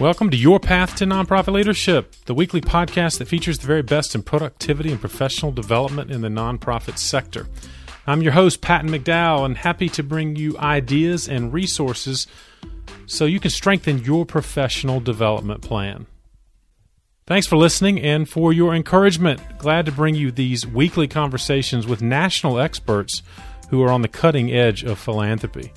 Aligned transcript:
Welcome 0.00 0.30
to 0.30 0.36
Your 0.38 0.58
Path 0.58 0.94
to 0.96 1.04
Nonprofit 1.04 1.52
Leadership, 1.52 2.14
the 2.24 2.32
weekly 2.32 2.62
podcast 2.62 3.18
that 3.18 3.28
features 3.28 3.58
the 3.58 3.66
very 3.66 3.82
best 3.82 4.14
in 4.14 4.22
productivity 4.22 4.90
and 4.90 4.98
professional 4.98 5.52
development 5.52 6.10
in 6.10 6.22
the 6.22 6.28
nonprofit 6.28 6.96
sector. 6.96 7.48
I'm 8.06 8.22
your 8.22 8.32
host, 8.32 8.62
Patton 8.62 8.88
McDowell, 8.90 9.44
and 9.44 9.58
happy 9.58 9.90
to 9.90 10.02
bring 10.02 10.36
you 10.36 10.56
ideas 10.56 11.28
and 11.28 11.52
resources 11.52 12.26
so 13.04 13.26
you 13.26 13.38
can 13.38 13.50
strengthen 13.50 13.98
your 13.98 14.24
professional 14.24 15.00
development 15.00 15.60
plan. 15.60 16.06
Thanks 17.26 17.46
for 17.46 17.58
listening 17.58 18.00
and 18.00 18.26
for 18.26 18.54
your 18.54 18.74
encouragement. 18.74 19.42
Glad 19.58 19.84
to 19.84 19.92
bring 19.92 20.14
you 20.14 20.30
these 20.30 20.66
weekly 20.66 21.08
conversations 21.08 21.86
with 21.86 22.00
national 22.00 22.58
experts 22.58 23.22
who 23.68 23.82
are 23.82 23.90
on 23.90 24.00
the 24.00 24.08
cutting 24.08 24.50
edge 24.50 24.82
of 24.82 24.98
philanthropy. 24.98 25.74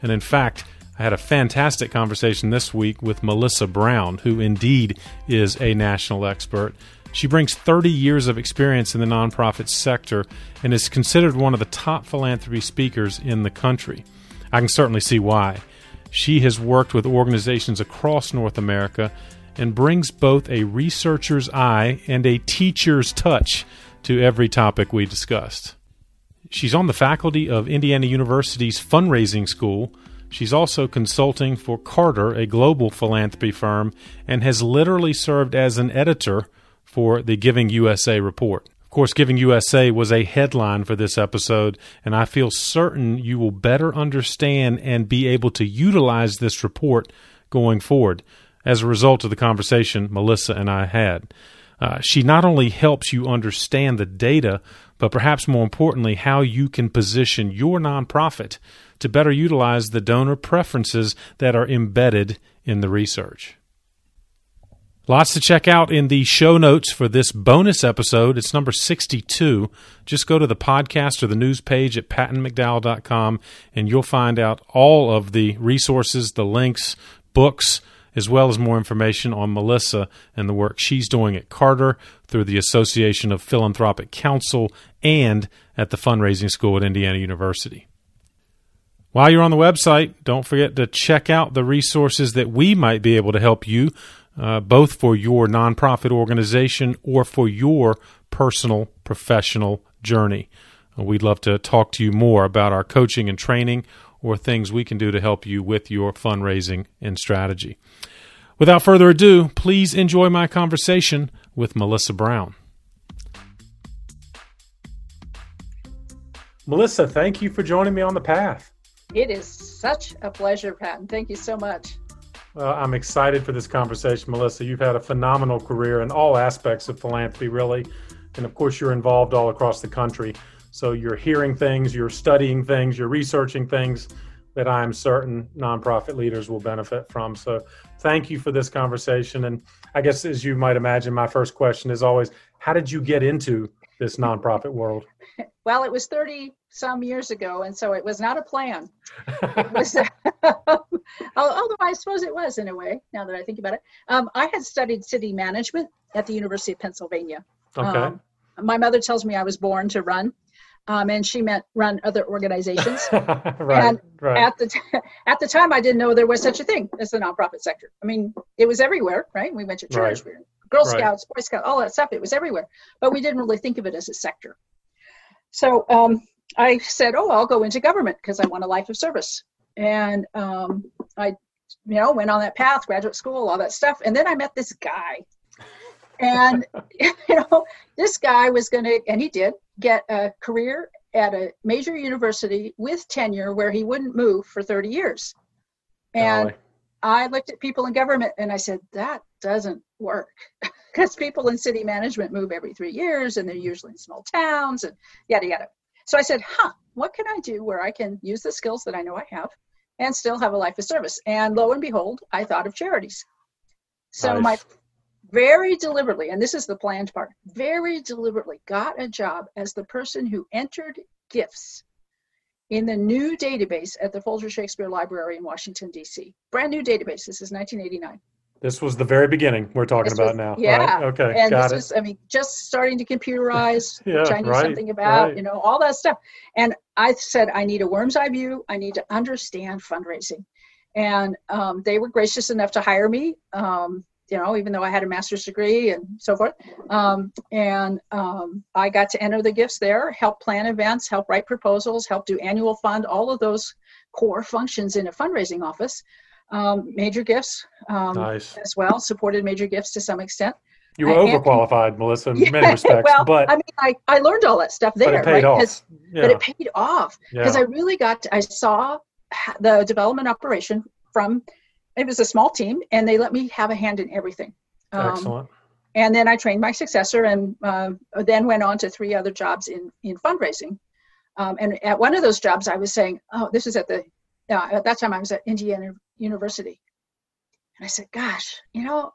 And 0.00 0.10
in 0.10 0.20
fact, 0.20 0.64
I 0.98 1.04
had 1.04 1.12
a 1.12 1.18
fantastic 1.18 1.92
conversation 1.92 2.50
this 2.50 2.74
week 2.74 3.00
with 3.02 3.22
Melissa 3.22 3.68
Brown, 3.68 4.18
who 4.18 4.40
indeed 4.40 4.98
is 5.28 5.60
a 5.60 5.74
national 5.74 6.26
expert. 6.26 6.74
She 7.12 7.28
brings 7.28 7.54
30 7.54 7.88
years 7.88 8.26
of 8.26 8.36
experience 8.36 8.94
in 8.94 9.00
the 9.00 9.06
nonprofit 9.06 9.68
sector 9.68 10.26
and 10.62 10.74
is 10.74 10.88
considered 10.88 11.36
one 11.36 11.54
of 11.54 11.60
the 11.60 11.66
top 11.66 12.04
philanthropy 12.04 12.60
speakers 12.60 13.20
in 13.20 13.44
the 13.44 13.50
country. 13.50 14.04
I 14.52 14.58
can 14.58 14.68
certainly 14.68 15.00
see 15.00 15.20
why. 15.20 15.60
She 16.10 16.40
has 16.40 16.58
worked 16.58 16.94
with 16.94 17.06
organizations 17.06 17.80
across 17.80 18.34
North 18.34 18.58
America 18.58 19.12
and 19.56 19.74
brings 19.74 20.10
both 20.10 20.50
a 20.50 20.64
researcher's 20.64 21.48
eye 21.50 22.00
and 22.08 22.26
a 22.26 22.38
teacher's 22.38 23.12
touch 23.12 23.64
to 24.02 24.20
every 24.20 24.48
topic 24.48 24.92
we 24.92 25.06
discussed. 25.06 25.76
She's 26.50 26.74
on 26.74 26.86
the 26.86 26.92
faculty 26.92 27.48
of 27.48 27.68
Indiana 27.68 28.06
University's 28.06 28.80
fundraising 28.80 29.48
school 29.48 29.92
She's 30.30 30.52
also 30.52 30.86
consulting 30.86 31.56
for 31.56 31.78
Carter, 31.78 32.34
a 32.34 32.46
global 32.46 32.90
philanthropy 32.90 33.50
firm, 33.50 33.92
and 34.26 34.42
has 34.42 34.62
literally 34.62 35.12
served 35.12 35.54
as 35.54 35.78
an 35.78 35.90
editor 35.90 36.46
for 36.84 37.22
the 37.22 37.36
Giving 37.36 37.68
USA 37.70 38.20
report. 38.20 38.68
Of 38.84 38.90
course, 38.90 39.12
Giving 39.12 39.36
USA 39.36 39.90
was 39.90 40.10
a 40.10 40.24
headline 40.24 40.84
for 40.84 40.96
this 40.96 41.18
episode, 41.18 41.78
and 42.04 42.16
I 42.16 42.24
feel 42.24 42.50
certain 42.50 43.18
you 43.18 43.38
will 43.38 43.50
better 43.50 43.94
understand 43.94 44.80
and 44.80 45.08
be 45.08 45.26
able 45.28 45.50
to 45.52 45.64
utilize 45.64 46.36
this 46.36 46.64
report 46.64 47.12
going 47.50 47.80
forward 47.80 48.22
as 48.64 48.82
a 48.82 48.86
result 48.86 49.24
of 49.24 49.30
the 49.30 49.36
conversation 49.36 50.08
Melissa 50.10 50.54
and 50.54 50.70
I 50.70 50.86
had. 50.86 51.32
Uh, 51.80 51.98
she 52.00 52.22
not 52.22 52.44
only 52.44 52.70
helps 52.70 53.12
you 53.12 53.26
understand 53.26 53.98
the 53.98 54.06
data, 54.06 54.60
but 54.98 55.12
perhaps 55.12 55.46
more 55.46 55.62
importantly, 55.62 56.16
how 56.16 56.40
you 56.40 56.68
can 56.68 56.90
position 56.90 57.52
your 57.52 57.78
nonprofit 57.78 58.58
to 59.00 59.08
better 59.08 59.30
utilize 59.30 59.86
the 59.86 60.00
donor 60.00 60.36
preferences 60.36 61.14
that 61.38 61.54
are 61.54 61.66
embedded 61.66 62.38
in 62.64 62.80
the 62.80 62.88
research. 62.88 63.56
Lots 65.08 65.32
to 65.32 65.40
check 65.40 65.66
out 65.66 65.90
in 65.90 66.08
the 66.08 66.24
show 66.24 66.58
notes 66.58 66.92
for 66.92 67.08
this 67.08 67.32
bonus 67.32 67.82
episode. 67.82 68.36
It's 68.36 68.52
number 68.52 68.72
62. 68.72 69.70
Just 70.04 70.26
go 70.26 70.38
to 70.38 70.46
the 70.46 70.54
podcast 70.54 71.22
or 71.22 71.28
the 71.28 71.34
news 71.34 71.62
page 71.62 71.96
at 71.96 72.10
pattonmcdowell.com 72.10 73.40
and 73.74 73.88
you'll 73.88 74.02
find 74.02 74.38
out 74.38 74.60
all 74.68 75.10
of 75.10 75.32
the 75.32 75.56
resources, 75.56 76.32
the 76.32 76.44
links, 76.44 76.94
books, 77.32 77.80
as 78.14 78.28
well 78.28 78.50
as 78.50 78.58
more 78.58 78.76
information 78.76 79.32
on 79.32 79.54
Melissa 79.54 80.10
and 80.36 80.46
the 80.46 80.52
work 80.52 80.78
she's 80.78 81.08
doing 81.08 81.36
at 81.36 81.48
Carter 81.48 81.96
through 82.26 82.44
the 82.44 82.58
Association 82.58 83.32
of 83.32 83.40
Philanthropic 83.40 84.10
Counsel 84.10 84.70
and 85.02 85.48
at 85.78 85.88
the 85.88 85.96
Fundraising 85.96 86.50
School 86.50 86.76
at 86.76 86.84
Indiana 86.84 87.16
University. 87.16 87.88
While 89.12 89.30
you're 89.30 89.42
on 89.42 89.50
the 89.50 89.56
website, 89.56 90.14
don't 90.22 90.46
forget 90.46 90.76
to 90.76 90.86
check 90.86 91.30
out 91.30 91.54
the 91.54 91.64
resources 91.64 92.34
that 92.34 92.50
we 92.50 92.74
might 92.74 93.00
be 93.00 93.16
able 93.16 93.32
to 93.32 93.40
help 93.40 93.66
you, 93.66 93.90
uh, 94.38 94.60
both 94.60 94.92
for 94.92 95.16
your 95.16 95.46
nonprofit 95.46 96.10
organization 96.10 96.94
or 97.02 97.24
for 97.24 97.48
your 97.48 97.96
personal 98.30 98.88
professional 99.04 99.82
journey. 100.02 100.50
Uh, 100.98 101.04
we'd 101.04 101.22
love 101.22 101.40
to 101.40 101.58
talk 101.58 101.90
to 101.92 102.04
you 102.04 102.12
more 102.12 102.44
about 102.44 102.72
our 102.72 102.84
coaching 102.84 103.28
and 103.28 103.38
training 103.38 103.84
or 104.20 104.36
things 104.36 104.72
we 104.72 104.84
can 104.84 104.98
do 104.98 105.10
to 105.10 105.20
help 105.20 105.46
you 105.46 105.62
with 105.62 105.90
your 105.90 106.12
fundraising 106.12 106.84
and 107.00 107.18
strategy. 107.18 107.78
Without 108.58 108.82
further 108.82 109.08
ado, 109.08 109.48
please 109.54 109.94
enjoy 109.94 110.28
my 110.28 110.46
conversation 110.46 111.30
with 111.54 111.76
Melissa 111.76 112.12
Brown. 112.12 112.54
Melissa, 116.66 117.08
thank 117.08 117.40
you 117.40 117.48
for 117.48 117.62
joining 117.62 117.94
me 117.94 118.02
on 118.02 118.12
the 118.12 118.20
path. 118.20 118.70
It 119.14 119.30
is 119.30 119.46
such 119.46 120.14
a 120.20 120.30
pleasure, 120.30 120.74
Patton. 120.74 121.06
Thank 121.06 121.30
you 121.30 121.36
so 121.36 121.56
much. 121.56 121.96
Well, 122.54 122.74
I'm 122.74 122.92
excited 122.92 123.42
for 123.42 123.52
this 123.52 123.66
conversation, 123.66 124.30
Melissa. 124.30 124.64
You've 124.64 124.80
had 124.80 124.96
a 124.96 125.00
phenomenal 125.00 125.58
career 125.58 126.02
in 126.02 126.10
all 126.10 126.36
aspects 126.36 126.90
of 126.90 127.00
philanthropy, 127.00 127.48
really. 127.48 127.86
And 128.36 128.44
of 128.44 128.54
course, 128.54 128.80
you're 128.80 128.92
involved 128.92 129.32
all 129.32 129.48
across 129.48 129.80
the 129.80 129.88
country. 129.88 130.34
So 130.70 130.92
you're 130.92 131.16
hearing 131.16 131.56
things, 131.56 131.94
you're 131.94 132.10
studying 132.10 132.62
things, 132.62 132.98
you're 132.98 133.08
researching 133.08 133.66
things 133.66 134.08
that 134.54 134.68
I'm 134.68 134.92
certain 134.92 135.48
nonprofit 135.56 136.16
leaders 136.16 136.50
will 136.50 136.60
benefit 136.60 137.10
from. 137.10 137.34
So 137.34 137.64
thank 138.00 138.28
you 138.28 138.38
for 138.38 138.52
this 138.52 138.68
conversation. 138.68 139.44
And 139.44 139.62
I 139.94 140.02
guess, 140.02 140.24
as 140.26 140.44
you 140.44 140.54
might 140.54 140.76
imagine, 140.76 141.14
my 141.14 141.26
first 141.26 141.54
question 141.54 141.90
is 141.90 142.02
always 142.02 142.30
how 142.58 142.74
did 142.74 142.90
you 142.90 143.00
get 143.00 143.22
into 143.22 143.70
this 143.98 144.16
nonprofit 144.16 144.72
world? 144.72 145.06
Well, 145.64 145.84
it 145.84 145.92
was 145.92 146.06
30 146.06 146.54
some 146.70 147.02
years 147.02 147.30
ago, 147.30 147.62
and 147.62 147.76
so 147.76 147.92
it 147.92 148.02
was 148.02 148.20
not 148.20 148.38
a 148.38 148.42
plan. 148.42 148.88
Was, 149.74 149.94
although 151.36 151.76
I 151.78 151.92
suppose 151.92 152.22
it 152.22 152.34
was 152.34 152.56
in 152.56 152.68
a 152.68 152.74
way. 152.74 153.02
Now 153.12 153.26
that 153.26 153.36
I 153.36 153.42
think 153.42 153.58
about 153.58 153.74
it, 153.74 153.82
um, 154.08 154.30
I 154.34 154.48
had 154.50 154.64
studied 154.64 155.04
city 155.04 155.30
management 155.30 155.90
at 156.14 156.26
the 156.26 156.32
University 156.32 156.72
of 156.72 156.78
Pennsylvania. 156.78 157.44
Okay. 157.76 157.98
Um, 157.98 158.20
my 158.62 158.78
mother 158.78 158.98
tells 158.98 159.26
me 159.26 159.34
I 159.34 159.42
was 159.42 159.58
born 159.58 159.90
to 159.90 160.00
run, 160.00 160.32
um, 160.86 161.10
and 161.10 161.26
she 161.26 161.42
meant 161.42 161.64
run 161.74 162.00
other 162.02 162.26
organizations. 162.26 163.06
right, 163.12 163.84
and 163.84 164.00
right. 164.20 164.38
at 164.38 164.56
the 164.56 164.68
t- 164.68 164.80
at 165.26 165.38
the 165.38 165.48
time, 165.48 165.70
I 165.70 165.82
didn't 165.82 165.98
know 165.98 166.14
there 166.14 166.26
was 166.26 166.40
such 166.40 166.60
a 166.60 166.64
thing 166.64 166.88
as 166.98 167.10
the 167.10 167.18
nonprofit 167.18 167.60
sector. 167.60 167.90
I 168.02 168.06
mean, 168.06 168.32
it 168.56 168.66
was 168.66 168.80
everywhere, 168.80 169.26
right? 169.34 169.54
We 169.54 169.64
went 169.64 169.80
to 169.80 169.88
church, 169.88 170.24
right. 170.24 170.24
we 170.24 170.32
were 170.32 170.44
Girl 170.70 170.84
Scouts, 170.84 171.24
Boy 171.24 171.40
Scouts, 171.40 171.66
all 171.66 171.78
that 171.80 171.92
stuff. 171.92 172.08
It 172.12 172.20
was 172.20 172.32
everywhere, 172.32 172.68
but 173.00 173.12
we 173.12 173.20
didn't 173.20 173.38
really 173.38 173.58
think 173.58 173.78
of 173.78 173.86
it 173.86 173.94
as 173.94 174.08
a 174.08 174.14
sector. 174.14 174.56
So 175.50 175.84
um, 175.88 176.22
I 176.56 176.78
said, 176.78 177.14
"Oh, 177.16 177.30
I'll 177.30 177.46
go 177.46 177.62
into 177.62 177.80
government 177.80 178.16
because 178.20 178.40
I 178.40 178.46
want 178.46 178.64
a 178.64 178.66
life 178.66 178.88
of 178.88 178.96
service." 178.96 179.42
And 179.76 180.26
um, 180.34 180.84
I, 181.16 181.28
you 181.86 181.94
know, 181.94 182.12
went 182.12 182.30
on 182.30 182.40
that 182.40 182.56
path, 182.56 182.86
graduate 182.86 183.14
school, 183.14 183.48
all 183.48 183.58
that 183.58 183.72
stuff. 183.72 184.00
And 184.04 184.14
then 184.14 184.26
I 184.26 184.34
met 184.34 184.54
this 184.54 184.72
guy, 184.72 185.24
and 186.20 186.66
you 187.00 187.14
know, 187.28 187.64
this 187.96 188.18
guy 188.18 188.50
was 188.50 188.68
going 188.68 188.84
to, 188.84 189.00
and 189.08 189.20
he 189.20 189.28
did 189.28 189.54
get 189.80 190.04
a 190.08 190.32
career 190.40 190.90
at 191.14 191.34
a 191.34 191.52
major 191.64 191.96
university 191.96 192.74
with 192.76 193.06
tenure 193.08 193.54
where 193.54 193.70
he 193.70 193.84
wouldn't 193.84 194.14
move 194.14 194.46
for 194.46 194.62
30 194.62 194.88
years. 194.88 195.34
And 196.14 196.50
Golly. 196.50 196.58
I 197.02 197.26
looked 197.28 197.50
at 197.50 197.60
people 197.60 197.86
in 197.86 197.92
government 197.92 198.32
and 198.38 198.52
I 198.52 198.56
said, 198.56 198.80
that 198.92 199.22
doesn't 199.40 199.82
work 199.98 200.28
because 200.98 201.14
people 201.14 201.46
in 201.48 201.56
city 201.56 201.84
management 201.84 202.32
move 202.32 202.50
every 202.50 202.74
three 202.74 202.90
years 202.90 203.36
and 203.36 203.48
they're 203.48 203.54
usually 203.54 203.92
in 203.92 203.98
small 203.98 204.24
towns 204.24 204.82
and 204.82 204.96
yada 205.28 205.46
yada. 205.46 205.68
So 206.06 206.18
I 206.18 206.22
said, 206.22 206.40
huh, 206.44 206.72
what 206.94 207.14
can 207.14 207.24
I 207.28 207.38
do 207.40 207.62
where 207.62 207.80
I 207.80 207.92
can 207.92 208.18
use 208.20 208.42
the 208.42 208.50
skills 208.50 208.82
that 208.82 208.96
I 208.96 209.02
know 209.02 209.16
I 209.16 209.24
have 209.30 209.48
and 210.00 210.14
still 210.14 210.40
have 210.40 210.54
a 210.54 210.56
life 210.56 210.76
of 210.76 210.84
service? 210.84 211.20
And 211.24 211.54
lo 211.54 211.70
and 211.70 211.80
behold, 211.80 212.20
I 212.32 212.42
thought 212.42 212.66
of 212.66 212.74
charities. 212.74 213.24
So 214.10 214.34
nice. 214.34 214.42
my 214.42 214.58
very 215.30 215.76
deliberately, 215.76 216.30
and 216.30 216.42
this 216.42 216.54
is 216.54 216.66
the 216.66 216.76
planned 216.76 217.14
part, 217.14 217.30
very 217.46 218.00
deliberately 218.00 218.60
got 218.66 219.00
a 219.00 219.06
job 219.06 219.46
as 219.56 219.74
the 219.74 219.84
person 219.84 220.26
who 220.26 220.48
entered 220.50 220.98
gifts 221.30 221.84
in 222.70 222.86
the 222.86 222.96
new 222.96 223.36
database 223.36 223.96
at 224.02 224.12
the 224.12 224.20
Folger 224.20 224.50
Shakespeare 224.50 224.88
Library 224.88 225.36
in 225.36 225.44
Washington, 225.44 225.92
D.C. 225.92 226.34
Brand 226.50 226.70
new 226.70 226.82
database. 226.82 227.26
This 227.26 227.40
is 227.40 227.52
1989. 227.52 228.20
This 228.60 228.82
was 228.82 228.96
the 228.96 229.04
very 229.04 229.28
beginning 229.28 229.70
we're 229.72 229.86
talking 229.86 230.10
this 230.10 230.18
about 230.18 230.34
was, 230.34 230.36
now. 230.36 230.56
Yeah. 230.58 230.78
Right? 230.78 231.04
Okay. 231.04 231.32
And 231.36 231.50
got 231.50 231.70
this 231.70 231.72
it. 231.72 231.74
was, 231.76 231.92
I 231.96 232.00
mean, 232.00 232.18
just 232.28 232.58
starting 232.58 232.98
to 232.98 233.04
computerize, 233.04 234.02
yeah, 234.06 234.20
which 234.20 234.32
I 234.32 234.40
knew 234.40 234.50
right, 234.50 234.62
something 234.62 234.90
about, 234.90 235.28
right. 235.28 235.36
you 235.36 235.42
know, 235.42 235.60
all 235.60 235.78
that 235.80 235.94
stuff. 235.94 236.18
And 236.56 236.74
I 236.96 237.14
said, 237.14 237.50
I 237.54 237.64
need 237.64 237.82
a 237.82 237.86
worm's 237.86 238.16
eye 238.16 238.28
view. 238.28 238.64
I 238.68 238.76
need 238.76 238.94
to 238.94 239.04
understand 239.10 239.82
fundraising. 239.82 240.44
And 240.96 241.36
um, 241.48 241.82
they 241.84 242.00
were 242.00 242.08
gracious 242.08 242.50
enough 242.50 242.72
to 242.72 242.80
hire 242.80 243.08
me, 243.08 243.36
um, 243.52 244.04
you 244.28 244.38
know, 244.38 244.56
even 244.56 244.72
though 244.72 244.82
I 244.82 244.90
had 244.90 245.04
a 245.04 245.06
master's 245.06 245.44
degree 245.44 245.90
and 245.90 246.04
so 246.18 246.36
forth. 246.36 246.54
Um, 246.90 247.32
and 247.52 248.00
um, 248.10 248.64
I 248.74 248.88
got 248.88 249.08
to 249.10 249.22
enter 249.22 249.40
the 249.40 249.52
gifts 249.52 249.78
there, 249.78 250.10
help 250.10 250.40
plan 250.40 250.66
events, 250.66 251.08
help 251.08 251.28
write 251.28 251.46
proposals, 251.46 252.06
help 252.08 252.26
do 252.26 252.38
annual 252.38 252.74
fund, 252.76 253.06
all 253.06 253.30
of 253.30 253.38
those 253.38 253.74
core 254.12 254.42
functions 254.42 254.96
in 254.96 255.06
a 255.06 255.12
fundraising 255.12 255.62
office 255.62 256.02
um, 256.50 256.92
major 256.94 257.22
gifts 257.22 257.66
um, 257.88 258.14
nice. 258.14 258.56
as 258.56 258.76
well, 258.76 258.98
supported 259.00 259.44
major 259.44 259.66
gifts 259.66 259.92
to 259.92 260.00
some 260.00 260.20
extent. 260.20 260.54
You 260.98 261.06
were 261.06 261.14
overqualified, 261.14 261.96
Melissa, 261.96 262.30
in 262.30 262.36
yeah, 262.38 262.50
many 262.50 262.72
respects. 262.72 263.04
well, 263.04 263.24
but 263.24 263.48
I 263.48 263.54
mean, 263.54 263.62
I, 263.78 263.94
I 264.08 264.18
learned 264.18 264.44
all 264.44 264.58
that 264.58 264.72
stuff 264.72 264.94
there, 264.94 265.12
but 265.12 265.14
it 265.14 265.24
paid 265.24 265.32
right? 265.32 265.44
off. 265.44 265.82
Yeah. 266.12 266.22
But 266.22 266.30
it 266.32 266.40
paid 266.40 266.68
off 266.74 267.18
because 267.30 267.54
yeah. 267.54 267.60
I 267.60 267.64
really 267.64 267.96
got. 267.96 268.22
To, 268.22 268.34
I 268.34 268.40
saw 268.40 268.98
the 269.60 269.84
development 269.84 270.26
operation 270.26 270.82
from 271.12 271.42
it 271.96 272.04
was 272.06 272.18
a 272.18 272.24
small 272.24 272.50
team, 272.50 272.80
and 272.90 273.06
they 273.06 273.16
let 273.16 273.32
me 273.32 273.48
have 273.48 273.70
a 273.70 273.76
hand 273.76 274.00
in 274.00 274.12
everything. 274.12 274.52
Um, 274.90 275.10
Excellent. 275.10 275.48
And 275.94 276.12
then 276.12 276.26
I 276.26 276.34
trained 276.34 276.60
my 276.60 276.72
successor, 276.72 277.24
and 277.24 277.54
uh, 277.62 277.90
then 278.24 278.46
went 278.46 278.64
on 278.64 278.76
to 278.78 278.90
three 278.90 279.14
other 279.14 279.30
jobs 279.30 279.68
in 279.68 279.92
in 280.02 280.16
fundraising. 280.16 280.78
Um, 281.36 281.56
and 281.60 281.82
at 281.84 281.96
one 281.96 282.16
of 282.16 282.22
those 282.22 282.40
jobs, 282.40 282.66
I 282.66 282.74
was 282.74 282.92
saying, 282.92 283.20
"Oh, 283.32 283.50
this 283.52 283.68
is 283.68 283.76
at 283.76 283.86
the 283.86 284.04
uh, 284.50 284.68
at 284.72 284.82
that 284.82 284.98
time 284.98 285.12
I 285.12 285.20
was 285.20 285.30
at 285.30 285.42
Indiana 285.46 285.92
University," 286.18 286.80
and 287.78 287.84
I 287.84 287.88
said, 287.88 288.06
"Gosh, 288.12 288.60
you 288.72 288.84
know, 288.84 289.12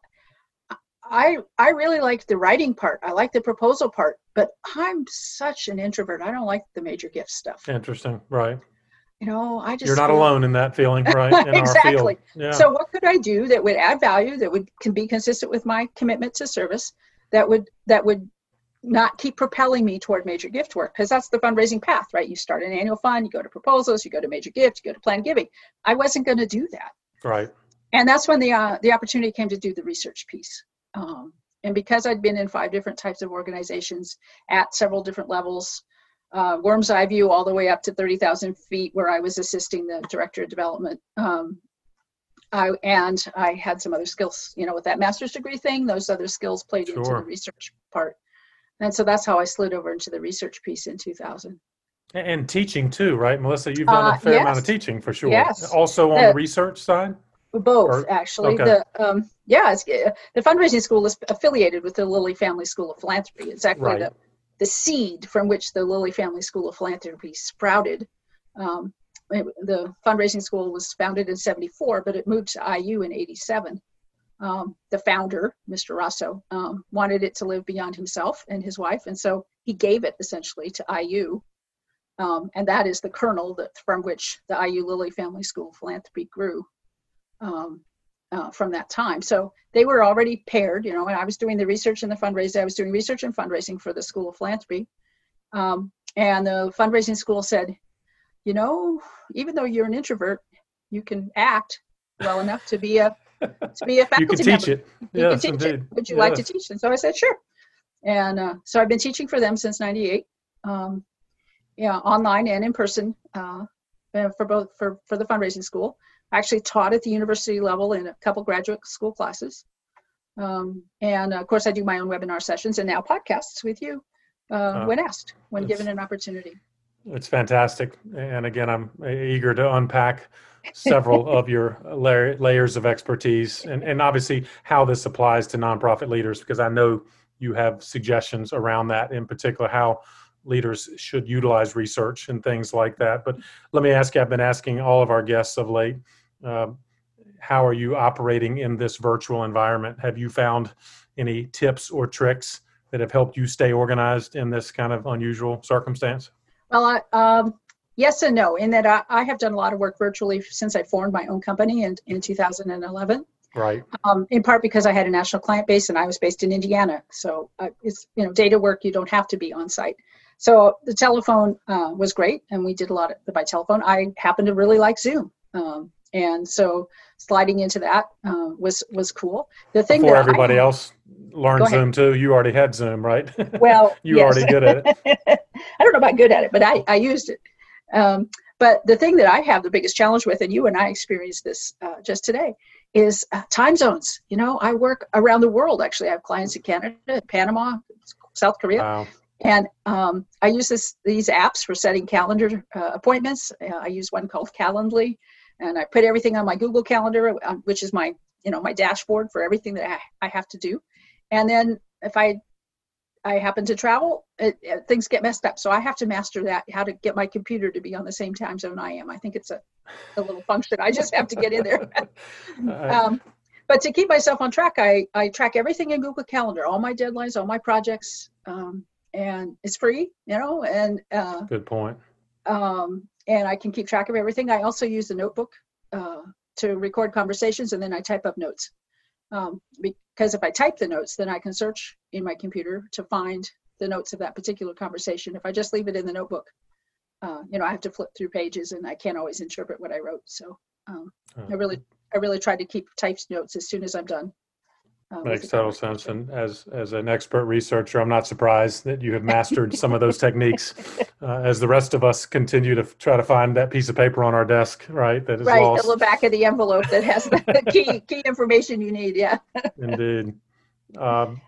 I 1.03 1.37
I 1.57 1.69
really 1.69 1.99
like 1.99 2.25
the 2.27 2.37
writing 2.37 2.73
part. 2.73 2.99
I 3.03 3.11
like 3.11 3.31
the 3.31 3.41
proposal 3.41 3.89
part, 3.89 4.17
but 4.33 4.49
I'm 4.75 5.05
such 5.09 5.67
an 5.67 5.79
introvert. 5.79 6.21
I 6.21 6.31
don't 6.31 6.45
like 6.45 6.63
the 6.75 6.81
major 6.81 7.09
gift 7.09 7.31
stuff. 7.31 7.67
Interesting, 7.67 8.21
right? 8.29 8.59
You 9.19 9.27
know, 9.27 9.59
I 9.59 9.75
just 9.75 9.87
you're 9.87 9.95
not 9.95 10.09
feel, 10.09 10.17
alone 10.17 10.43
in 10.43 10.51
that 10.53 10.75
feeling, 10.75 11.05
right? 11.05 11.47
In 11.47 11.55
exactly. 11.55 12.17
Yeah. 12.35 12.51
So, 12.51 12.71
what 12.71 12.91
could 12.91 13.05
I 13.05 13.17
do 13.17 13.47
that 13.47 13.63
would 13.63 13.75
add 13.75 13.99
value, 13.99 14.37
that 14.37 14.51
would 14.51 14.67
can 14.81 14.91
be 14.91 15.07
consistent 15.07 15.49
with 15.49 15.65
my 15.65 15.87
commitment 15.95 16.33
to 16.35 16.47
service, 16.47 16.91
that 17.31 17.47
would 17.47 17.69
that 17.87 18.03
would 18.03 18.29
not 18.83 19.17
keep 19.17 19.37
propelling 19.37 19.85
me 19.85 19.97
toward 19.97 20.25
major 20.25 20.49
gift 20.49 20.75
work 20.75 20.93
because 20.93 21.09
that's 21.09 21.29
the 21.29 21.39
fundraising 21.39 21.81
path, 21.81 22.07
right? 22.13 22.27
You 22.27 22.35
start 22.35 22.63
an 22.63 22.73
annual 22.73 22.97
fund, 22.97 23.25
you 23.25 23.31
go 23.31 23.41
to 23.41 23.49
proposals, 23.49 24.03
you 24.03 24.11
go 24.11 24.21
to 24.21 24.27
major 24.27 24.51
gift, 24.51 24.81
you 24.83 24.91
go 24.91 24.93
to 24.93 24.99
planned 24.99 25.23
giving. 25.23 25.47
I 25.85 25.95
wasn't 25.95 26.25
going 26.25 26.37
to 26.39 26.45
do 26.45 26.67
that, 26.71 26.91
right? 27.23 27.49
And 27.93 28.07
that's 28.07 28.27
when 28.27 28.39
the 28.39 28.51
uh, 28.51 28.77
the 28.81 28.91
opportunity 28.91 29.31
came 29.31 29.49
to 29.49 29.57
do 29.57 29.73
the 29.73 29.83
research 29.83 30.27
piece. 30.27 30.63
Um, 30.95 31.33
and 31.63 31.73
because 31.73 32.05
I'd 32.05 32.21
been 32.21 32.37
in 32.37 32.47
five 32.47 32.71
different 32.71 32.97
types 32.97 33.21
of 33.21 33.31
organizations 33.31 34.17
at 34.49 34.75
several 34.75 35.01
different 35.01 35.29
levels, 35.29 35.83
uh, 36.33 36.57
Worm's 36.61 36.89
Eye 36.89 37.05
View 37.05 37.29
all 37.31 37.45
the 37.45 37.53
way 37.53 37.69
up 37.69 37.81
to 37.83 37.93
30,000 37.93 38.55
feet, 38.69 38.91
where 38.93 39.09
I 39.09 39.19
was 39.19 39.37
assisting 39.37 39.87
the 39.87 40.03
director 40.09 40.43
of 40.43 40.49
development. 40.49 40.99
Um, 41.15 41.59
I, 42.51 42.71
and 42.83 43.23
I 43.35 43.53
had 43.53 43.81
some 43.81 43.93
other 43.93 44.05
skills, 44.05 44.53
you 44.55 44.65
know, 44.65 44.75
with 44.75 44.83
that 44.83 44.99
master's 44.99 45.31
degree 45.31 45.57
thing, 45.57 45.85
those 45.85 46.09
other 46.09 46.27
skills 46.27 46.63
played 46.63 46.87
sure. 46.87 46.97
into 46.97 47.09
the 47.09 47.23
research 47.23 47.73
part. 47.91 48.15
And 48.79 48.93
so 48.93 49.03
that's 49.03 49.25
how 49.25 49.39
I 49.39 49.43
slid 49.43 49.73
over 49.73 49.91
into 49.91 50.09
the 50.09 50.19
research 50.19 50.61
piece 50.63 50.87
in 50.87 50.97
2000. 50.97 51.59
And 52.13 52.47
teaching 52.47 52.89
too, 52.89 53.15
right, 53.15 53.41
Melissa? 53.41 53.71
You've 53.71 53.87
done 53.87 54.05
a 54.05 54.09
uh, 54.09 54.17
fair 54.17 54.33
uh, 54.33 54.35
yes. 54.35 54.41
amount 54.41 54.59
of 54.59 54.65
teaching 54.65 55.01
for 55.01 55.13
sure. 55.13 55.31
Yes. 55.31 55.71
Also 55.71 56.11
on 56.11 56.21
the 56.21 56.33
research 56.33 56.79
side. 56.79 57.15
Both, 57.53 57.89
or, 57.89 58.11
actually. 58.11 58.55
Okay. 58.55 58.63
The 58.63 59.03
um, 59.03 59.29
yeah, 59.45 59.71
it's, 59.71 59.87
uh, 59.87 60.11
the 60.33 60.41
fundraising 60.41 60.81
school 60.81 61.05
is 61.05 61.17
affiliated 61.29 61.83
with 61.83 61.95
the 61.95 62.05
Lilly 62.05 62.33
Family 62.33 62.65
School 62.65 62.91
of 62.91 62.99
Philanthropy. 62.99 63.51
It's 63.51 63.65
actually 63.65 63.85
right. 63.85 63.99
the 63.99 64.13
the 64.59 64.65
seed 64.65 65.27
from 65.29 65.47
which 65.47 65.73
the 65.73 65.83
Lilly 65.83 66.11
Family 66.11 66.41
School 66.41 66.69
of 66.69 66.75
Philanthropy 66.75 67.33
sprouted. 67.33 68.07
Um, 68.55 68.93
it, 69.29 69.45
the 69.61 69.93
fundraising 70.05 70.41
school 70.41 70.71
was 70.71 70.93
founded 70.93 71.29
in 71.29 71.35
74, 71.35 72.03
but 72.03 72.15
it 72.15 72.27
moved 72.27 72.49
to 72.49 72.79
IU 72.79 73.01
in 73.01 73.11
87. 73.11 73.81
Um, 74.39 74.75
the 74.91 74.99
founder, 74.99 75.55
Mr. 75.69 75.95
Rosso, 75.95 76.43
um, 76.51 76.83
wanted 76.91 77.23
it 77.23 77.35
to 77.35 77.45
live 77.45 77.65
beyond 77.65 77.95
himself 77.95 78.43
and 78.49 78.63
his 78.63 78.77
wife, 78.77 79.03
and 79.05 79.17
so 79.17 79.45
he 79.63 79.73
gave 79.73 80.03
it 80.03 80.15
essentially 80.19 80.69
to 80.71 80.85
IU. 81.01 81.41
Um, 82.19 82.49
and 82.55 82.67
that 82.67 82.85
is 82.85 82.99
the 82.99 83.09
kernel 83.09 83.55
that 83.55 83.71
from 83.85 84.01
which 84.03 84.39
the 84.47 84.59
IU 84.61 84.85
Lilly 84.85 85.09
Family 85.11 85.43
School 85.43 85.73
Philanthropy 85.73 86.25
grew 86.25 86.65
um, 87.41 87.81
uh, 88.31 88.51
from 88.51 88.71
that 88.71 88.89
time. 88.89 89.21
So 89.21 89.53
they 89.73 89.85
were 89.85 90.03
already 90.03 90.43
paired, 90.47 90.85
you 90.85 90.93
know, 90.93 91.07
and 91.07 91.17
I 91.17 91.25
was 91.25 91.37
doing 91.37 91.57
the 91.57 91.65
research 91.65 92.03
and 92.03 92.11
the 92.11 92.15
fundraising. 92.15 92.61
I 92.61 92.65
was 92.65 92.75
doing 92.75 92.91
research 92.91 93.23
and 93.23 93.35
fundraising 93.35 93.81
for 93.81 93.93
the 93.93 94.01
School 94.01 94.29
of 94.29 94.37
Philanthropy. 94.37 94.87
Um, 95.53 95.91
and 96.15 96.45
the 96.45 96.71
fundraising 96.77 97.17
school 97.17 97.41
said, 97.41 97.75
you 98.45 98.53
know, 98.53 99.01
even 99.33 99.55
though 99.55 99.65
you're 99.65 99.85
an 99.85 99.93
introvert, 99.93 100.39
you 100.91 101.01
can 101.01 101.31
act 101.35 101.79
well 102.19 102.39
enough 102.39 102.65
to 102.67 102.77
be 102.77 102.97
a 102.97 103.15
to 103.75 103.85
be 103.85 103.99
a 103.99 104.05
faculty 104.05 104.21
you 104.21 104.27
can 104.27 104.37
teach 104.59 104.67
member. 104.67 104.71
it. 104.71 104.87
You 105.13 105.21
yes, 105.21 105.31
can 105.31 105.39
teach 105.39 105.67
indeed. 105.67 105.85
it. 105.85 105.95
Would 105.95 106.09
you 106.09 106.15
yes. 106.15 106.19
like 106.19 106.33
to 106.35 106.43
teach? 106.43 106.69
And 106.69 106.79
so 106.79 106.91
I 106.91 106.95
said, 106.95 107.15
sure. 107.15 107.37
And 108.03 108.39
uh, 108.39 108.55
so 108.65 108.81
I've 108.81 108.89
been 108.89 108.99
teaching 108.99 109.27
for 109.27 109.39
them 109.39 109.55
since 109.55 109.79
'98, 109.79 110.25
um, 110.65 111.03
yeah, 111.77 111.97
online 111.97 112.47
and 112.47 112.65
in 112.65 112.73
person 112.73 113.15
uh, 113.33 113.65
for 114.11 114.45
both 114.45 114.69
for 114.77 114.99
for 115.05 115.17
the 115.17 115.25
fundraising 115.25 115.63
school. 115.63 115.97
I 116.31 116.37
actually 116.37 116.61
taught 116.61 116.93
at 116.93 117.03
the 117.03 117.11
university 117.11 117.59
level 117.59 117.93
in 117.93 118.07
a 118.07 118.15
couple 118.21 118.43
graduate 118.43 118.85
school 118.85 119.13
classes. 119.13 119.65
Um, 120.37 120.83
and 121.01 121.33
of 121.33 121.45
course, 121.47 121.67
I 121.67 121.71
do 121.71 121.83
my 121.83 121.99
own 121.99 122.07
webinar 122.07 122.41
sessions 122.41 122.79
and 122.79 122.87
now 122.87 123.01
podcasts 123.01 123.63
with 123.63 123.81
you 123.81 124.03
uh, 124.49 124.53
uh, 124.53 124.85
when 124.85 124.99
asked, 124.99 125.33
when 125.49 125.67
given 125.67 125.87
an 125.87 125.99
opportunity. 125.99 126.59
It's 127.07 127.27
fantastic. 127.27 127.97
And 128.15 128.45
again, 128.45 128.69
I'm 128.69 128.89
eager 129.05 129.53
to 129.53 129.75
unpack 129.75 130.29
several 130.73 131.27
of 131.37 131.49
your 131.49 131.79
layers 131.93 132.77
of 132.77 132.85
expertise 132.85 133.65
and, 133.65 133.83
and 133.83 134.01
obviously 134.01 134.45
how 134.63 134.85
this 134.85 135.05
applies 135.05 135.47
to 135.47 135.57
nonprofit 135.57 136.09
leaders, 136.09 136.39
because 136.39 136.59
I 136.59 136.69
know 136.69 137.03
you 137.39 137.53
have 137.53 137.83
suggestions 137.83 138.53
around 138.53 138.87
that, 138.87 139.11
in 139.11 139.27
particular, 139.27 139.69
how 139.69 139.99
leaders 140.45 140.89
should 140.97 141.27
utilize 141.27 141.75
research 141.75 142.29
and 142.29 142.43
things 142.43 142.73
like 142.73 142.97
that. 142.97 143.25
But 143.25 143.37
let 143.71 143.83
me 143.83 143.91
ask 143.91 144.15
you 144.15 144.21
I've 144.21 144.29
been 144.29 144.39
asking 144.39 144.79
all 144.79 145.01
of 145.01 145.09
our 145.09 145.23
guests 145.23 145.57
of 145.57 145.69
late 145.69 145.97
um, 146.43 146.77
how 147.39 147.65
are 147.65 147.73
you 147.73 147.95
operating 147.97 148.59
in 148.59 148.77
this 148.77 148.97
virtual 148.97 149.43
environment? 149.43 149.99
Have 149.99 150.17
you 150.17 150.29
found 150.29 150.73
any 151.17 151.47
tips 151.47 151.89
or 151.89 152.07
tricks 152.07 152.61
that 152.91 153.01
have 153.01 153.11
helped 153.11 153.35
you 153.35 153.47
stay 153.47 153.73
organized 153.73 154.35
in 154.37 154.49
this 154.49 154.71
kind 154.71 154.93
of 154.93 155.05
unusual 155.07 155.61
circumstance? 155.61 156.31
Well, 156.69 156.85
I, 156.85 157.01
um, 157.11 157.53
yes 157.95 158.21
and 158.23 158.35
no. 158.35 158.55
In 158.55 158.71
that 158.71 158.85
I, 158.85 159.03
I, 159.09 159.23
have 159.23 159.39
done 159.39 159.53
a 159.53 159.57
lot 159.57 159.73
of 159.73 159.79
work 159.79 159.97
virtually 159.97 160.41
since 160.41 160.75
I 160.75 160.83
formed 160.83 161.13
my 161.13 161.25
own 161.27 161.41
company 161.41 161.83
in, 161.83 161.95
in 162.07 162.21
2011. 162.21 163.25
Right. 163.55 163.83
Um, 164.03 164.25
in 164.31 164.41
part 164.41 164.61
because 164.61 164.85
I 164.85 164.91
had 164.91 165.05
a 165.05 165.11
national 165.11 165.41
client 165.41 165.67
base 165.67 165.89
and 165.89 165.97
I 165.97 166.05
was 166.05 166.17
based 166.17 166.41
in 166.41 166.51
Indiana. 166.51 167.03
So 167.11 167.49
uh, 167.59 167.69
it's 167.83 168.07
you 168.15 168.25
know 168.25 168.33
data 168.33 168.57
work. 168.57 168.83
You 168.83 168.91
don't 168.91 169.09
have 169.09 169.27
to 169.27 169.37
be 169.37 169.53
on 169.53 169.69
site. 169.69 169.95
So 170.37 170.77
the 170.85 170.93
telephone 170.93 171.57
uh, 171.67 171.91
was 171.95 172.13
great, 172.13 172.41
and 172.49 172.65
we 172.65 172.73
did 172.73 172.89
a 172.89 172.93
lot 172.93 173.11
of 173.11 173.33
by 173.33 173.43
telephone. 173.43 173.83
I 173.83 174.07
happen 174.17 174.45
to 174.45 174.53
really 174.53 174.79
like 174.79 174.97
Zoom. 174.97 175.31
Um, 175.53 175.91
and 176.13 176.47
so 176.47 176.89
sliding 177.17 177.59
into 177.59 177.79
that 177.79 178.05
uh, 178.23 178.49
was 178.57 178.83
was 178.91 179.11
cool. 179.11 179.49
The 179.73 179.83
thing 179.83 180.01
before 180.01 180.17
everybody 180.17 180.55
I, 180.55 180.63
else 180.63 180.93
learned 181.31 181.67
Zoom 181.67 181.91
too, 181.91 182.15
you 182.15 182.33
already 182.33 182.51
had 182.51 182.75
Zoom, 182.75 183.05
right? 183.05 183.29
Well, 183.59 183.95
you 184.03 184.17
yes. 184.17 184.23
already 184.23 184.51
good 184.51 184.63
at 184.63 184.97
it. 185.05 185.39
I 185.79 185.83
don't 185.83 185.93
know 185.93 185.99
about 185.99 186.17
good 186.17 186.31
at 186.31 186.43
it, 186.43 186.51
but 186.51 186.63
I 186.63 186.83
I 186.87 186.95
used 186.95 187.29
it. 187.29 187.39
Um, 187.93 188.29
but 188.59 188.81
the 188.85 188.95
thing 188.95 189.17
that 189.17 189.31
I 189.31 189.39
have 189.39 189.63
the 189.63 189.69
biggest 189.69 189.95
challenge 189.95 190.25
with, 190.25 190.41
and 190.41 190.53
you 190.53 190.67
and 190.67 190.77
I 190.77 190.87
experienced 190.87 191.43
this 191.43 191.73
uh, 191.81 192.01
just 192.05 192.23
today, 192.23 192.53
is 192.93 193.25
uh, 193.31 193.41
time 193.49 193.75
zones. 193.75 194.21
You 194.29 194.37
know, 194.37 194.57
I 194.59 194.73
work 194.73 195.07
around 195.13 195.41
the 195.41 195.49
world. 195.49 195.81
Actually, 195.81 196.09
I 196.09 196.13
have 196.13 196.23
clients 196.23 196.55
in 196.55 196.61
Canada, 196.61 197.21
Panama, 197.27 197.77
South 198.35 198.55
Korea. 198.59 198.81
Wow. 198.81 199.07
And 199.41 199.67
um, 199.85 200.25
I 200.41 200.47
use 200.47 200.69
this, 200.69 200.95
these 201.03 201.27
apps 201.27 201.65
for 201.65 201.75
setting 201.75 202.05
calendar 202.05 202.63
uh, 202.75 202.91
appointments. 202.93 203.51
Uh, 203.61 203.75
I 203.75 203.87
use 203.87 204.11
one 204.11 204.27
called 204.27 204.49
Calendly, 204.57 205.17
and 205.59 205.77
I 205.77 205.85
put 205.91 206.05
everything 206.05 206.37
on 206.37 206.45
my 206.45 206.55
Google 206.55 206.83
Calendar, 206.83 207.35
uh, 207.43 207.55
which 207.65 207.83
is 207.83 207.91
my 207.91 208.13
you 208.43 208.51
know 208.51 208.61
my 208.61 208.73
dashboard 208.73 209.29
for 209.31 209.43
everything 209.43 209.73
that 209.75 209.89
I, 209.89 210.25
I, 210.25 210.29
have 210.29 210.47
to 210.49 210.57
do. 210.57 210.81
And 211.31 211.49
then 211.49 211.79
if 212.01 212.17
I 212.17 212.35
I 213.25 213.35
happen 213.35 213.65
to 213.65 213.75
travel, 213.75 214.25
it, 214.37 214.57
it, 214.61 214.87
things 214.87 215.07
get 215.07 215.23
messed 215.23 215.45
up. 215.45 215.57
So 215.57 215.71
I 215.71 215.79
have 215.79 215.95
to 215.97 216.05
master 216.05 216.43
that 216.43 216.65
how 216.71 216.83
to 216.83 216.91
get 216.91 217.15
my 217.15 217.25
computer 217.25 217.71
to 217.71 217.79
be 217.79 217.95
on 217.95 218.03
the 218.03 218.11
same 218.11 218.33
time 218.33 218.59
zone 218.59 218.79
I 218.79 218.93
am. 218.93 219.09
I 219.09 219.17
think 219.17 219.35
it's 219.35 219.49
a, 219.49 219.61
a 220.17 220.21
little 220.21 220.41
function. 220.41 220.77
I 220.81 220.91
just 220.91 221.15
have 221.15 221.27
to 221.29 221.35
get 221.35 221.53
in 221.53 221.63
there. 221.63 221.89
um, 222.91 223.21
but 223.67 223.81
to 223.81 223.93
keep 223.93 224.09
myself 224.09 224.41
on 224.41 224.51
track, 224.51 224.73
I, 224.77 225.07
I 225.13 225.29
track 225.29 225.55
everything 225.55 225.91
in 225.91 226.01
Google 226.01 226.25
Calendar, 226.25 226.65
all 226.65 226.79
my 226.79 226.93
deadlines, 226.93 227.39
all 227.39 227.45
my 227.45 227.57
projects, 227.57 228.29
um, 228.45 228.83
and 229.13 229.55
it's 229.63 229.77
free, 229.77 230.11
you 230.25 230.37
know. 230.37 230.63
And 230.63 231.01
uh, 231.11 231.41
good 231.41 231.65
point. 231.65 231.97
Um, 232.45 233.07
and 233.27 233.47
I 233.47 233.55
can 233.55 233.71
keep 233.71 233.87
track 233.87 234.09
of 234.09 234.15
everything. 234.15 234.49
I 234.49 234.63
also 234.63 234.85
use 234.85 235.09
a 235.11 235.15
notebook 235.15 235.53
uh, 235.93 236.21
to 236.57 236.75
record 236.75 237.13
conversations 237.13 237.73
and 237.73 237.81
then 237.81 237.93
I 237.93 238.01
type 238.01 238.25
up 238.25 238.37
notes. 238.37 238.71
Um, 239.31 239.61
because 240.15 240.33
if 240.33 240.43
I 240.43 240.51
type 240.51 240.77
the 240.77 240.87
notes, 240.87 241.15
then 241.15 241.29
I 241.29 241.39
can 241.39 241.53
search 241.53 241.97
in 242.11 242.23
my 242.23 242.35
computer 242.35 242.87
to 242.91 243.03
find 243.03 243.49
the 243.79 243.87
notes 243.87 244.13
of 244.13 244.19
that 244.19 244.35
particular 244.35 244.73
conversation. 244.73 245.35
If 245.35 245.45
I 245.45 245.51
just 245.51 245.73
leave 245.73 245.87
it 245.87 245.95
in 245.95 246.05
the 246.05 246.13
notebook, 246.13 246.47
uh, 247.21 247.41
you 247.49 247.57
know, 247.57 247.65
I 247.65 247.71
have 247.71 247.81
to 247.81 247.91
flip 247.91 248.09
through 248.15 248.29
pages 248.29 248.71
and 248.73 248.85
I 248.85 248.95
can't 248.95 249.17
always 249.17 249.39
interpret 249.39 249.79
what 249.79 249.91
I 249.91 249.99
wrote. 249.99 250.21
So 250.25 250.57
um, 250.87 251.11
I 251.37 251.53
really, 251.53 251.81
I 252.13 252.17
really 252.17 252.39
try 252.39 252.55
to 252.55 252.65
keep 252.65 252.87
typed 252.97 253.27
notes 253.29 253.55
as 253.55 253.69
soon 253.69 253.83
as 253.83 253.95
I'm 253.95 254.05
done. 254.05 254.33
Uh, 255.11 255.21
Makes 255.21 255.47
total 255.47 255.71
sense. 255.71 256.07
And 256.07 256.29
as 256.31 256.65
as 256.71 256.93
an 256.93 257.07
expert 257.07 257.45
researcher, 257.45 257.99
I'm 257.99 258.09
not 258.09 258.25
surprised 258.25 258.83
that 258.85 259.01
you 259.01 259.13
have 259.13 259.23
mastered 259.23 259.75
some 259.75 259.93
of 259.93 259.99
those 259.99 260.17
techniques. 260.17 260.73
Uh, 261.23 261.39
as 261.45 261.57
the 261.57 261.67
rest 261.69 261.93
of 261.93 262.03
us 262.03 262.25
continue 262.25 262.75
to 262.75 262.83
try 262.83 263.15
to 263.15 263.23
find 263.23 263.55
that 263.55 263.69
piece 263.69 263.87
of 263.87 263.95
paper 263.95 264.25
on 264.25 264.33
our 264.33 264.43
desk, 264.43 264.85
right? 264.89 265.25
That 265.25 265.39
is 265.39 265.47
right, 265.47 265.61
lost. 265.61 265.87
the 265.87 265.95
back 265.95 266.21
of 266.23 266.33
the 266.33 266.43
envelope 266.43 266.89
that 266.89 267.01
has 267.05 267.23
the 267.23 267.63
key 267.71 268.01
key 268.01 268.21
information 268.25 268.81
you 268.81 268.91
need. 268.91 269.15
Yeah. 269.15 269.37
Indeed. 269.77 270.33
Um, 270.97 271.39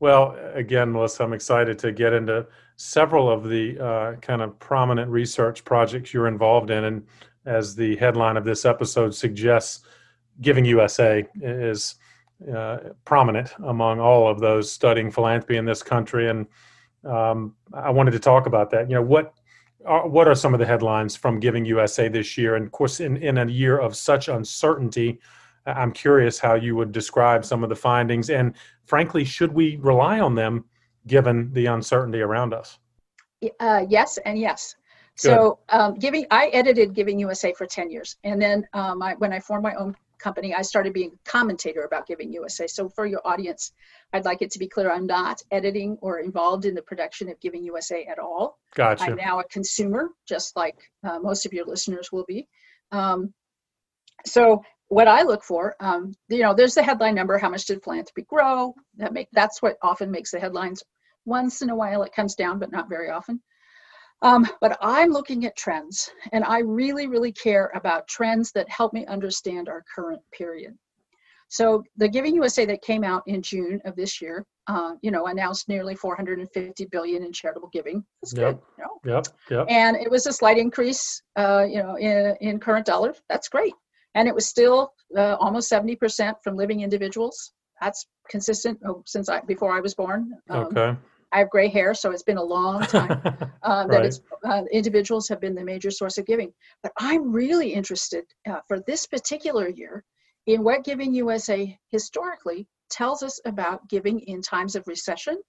well, 0.00 0.36
again, 0.52 0.92
Melissa, 0.92 1.24
I'm 1.24 1.32
excited 1.32 1.78
to 1.78 1.92
get 1.92 2.12
into 2.12 2.46
several 2.76 3.30
of 3.30 3.48
the 3.48 3.78
uh, 3.78 4.16
kind 4.16 4.42
of 4.42 4.58
prominent 4.58 5.10
research 5.10 5.64
projects 5.64 6.12
you're 6.12 6.28
involved 6.28 6.68
in, 6.68 6.84
and 6.84 7.06
as 7.46 7.74
the 7.74 7.96
headline 7.96 8.36
of 8.36 8.44
this 8.44 8.66
episode 8.66 9.14
suggests 9.14 9.86
Giving 10.40 10.64
USA 10.64 11.26
is 11.40 11.96
uh, 12.50 12.78
prominent 13.04 13.52
among 13.64 14.00
all 14.00 14.28
of 14.28 14.40
those 14.40 14.70
studying 14.70 15.10
philanthropy 15.10 15.56
in 15.56 15.64
this 15.64 15.82
country, 15.82 16.28
and 16.28 16.46
um, 17.04 17.54
I 17.72 17.90
wanted 17.90 18.12
to 18.12 18.18
talk 18.18 18.46
about 18.46 18.70
that. 18.70 18.88
You 18.88 18.96
know, 18.96 19.02
what 19.02 19.34
are, 19.84 20.08
what 20.08 20.28
are 20.28 20.34
some 20.34 20.54
of 20.54 20.60
the 20.60 20.66
headlines 20.66 21.16
from 21.16 21.40
Giving 21.40 21.64
USA 21.64 22.08
this 22.08 22.38
year? 22.38 22.56
And 22.56 22.66
of 22.66 22.72
course, 22.72 23.00
in, 23.00 23.16
in 23.16 23.38
a 23.38 23.46
year 23.46 23.78
of 23.78 23.96
such 23.96 24.28
uncertainty, 24.28 25.20
I'm 25.66 25.92
curious 25.92 26.38
how 26.38 26.54
you 26.54 26.74
would 26.76 26.92
describe 26.92 27.44
some 27.44 27.62
of 27.62 27.68
the 27.68 27.76
findings, 27.76 28.30
and 28.30 28.54
frankly, 28.84 29.24
should 29.24 29.52
we 29.52 29.76
rely 29.76 30.20
on 30.20 30.34
them 30.34 30.64
given 31.06 31.52
the 31.52 31.66
uncertainty 31.66 32.20
around 32.20 32.54
us? 32.54 32.78
Uh, 33.60 33.84
yes, 33.88 34.18
and 34.24 34.38
yes. 34.38 34.76
Good. 35.20 35.28
So, 35.28 35.58
um, 35.68 35.94
giving 35.94 36.26
I 36.30 36.46
edited 36.48 36.94
Giving 36.94 37.18
USA 37.18 37.52
for 37.52 37.66
ten 37.66 37.90
years, 37.90 38.16
and 38.24 38.40
then 38.40 38.66
um, 38.72 39.02
I, 39.02 39.14
when 39.14 39.32
I 39.32 39.40
formed 39.40 39.62
my 39.62 39.74
own 39.74 39.94
company, 40.22 40.54
I 40.54 40.62
started 40.62 40.92
being 40.92 41.12
a 41.12 41.30
commentator 41.30 41.82
about 41.82 42.06
Giving 42.06 42.32
USA. 42.32 42.66
So, 42.66 42.88
for 42.88 43.06
your 43.06 43.20
audience, 43.26 43.72
I'd 44.12 44.24
like 44.24 44.42
it 44.42 44.50
to 44.52 44.58
be 44.58 44.68
clear: 44.68 44.90
I'm 44.90 45.06
not 45.06 45.42
editing 45.50 45.98
or 46.00 46.20
involved 46.20 46.64
in 46.64 46.74
the 46.74 46.82
production 46.82 47.28
of 47.28 47.40
Giving 47.40 47.64
USA 47.64 48.04
at 48.06 48.18
all. 48.18 48.58
Gotcha. 48.74 49.04
I'm 49.04 49.16
now 49.16 49.40
a 49.40 49.44
consumer, 49.44 50.10
just 50.26 50.56
like 50.56 50.76
uh, 51.04 51.18
most 51.18 51.46
of 51.46 51.52
your 51.52 51.66
listeners 51.66 52.10
will 52.12 52.24
be. 52.26 52.48
Um, 52.92 53.32
so 54.24 54.62
what 54.88 55.08
I 55.08 55.22
look 55.22 55.42
for, 55.42 55.74
um, 55.80 56.12
you 56.28 56.42
know, 56.42 56.54
there's 56.54 56.74
the 56.74 56.82
headline 56.82 57.14
number. 57.14 57.38
How 57.38 57.48
much 57.48 57.64
did 57.64 57.82
philanthropy 57.82 58.26
grow? 58.28 58.74
That 58.96 59.12
make 59.12 59.28
that's 59.32 59.62
what 59.62 59.76
often 59.82 60.10
makes 60.10 60.30
the 60.30 60.40
headlines. 60.40 60.82
Once 61.24 61.62
in 61.62 61.70
a 61.70 61.76
while, 61.76 62.02
it 62.02 62.12
comes 62.14 62.34
down, 62.34 62.58
but 62.58 62.72
not 62.72 62.88
very 62.88 63.08
often. 63.08 63.40
Um, 64.22 64.46
but 64.60 64.78
I'm 64.80 65.10
looking 65.10 65.44
at 65.46 65.56
trends, 65.56 66.10
and 66.32 66.44
I 66.44 66.60
really, 66.60 67.06
really 67.06 67.32
care 67.32 67.70
about 67.74 68.08
trends 68.08 68.52
that 68.52 68.68
help 68.68 68.92
me 68.92 69.04
understand 69.06 69.68
our 69.68 69.84
current 69.94 70.22
period. 70.32 70.76
So 71.48 71.82
the 71.96 72.08
Giving 72.08 72.34
USA 72.36 72.64
that 72.66 72.82
came 72.82 73.04
out 73.04 73.22
in 73.26 73.42
June 73.42 73.80
of 73.84 73.94
this 73.94 74.22
year, 74.22 74.46
uh, 74.68 74.92
you 75.02 75.10
know, 75.10 75.26
announced 75.26 75.68
nearly 75.68 75.94
450 75.94 76.86
billion 76.86 77.24
in 77.24 77.32
charitable 77.32 77.68
giving. 77.72 78.02
That's 78.22 78.32
yep. 78.32 78.54
good. 78.54 78.60
You 78.78 78.84
know? 78.84 79.14
Yep. 79.16 79.26
Yep. 79.50 79.66
And 79.68 79.96
it 79.96 80.10
was 80.10 80.26
a 80.26 80.32
slight 80.32 80.56
increase, 80.56 81.20
uh, 81.36 81.66
you 81.68 81.82
know, 81.82 81.96
in 81.96 82.36
in 82.40 82.58
current 82.58 82.86
dollars. 82.86 83.20
That's 83.28 83.48
great 83.48 83.74
and 84.14 84.28
it 84.28 84.34
was 84.34 84.46
still 84.46 84.92
uh, 85.16 85.36
almost 85.40 85.70
70% 85.70 86.34
from 86.42 86.56
living 86.56 86.80
individuals. 86.80 87.52
That's 87.80 88.06
consistent 88.30 88.78
oh, 88.86 89.02
since 89.06 89.28
I 89.28 89.40
before 89.40 89.72
I 89.72 89.80
was 89.80 89.94
born. 89.94 90.32
Um, 90.48 90.66
okay. 90.66 90.96
I 91.32 91.38
have 91.38 91.50
gray 91.50 91.68
hair, 91.68 91.94
so 91.94 92.10
it's 92.10 92.22
been 92.22 92.36
a 92.36 92.42
long 92.42 92.82
time 92.86 93.20
uh, 93.62 93.86
that 93.86 94.04
it's, 94.04 94.20
uh, 94.44 94.62
individuals 94.72 95.28
have 95.28 95.40
been 95.40 95.54
the 95.54 95.64
major 95.64 95.90
source 95.90 96.18
of 96.18 96.26
giving. 96.26 96.52
But 96.82 96.92
I'm 96.98 97.32
really 97.32 97.72
interested 97.72 98.24
uh, 98.48 98.60
for 98.68 98.80
this 98.80 99.06
particular 99.06 99.68
year 99.68 100.04
in 100.46 100.64
what 100.64 100.84
Giving 100.84 101.14
USA 101.14 101.78
historically 101.90 102.66
tells 102.90 103.22
us 103.22 103.40
about 103.46 103.88
giving 103.88 104.20
in 104.20 104.42
times 104.42 104.76
of 104.76 104.86
recession, 104.86 105.40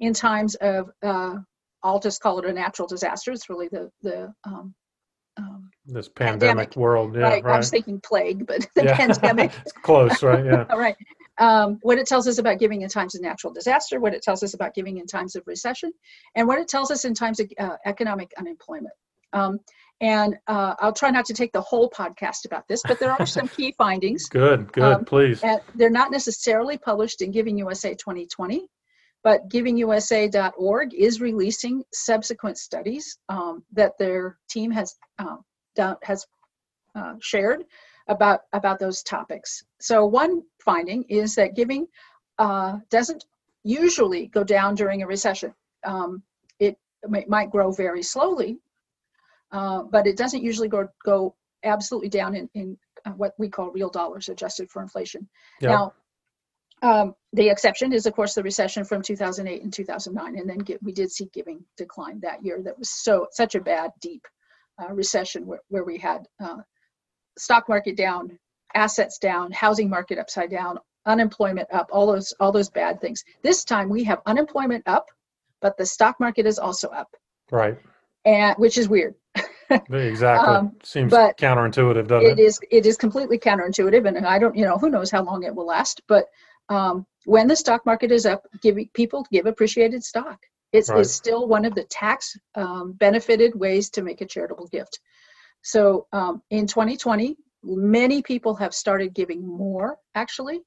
in 0.00 0.12
times 0.12 0.54
of 0.56 0.90
uh, 1.02 1.36
I'll 1.82 2.00
just 2.00 2.20
call 2.20 2.38
it 2.38 2.46
a 2.46 2.52
natural 2.52 2.88
disaster. 2.88 3.30
It's 3.32 3.48
really 3.48 3.68
the 3.68 3.90
the 4.02 4.32
um, 4.44 4.74
um, 5.38 5.70
this 5.84 6.08
pandemic, 6.08 6.40
pandemic, 6.40 6.76
world. 6.76 7.14
Yeah, 7.14 7.22
right. 7.22 7.44
right. 7.44 7.54
I 7.54 7.58
was 7.58 7.70
thinking 7.70 8.00
plague, 8.00 8.46
but 8.46 8.66
the 8.74 8.84
yeah. 8.84 8.96
pandemic. 8.96 9.52
it's 9.60 9.72
close, 9.72 10.22
right? 10.22 10.44
Yeah. 10.44 10.64
All 10.70 10.78
right. 10.78 10.96
Um, 11.38 11.78
what 11.82 11.98
it 11.98 12.06
tells 12.06 12.26
us 12.26 12.38
about 12.38 12.58
giving 12.58 12.82
in 12.82 12.88
times 12.88 13.14
of 13.14 13.20
natural 13.20 13.52
disaster, 13.52 14.00
what 14.00 14.14
it 14.14 14.22
tells 14.22 14.42
us 14.42 14.54
about 14.54 14.74
giving 14.74 14.98
in 14.98 15.06
times 15.06 15.36
of 15.36 15.42
recession, 15.46 15.92
and 16.34 16.48
what 16.48 16.58
it 16.58 16.68
tells 16.68 16.90
us 16.90 17.04
in 17.04 17.14
times 17.14 17.40
of 17.40 17.50
uh, 17.58 17.76
economic 17.84 18.32
unemployment. 18.38 18.94
Um, 19.32 19.60
and 20.00 20.36
uh, 20.46 20.74
I'll 20.78 20.92
try 20.92 21.10
not 21.10 21.24
to 21.26 21.34
take 21.34 21.52
the 21.52 21.60
whole 21.60 21.88
podcast 21.90 22.44
about 22.44 22.68
this, 22.68 22.82
but 22.86 22.98
there 22.98 23.12
are 23.12 23.26
some 23.26 23.48
key 23.48 23.72
findings. 23.78 24.28
Good, 24.28 24.72
good, 24.72 24.84
um, 24.84 25.04
please. 25.04 25.42
And 25.42 25.60
they're 25.74 25.90
not 25.90 26.10
necessarily 26.10 26.76
published 26.76 27.22
in 27.22 27.30
Giving 27.30 27.56
USA 27.58 27.94
2020, 27.94 28.66
but 29.24 29.48
givingusa.org 29.48 30.94
is 30.94 31.20
releasing 31.20 31.82
subsequent 31.94 32.58
studies 32.58 33.18
um, 33.28 33.64
that 33.72 33.92
their 33.98 34.38
team 34.50 34.70
has 34.70 34.94
um, 35.18 35.42
done, 35.74 35.96
has 36.02 36.26
uh, 36.94 37.14
shared 37.20 37.64
about 38.08 38.42
about 38.52 38.78
those 38.78 39.02
topics. 39.02 39.64
So 39.80 40.06
one 40.06 40.42
finding 40.64 41.04
is 41.04 41.34
that 41.34 41.56
giving 41.56 41.86
uh, 42.38 42.78
doesn't 42.90 43.24
usually 43.64 44.26
go 44.28 44.44
down 44.44 44.74
during 44.74 45.02
a 45.02 45.06
recession. 45.06 45.52
Um, 45.84 46.22
it, 46.58 46.78
it, 47.02 47.28
might 47.28 47.50
grow 47.50 47.72
very 47.72 48.02
slowly, 48.02 48.58
uh, 49.52 49.82
but 49.82 50.06
it 50.06 50.16
doesn't 50.16 50.42
usually 50.42 50.68
go 50.68 50.88
go 51.04 51.34
absolutely 51.64 52.08
down 52.08 52.34
in, 52.34 52.48
in 52.54 52.78
uh, 53.04 53.10
what 53.10 53.34
we 53.38 53.48
call 53.48 53.70
real 53.70 53.90
dollars 53.90 54.28
adjusted 54.28 54.70
for 54.70 54.82
inflation. 54.82 55.28
Now, 55.60 55.92
um, 56.82 57.14
the 57.32 57.48
exception 57.48 57.92
is, 57.92 58.06
of 58.06 58.14
course, 58.14 58.34
the 58.34 58.42
recession 58.42 58.84
from 58.84 59.02
2008 59.02 59.62
and 59.62 59.72
2009, 59.72 60.38
and 60.38 60.48
then 60.48 60.58
get, 60.58 60.82
we 60.82 60.92
did 60.92 61.10
see 61.10 61.28
giving 61.32 61.64
decline 61.76 62.20
that 62.20 62.44
year. 62.44 62.60
That 62.62 62.78
was 62.78 62.90
so 62.90 63.26
such 63.32 63.54
a 63.54 63.60
bad, 63.60 63.92
deep 64.00 64.26
uh, 64.80 64.92
recession 64.92 65.46
where, 65.46 65.62
where 65.68 65.84
we 65.84 65.98
had 65.98 66.26
uh, 66.38 66.58
stock 67.38 67.68
market 67.68 67.96
down, 67.96 68.38
assets 68.74 69.18
down, 69.18 69.52
housing 69.52 69.88
market 69.88 70.18
upside 70.18 70.50
down, 70.50 70.78
unemployment 71.04 71.68
up, 71.72 71.88
all 71.92 72.06
those 72.06 72.34
all 72.40 72.52
those 72.52 72.68
bad 72.68 73.00
things. 73.00 73.24
This 73.42 73.64
time 73.64 73.88
we 73.88 74.04
have 74.04 74.20
unemployment 74.26 74.84
up, 74.86 75.06
but 75.60 75.76
the 75.76 75.86
stock 75.86 76.20
market 76.20 76.46
is 76.46 76.58
also 76.58 76.88
up. 76.88 77.14
Right. 77.50 77.78
And 78.24 78.56
which 78.58 78.76
is 78.76 78.88
weird. 78.88 79.14
exactly. 79.70 80.54
Um, 80.54 80.76
Seems 80.82 81.10
but 81.10 81.38
counterintuitive, 81.38 82.08
doesn't 82.08 82.30
it? 82.30 82.38
It 82.38 82.42
is. 82.42 82.60
It 82.70 82.86
is 82.86 82.96
completely 82.96 83.38
counterintuitive, 83.38 84.06
and 84.06 84.26
I 84.26 84.38
don't. 84.38 84.56
You 84.56 84.64
know, 84.64 84.78
who 84.78 84.90
knows 84.90 85.10
how 85.10 85.22
long 85.22 85.44
it 85.44 85.54
will 85.54 85.66
last? 85.66 86.02
But 86.08 86.26
um, 86.68 87.06
when 87.24 87.48
the 87.48 87.56
stock 87.56 87.86
market 87.86 88.12
is 88.12 88.26
up, 88.26 88.46
give 88.62 88.76
people 88.94 89.26
give 89.30 89.46
appreciated 89.46 90.04
stock. 90.04 90.38
It's, 90.72 90.90
right. 90.90 91.00
it's 91.00 91.12
still 91.12 91.46
one 91.46 91.64
of 91.64 91.74
the 91.74 91.84
tax 91.84 92.36
um, 92.54 92.92
benefited 92.92 93.54
ways 93.54 93.90
to 93.90 94.02
make 94.02 94.20
a 94.20 94.26
charitable 94.26 94.66
gift. 94.66 94.98
So 95.66 96.06
um, 96.12 96.42
in 96.50 96.68
2020, 96.68 97.36
many 97.64 98.22
people 98.22 98.54
have 98.54 98.72
started 98.72 99.12
giving 99.14 99.44
more 99.44 99.98
actually 100.14 100.60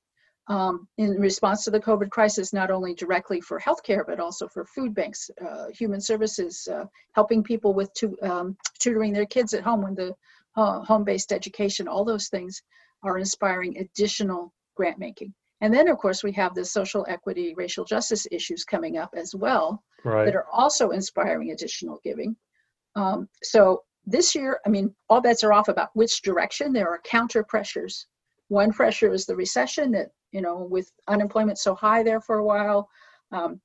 um, 0.47 0.89
in 0.97 1.11
response 1.11 1.63
to 1.63 1.71
the 1.71 1.79
COVID 1.79 2.09
crisis, 2.09 2.51
not 2.51 2.69
only 2.69 2.95
directly 2.95 3.39
for 3.39 3.61
healthcare, 3.61 4.05
but 4.05 4.19
also 4.19 4.49
for 4.49 4.65
food 4.65 4.93
banks, 4.93 5.31
uh, 5.39 5.67
human 5.69 6.01
services, 6.01 6.67
uh, 6.67 6.83
helping 7.13 7.43
people 7.43 7.73
with 7.73 7.93
tu- 7.93 8.17
um, 8.23 8.57
tutoring 8.77 9.13
their 9.13 9.25
kids 9.25 9.53
at 9.53 9.63
home 9.63 9.83
when 9.83 9.95
the 9.95 10.13
uh, 10.57 10.81
home 10.81 11.05
based 11.05 11.31
education, 11.31 11.87
all 11.87 12.03
those 12.03 12.27
things 12.27 12.61
are 13.01 13.17
inspiring 13.19 13.77
additional 13.77 14.53
grant 14.75 14.99
making. 14.99 15.33
And 15.61 15.73
then, 15.73 15.87
of 15.87 15.97
course, 15.97 16.25
we 16.25 16.33
have 16.33 16.55
the 16.55 16.65
social 16.65 17.05
equity, 17.07 17.53
racial 17.55 17.85
justice 17.85 18.27
issues 18.31 18.65
coming 18.65 18.97
up 18.97 19.13
as 19.15 19.33
well 19.33 19.81
right. 20.03 20.25
that 20.25 20.35
are 20.35 20.47
also 20.51 20.89
inspiring 20.89 21.51
additional 21.51 22.01
giving. 22.03 22.35
Um, 22.95 23.29
so 23.43 23.83
this 24.09 24.33
year, 24.33 24.59
I 24.65 24.69
mean, 24.69 24.93
all 25.09 25.21
bets 25.21 25.43
are 25.43 25.53
off 25.53 25.67
about 25.67 25.89
which 25.93 26.21
direction. 26.21 26.73
There 26.73 26.89
are 26.89 26.99
counter 27.03 27.43
pressures. 27.43 28.07
One 28.47 28.73
pressure 28.73 29.13
is 29.13 29.25
the 29.25 29.35
recession 29.35 29.91
that, 29.91 30.09
you 30.31 30.41
know, 30.41 30.67
with 30.69 30.91
unemployment 31.07 31.59
so 31.59 31.75
high 31.75 32.01
there 32.03 32.19
for 32.19 32.39
a 32.39 32.45
while, 32.45 32.89
um, 33.31 33.61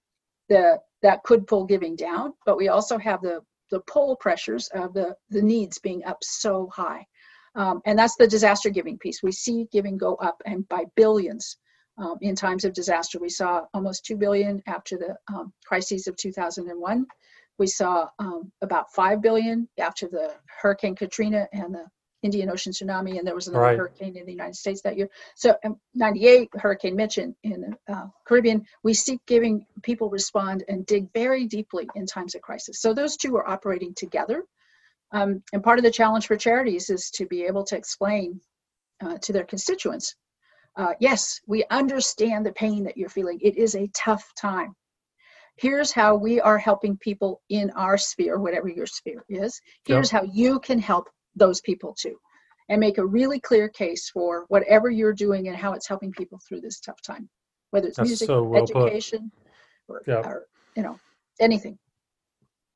the 0.48 0.78
that 1.02 1.22
could 1.24 1.46
pull 1.46 1.64
giving 1.64 1.96
down. 1.96 2.34
But 2.44 2.56
we 2.56 2.68
also 2.68 2.98
have 2.98 3.22
the 3.22 3.40
the 3.70 3.80
pull 3.80 4.16
pressures 4.16 4.68
of 4.74 4.92
the 4.92 5.16
the 5.30 5.42
needs 5.42 5.78
being 5.78 6.04
up 6.04 6.18
so 6.22 6.68
high. 6.72 7.06
Um, 7.54 7.80
and 7.86 7.98
that's 7.98 8.16
the 8.16 8.26
disaster 8.26 8.68
giving 8.68 8.98
piece. 8.98 9.22
We 9.22 9.32
see 9.32 9.68
giving 9.72 9.96
go 9.96 10.16
up 10.16 10.42
and 10.44 10.68
by 10.68 10.84
billions 10.96 11.56
um, 11.98 12.16
in 12.20 12.34
times 12.34 12.64
of 12.64 12.74
disaster. 12.74 13.18
We 13.18 13.28
saw 13.28 13.64
almost 13.72 14.04
2 14.04 14.16
billion 14.16 14.62
after 14.66 14.98
the 14.98 15.16
um, 15.32 15.52
crises 15.64 16.06
of 16.06 16.16
2001. 16.16 17.06
We 17.58 17.66
saw 17.66 18.08
um, 18.18 18.50
about 18.62 18.92
5 18.92 19.22
billion 19.22 19.68
after 19.78 20.08
the 20.08 20.34
Hurricane 20.60 20.96
Katrina 20.96 21.48
and 21.52 21.74
the 21.74 21.86
Indian 22.22 22.50
Ocean 22.50 22.72
tsunami, 22.72 23.18
and 23.18 23.26
there 23.26 23.34
was 23.34 23.48
another 23.48 23.64
right. 23.64 23.78
hurricane 23.78 24.16
in 24.16 24.24
the 24.24 24.32
United 24.32 24.56
States 24.56 24.80
that 24.82 24.96
year. 24.96 25.10
So, 25.36 25.54
um, 25.64 25.78
98, 25.94 26.48
Hurricane 26.54 26.96
Mitch 26.96 27.18
in, 27.18 27.36
in 27.42 27.60
the 27.60 27.94
uh, 27.94 28.06
Caribbean, 28.26 28.64
we 28.82 28.94
seek 28.94 29.20
giving 29.26 29.66
people 29.82 30.08
respond 30.08 30.64
and 30.68 30.86
dig 30.86 31.12
very 31.12 31.46
deeply 31.46 31.86
in 31.94 32.06
times 32.06 32.34
of 32.34 32.40
crisis. 32.40 32.80
So, 32.80 32.94
those 32.94 33.16
two 33.18 33.36
are 33.36 33.46
operating 33.46 33.94
together. 33.94 34.44
Um, 35.12 35.42
and 35.52 35.62
part 35.62 35.78
of 35.78 35.84
the 35.84 35.90
challenge 35.90 36.26
for 36.26 36.36
charities 36.36 36.88
is 36.88 37.10
to 37.10 37.26
be 37.26 37.44
able 37.44 37.62
to 37.64 37.76
explain 37.76 38.40
uh, 39.02 39.18
to 39.18 39.32
their 39.32 39.44
constituents 39.44 40.16
uh, 40.76 40.94
yes, 40.98 41.40
we 41.46 41.64
understand 41.70 42.44
the 42.44 42.52
pain 42.52 42.84
that 42.84 42.96
you're 42.96 43.08
feeling. 43.08 43.38
It 43.40 43.56
is 43.56 43.74
a 43.74 43.88
tough 43.94 44.32
time. 44.36 44.74
Here's 45.56 45.92
how 45.92 46.16
we 46.16 46.40
are 46.40 46.58
helping 46.58 46.96
people 46.96 47.40
in 47.48 47.70
our 47.70 47.96
sphere, 47.96 48.38
whatever 48.38 48.68
your 48.68 48.86
sphere 48.86 49.24
is. 49.28 49.60
Here's 49.86 50.12
yep. 50.12 50.22
how 50.22 50.28
you 50.32 50.58
can 50.60 50.78
help 50.78 51.08
those 51.36 51.60
people 51.60 51.94
too. 51.98 52.16
And 52.68 52.80
make 52.80 52.98
a 52.98 53.06
really 53.06 53.40
clear 53.40 53.68
case 53.68 54.08
for 54.08 54.46
whatever 54.48 54.90
you're 54.90 55.12
doing 55.12 55.48
and 55.48 55.56
how 55.56 55.74
it's 55.74 55.86
helping 55.86 56.12
people 56.12 56.40
through 56.48 56.62
this 56.62 56.80
tough 56.80 57.00
time, 57.02 57.28
whether 57.70 57.88
it's 57.88 57.98
That's 57.98 58.08
music, 58.08 58.26
so 58.26 58.42
well 58.42 58.62
education, 58.62 59.30
or, 59.86 60.02
yep. 60.06 60.24
or, 60.24 60.46
you 60.74 60.82
know, 60.82 60.98
anything. 61.40 61.78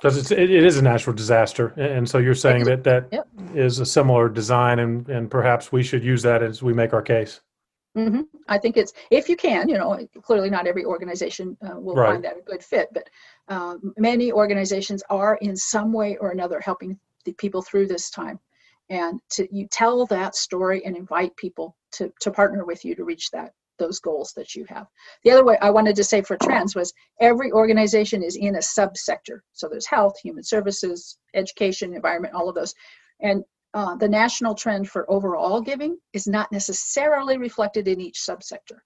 Because 0.00 0.30
it, 0.30 0.38
it 0.38 0.50
is 0.50 0.76
a 0.76 0.82
natural 0.82 1.16
disaster, 1.16 1.68
and 1.76 2.08
so 2.08 2.18
you're 2.18 2.34
saying 2.34 2.64
that 2.64 2.84
that 2.84 3.08
yep. 3.10 3.26
is 3.52 3.80
a 3.80 3.86
similar 3.86 4.28
design, 4.28 4.78
and 4.78 5.08
and 5.08 5.28
perhaps 5.28 5.72
we 5.72 5.82
should 5.82 6.04
use 6.04 6.22
that 6.22 6.40
as 6.40 6.62
we 6.62 6.72
make 6.72 6.92
our 6.92 7.02
case. 7.02 7.40
Mm-hmm. 7.96 8.22
I 8.48 8.58
think 8.58 8.76
it's 8.76 8.92
if 9.10 9.28
you 9.28 9.36
can, 9.36 9.68
you 9.68 9.76
know, 9.76 9.98
clearly 10.22 10.50
not 10.50 10.66
every 10.66 10.84
organization 10.84 11.56
uh, 11.66 11.78
will 11.78 11.94
right. 11.94 12.12
find 12.12 12.24
that 12.24 12.36
a 12.36 12.42
good 12.42 12.62
fit, 12.62 12.88
but 12.92 13.08
um, 13.48 13.92
many 13.96 14.30
organizations 14.30 15.02
are 15.10 15.36
in 15.40 15.56
some 15.56 15.92
way 15.92 16.16
or 16.18 16.30
another 16.30 16.60
helping 16.60 16.98
the 17.24 17.32
people 17.32 17.62
through 17.62 17.86
this 17.86 18.10
time, 18.10 18.38
and 18.90 19.20
to 19.30 19.48
you 19.50 19.66
tell 19.70 20.06
that 20.06 20.36
story 20.36 20.84
and 20.84 20.96
invite 20.96 21.34
people 21.36 21.76
to 21.92 22.12
to 22.20 22.30
partner 22.30 22.64
with 22.64 22.84
you 22.84 22.94
to 22.94 23.04
reach 23.04 23.30
that 23.30 23.52
those 23.78 24.00
goals 24.00 24.32
that 24.34 24.54
you 24.54 24.64
have. 24.68 24.86
The 25.24 25.30
other 25.30 25.44
way 25.44 25.56
I 25.62 25.70
wanted 25.70 25.96
to 25.96 26.04
say 26.04 26.20
for 26.20 26.36
trans 26.36 26.74
was 26.74 26.92
every 27.20 27.52
organization 27.52 28.22
is 28.22 28.36
in 28.36 28.56
a 28.56 28.58
subsector. 28.58 29.40
So 29.52 29.68
there's 29.68 29.86
health, 29.86 30.18
human 30.20 30.42
services, 30.42 31.18
education, 31.34 31.94
environment, 31.94 32.34
all 32.34 32.48
of 32.48 32.54
those. 32.54 32.74
And 33.20 33.44
uh, 33.74 33.96
the 33.96 34.08
national 34.08 34.54
trend 34.54 34.88
for 34.88 35.10
overall 35.10 35.60
giving 35.60 35.98
is 36.12 36.26
not 36.26 36.50
necessarily 36.52 37.36
reflected 37.36 37.86
in 37.88 38.00
each 38.00 38.18
subsector. 38.18 38.78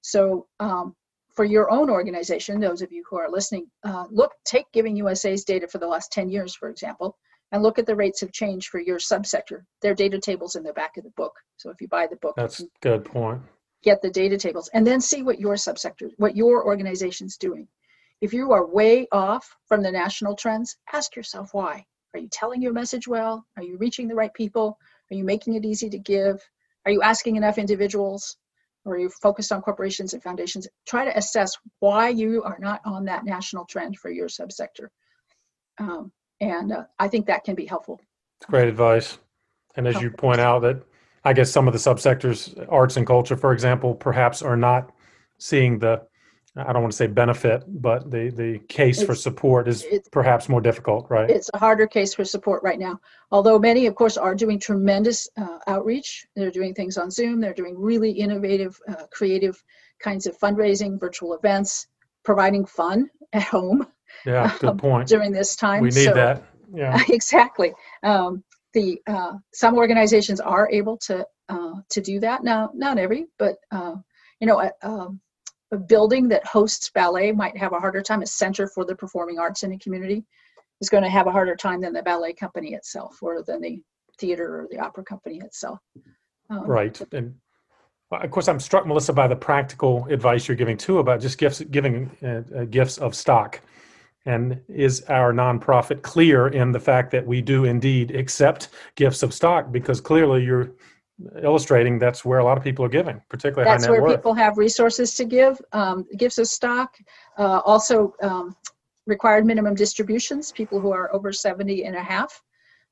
So 0.00 0.46
um, 0.60 0.94
for 1.34 1.44
your 1.44 1.70
own 1.70 1.88
organization, 1.88 2.60
those 2.60 2.82
of 2.82 2.92
you 2.92 3.04
who 3.08 3.16
are 3.16 3.30
listening, 3.30 3.66
uh, 3.84 4.06
look, 4.10 4.32
take 4.44 4.66
Giving 4.72 4.96
USA's 4.96 5.44
data 5.44 5.68
for 5.68 5.78
the 5.78 5.86
last 5.86 6.12
10 6.12 6.28
years, 6.28 6.54
for 6.54 6.68
example, 6.68 7.16
and 7.52 7.62
look 7.62 7.78
at 7.78 7.86
the 7.86 7.94
rates 7.94 8.22
of 8.22 8.32
change 8.32 8.68
for 8.68 8.80
your 8.80 8.98
subsector. 8.98 9.62
Their 9.80 9.94
data 9.94 10.18
tables 10.18 10.56
in 10.56 10.62
the 10.64 10.72
back 10.72 10.96
of 10.96 11.04
the 11.04 11.10
book. 11.10 11.34
So 11.56 11.70
if 11.70 11.80
you 11.80 11.88
buy 11.88 12.08
the 12.08 12.16
book, 12.16 12.34
that's 12.36 12.60
a 12.60 12.66
good 12.80 13.04
point 13.04 13.42
get 13.82 14.00
the 14.00 14.10
data 14.10 14.38
tables 14.38 14.70
and 14.72 14.86
then 14.86 15.00
see 15.00 15.22
what 15.22 15.40
your 15.40 15.54
subsector, 15.54 16.10
what 16.16 16.36
your 16.36 16.64
organization's 16.64 17.36
doing. 17.36 17.68
If 18.20 18.32
you 18.32 18.52
are 18.52 18.66
way 18.66 19.08
off 19.10 19.56
from 19.66 19.82
the 19.82 19.90
national 19.90 20.36
trends, 20.36 20.76
ask 20.92 21.16
yourself 21.16 21.50
why. 21.52 21.84
Are 22.14 22.20
you 22.20 22.28
telling 22.30 22.60
your 22.60 22.72
message 22.72 23.08
well? 23.08 23.46
Are 23.56 23.62
you 23.62 23.78
reaching 23.78 24.08
the 24.08 24.14
right 24.14 24.32
people? 24.34 24.78
Are 25.10 25.14
you 25.14 25.24
making 25.24 25.54
it 25.54 25.64
easy 25.64 25.88
to 25.90 25.98
give? 25.98 26.40
Are 26.84 26.92
you 26.92 27.02
asking 27.02 27.36
enough 27.36 27.58
individuals? 27.58 28.36
Or 28.84 28.94
are 28.94 28.98
you 28.98 29.08
focused 29.08 29.52
on 29.52 29.62
corporations 29.62 30.12
and 30.12 30.22
foundations? 30.22 30.66
Try 30.86 31.04
to 31.04 31.16
assess 31.16 31.56
why 31.78 32.08
you 32.08 32.42
are 32.42 32.58
not 32.58 32.80
on 32.84 33.04
that 33.06 33.24
national 33.24 33.64
trend 33.64 33.98
for 33.98 34.10
your 34.10 34.28
subsector. 34.28 34.88
Um, 35.78 36.12
and 36.40 36.72
uh, 36.72 36.84
I 36.98 37.08
think 37.08 37.26
that 37.26 37.44
can 37.44 37.54
be 37.54 37.66
helpful. 37.66 38.00
It's 38.40 38.50
great 38.50 38.68
advice. 38.68 39.18
And 39.76 39.86
as 39.86 40.02
you 40.02 40.10
point 40.10 40.40
out, 40.40 40.62
that 40.62 40.82
I 41.24 41.32
guess 41.32 41.50
some 41.50 41.68
of 41.68 41.72
the 41.72 41.78
subsectors, 41.78 42.66
arts 42.68 42.96
and 42.96 43.06
culture, 43.06 43.36
for 43.36 43.52
example, 43.52 43.94
perhaps 43.94 44.42
are 44.42 44.56
not 44.56 44.92
seeing 45.38 45.78
the 45.78 46.02
I 46.54 46.72
don't 46.72 46.82
want 46.82 46.92
to 46.92 46.96
say 46.96 47.06
benefit, 47.06 47.64
but 47.66 48.10
the 48.10 48.28
the 48.30 48.58
case 48.68 48.98
it's, 48.98 49.06
for 49.06 49.14
support 49.14 49.68
is 49.68 49.86
perhaps 50.10 50.50
more 50.50 50.60
difficult, 50.60 51.06
right? 51.08 51.30
It's 51.30 51.48
a 51.54 51.58
harder 51.58 51.86
case 51.86 52.12
for 52.12 52.26
support 52.26 52.62
right 52.62 52.78
now. 52.78 53.00
Although 53.30 53.58
many, 53.58 53.86
of 53.86 53.94
course, 53.94 54.18
are 54.18 54.34
doing 54.34 54.58
tremendous 54.58 55.28
uh, 55.38 55.58
outreach. 55.66 56.26
They're 56.36 56.50
doing 56.50 56.74
things 56.74 56.98
on 56.98 57.10
Zoom. 57.10 57.40
They're 57.40 57.54
doing 57.54 57.78
really 57.78 58.10
innovative, 58.10 58.78
uh, 58.86 59.06
creative 59.10 59.62
kinds 60.02 60.26
of 60.26 60.38
fundraising, 60.38 61.00
virtual 61.00 61.32
events, 61.32 61.86
providing 62.22 62.66
fun 62.66 63.08
at 63.32 63.44
home. 63.44 63.86
Yeah, 64.26 64.54
good 64.60 64.70
um, 64.70 64.76
point. 64.76 65.08
during 65.08 65.32
this 65.32 65.56
time, 65.56 65.80
we 65.80 65.88
need 65.88 66.04
so, 66.04 66.14
that. 66.14 66.44
Yeah, 66.74 67.02
exactly. 67.08 67.72
Um, 68.02 68.44
the 68.74 69.00
uh, 69.06 69.34
some 69.54 69.78
organizations 69.78 70.38
are 70.38 70.70
able 70.70 70.98
to 70.98 71.26
uh, 71.48 71.76
to 71.88 72.00
do 72.02 72.20
that. 72.20 72.44
Now, 72.44 72.70
not 72.74 72.98
every, 72.98 73.28
but 73.38 73.56
uh, 73.70 73.94
you 74.38 74.46
know, 74.46 74.70
um, 74.82 75.18
a, 75.72 75.76
building 75.76 76.28
that 76.28 76.46
hosts 76.46 76.90
ballet 76.90 77.32
might 77.32 77.56
have 77.56 77.72
a 77.72 77.80
harder 77.80 78.02
time. 78.02 78.22
A 78.22 78.26
center 78.26 78.66
for 78.66 78.84
the 78.84 78.94
performing 78.94 79.38
arts 79.38 79.62
in 79.62 79.72
a 79.72 79.78
community 79.78 80.24
is 80.80 80.88
going 80.88 81.02
to 81.02 81.10
have 81.10 81.26
a 81.26 81.32
harder 81.32 81.56
time 81.56 81.80
than 81.80 81.92
the 81.92 82.02
ballet 82.02 82.32
company 82.32 82.74
itself, 82.74 83.18
or 83.22 83.42
than 83.42 83.60
the 83.60 83.80
theater 84.18 84.60
or 84.60 84.68
the 84.70 84.78
opera 84.78 85.04
company 85.04 85.38
itself. 85.38 85.78
Um, 86.50 86.64
right, 86.66 87.00
and 87.12 87.34
of 88.10 88.30
course, 88.30 88.48
I'm 88.48 88.60
struck, 88.60 88.86
Melissa, 88.86 89.12
by 89.12 89.26
the 89.26 89.36
practical 89.36 90.06
advice 90.10 90.46
you're 90.46 90.56
giving 90.56 90.76
too 90.76 90.98
about 90.98 91.20
just 91.20 91.38
gifts, 91.38 91.60
giving 91.60 92.10
uh, 92.22 92.42
uh, 92.54 92.64
gifts 92.64 92.98
of 92.98 93.14
stock. 93.14 93.60
And 94.26 94.60
is 94.68 95.02
our 95.08 95.32
nonprofit 95.32 96.02
clear 96.02 96.48
in 96.48 96.70
the 96.70 96.78
fact 96.78 97.10
that 97.10 97.26
we 97.26 97.40
do 97.40 97.64
indeed 97.64 98.14
accept 98.14 98.68
gifts 98.94 99.22
of 99.22 99.34
stock? 99.34 99.72
Because 99.72 100.00
clearly 100.00 100.44
you're 100.44 100.72
illustrating 101.42 101.98
that's 101.98 102.24
where 102.24 102.38
a 102.38 102.44
lot 102.44 102.58
of 102.58 102.64
people 102.64 102.84
are 102.84 102.88
giving, 102.88 103.20
particularly 103.28 103.70
that's 103.70 103.88
where 103.88 104.02
worth. 104.02 104.16
people 104.16 104.34
have 104.34 104.58
resources 104.58 105.14
to 105.14 105.24
give. 105.24 105.60
Um, 105.72 106.06
gifts 106.16 106.38
of 106.38 106.48
stock, 106.48 106.96
uh, 107.38 107.60
also 107.64 108.14
um, 108.22 108.56
required 109.06 109.44
minimum 109.44 109.74
distributions. 109.74 110.52
People 110.52 110.80
who 110.80 110.92
are 110.92 111.14
over 111.14 111.32
70 111.32 111.84
and 111.84 111.96
a 111.96 112.02
half 112.02 112.42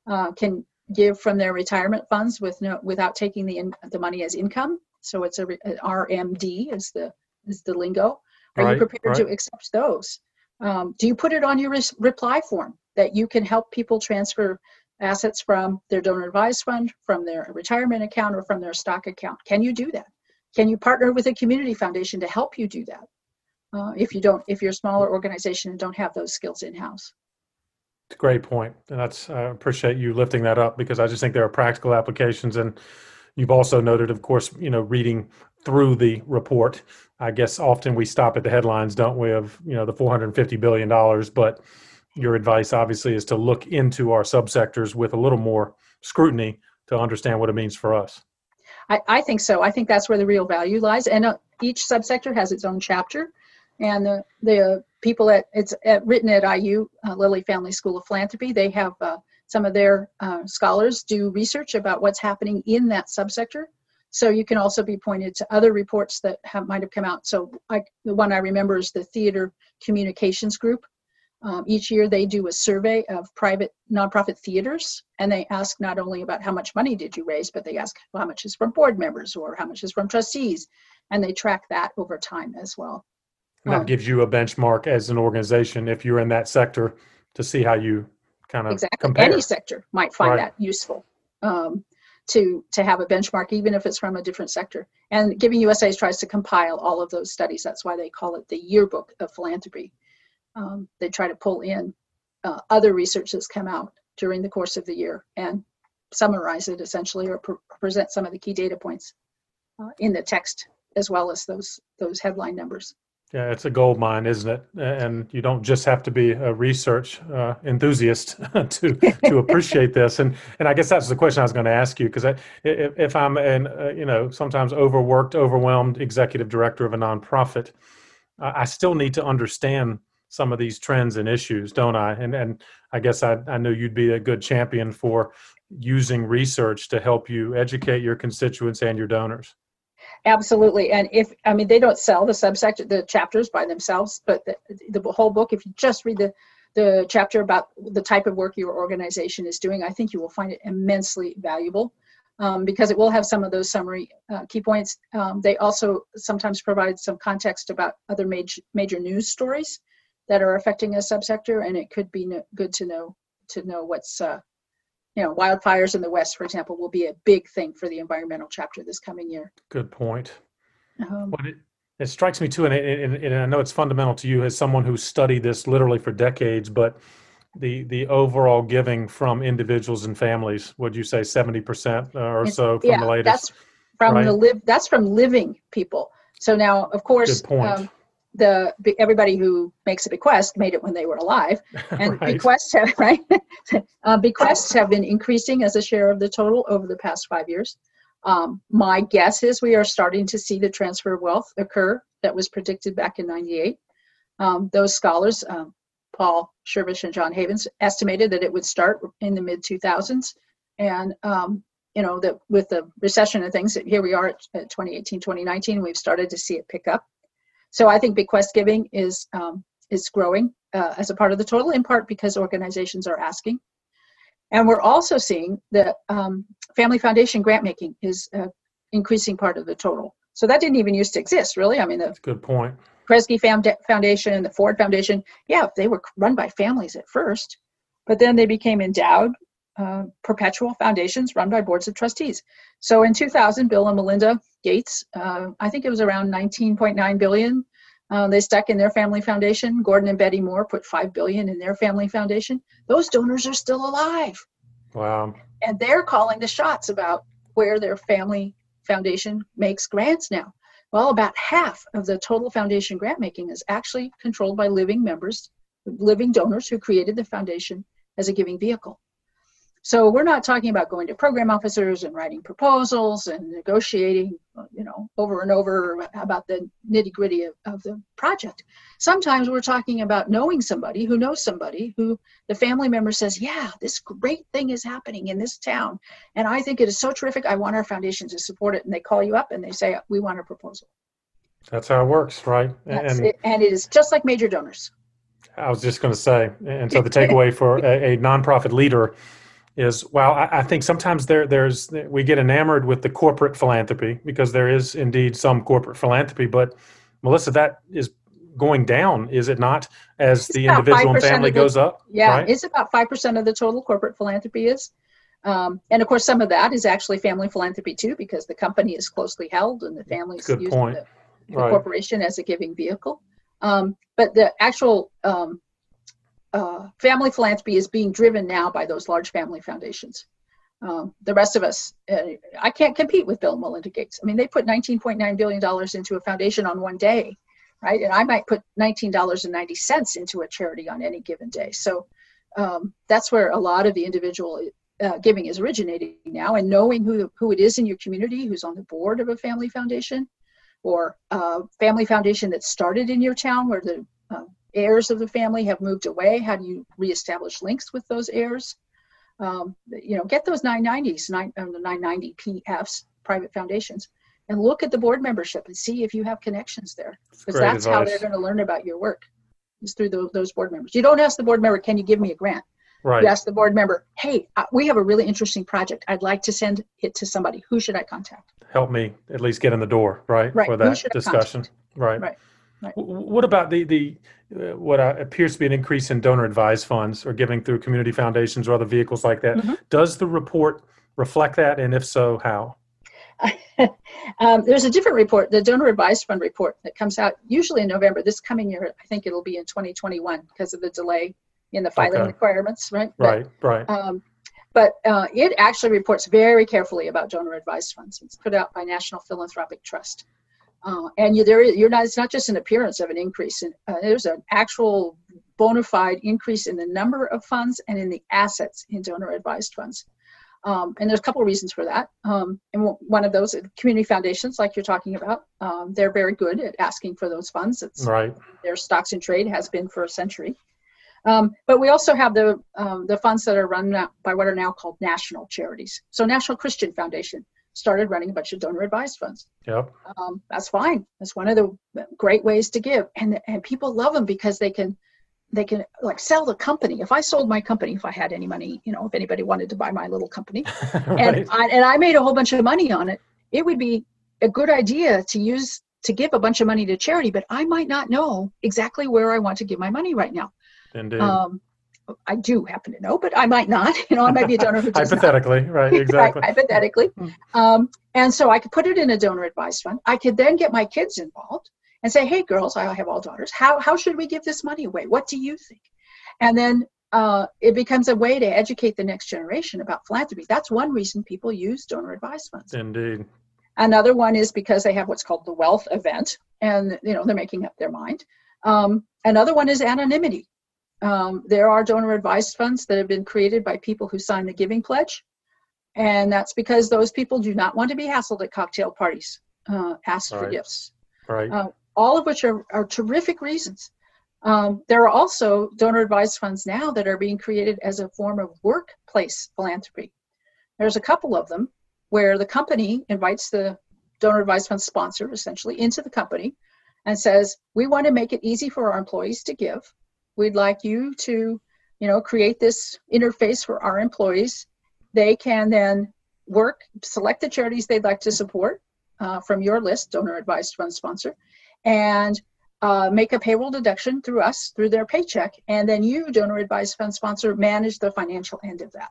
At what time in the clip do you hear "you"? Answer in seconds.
8.73-8.85, 11.07-11.15, 13.15-13.27, 19.61-19.73, 20.67-20.77, 22.57-22.67, 24.13-24.21, 29.97-30.13, 34.59-34.69, 39.65-39.75, 64.29-64.45, 77.17-77.25, 84.07-84.21, 87.73-88.07, 115.31-115.41, 121.97-122.07, 123.95-124.03, 137.29-137.55, 145.65-145.73, 150.13-150.19, 165.15-165.23, 174.27-174.43, 180.95-181.03, 211.95-212.01, 274.71-274.83, 289.23-289.35, 356.65-356.85, 359.87-360.17, 366.13-366.23, 370.93-371.01, 371.97-372.03, 373.23-373.29, 411.35-411.43, 448.83-448.93, 464.09-464.17, 475.37-475.55, 487.03-487.13, 520.83-521.13, 521.99-522.07, 536.03-536.31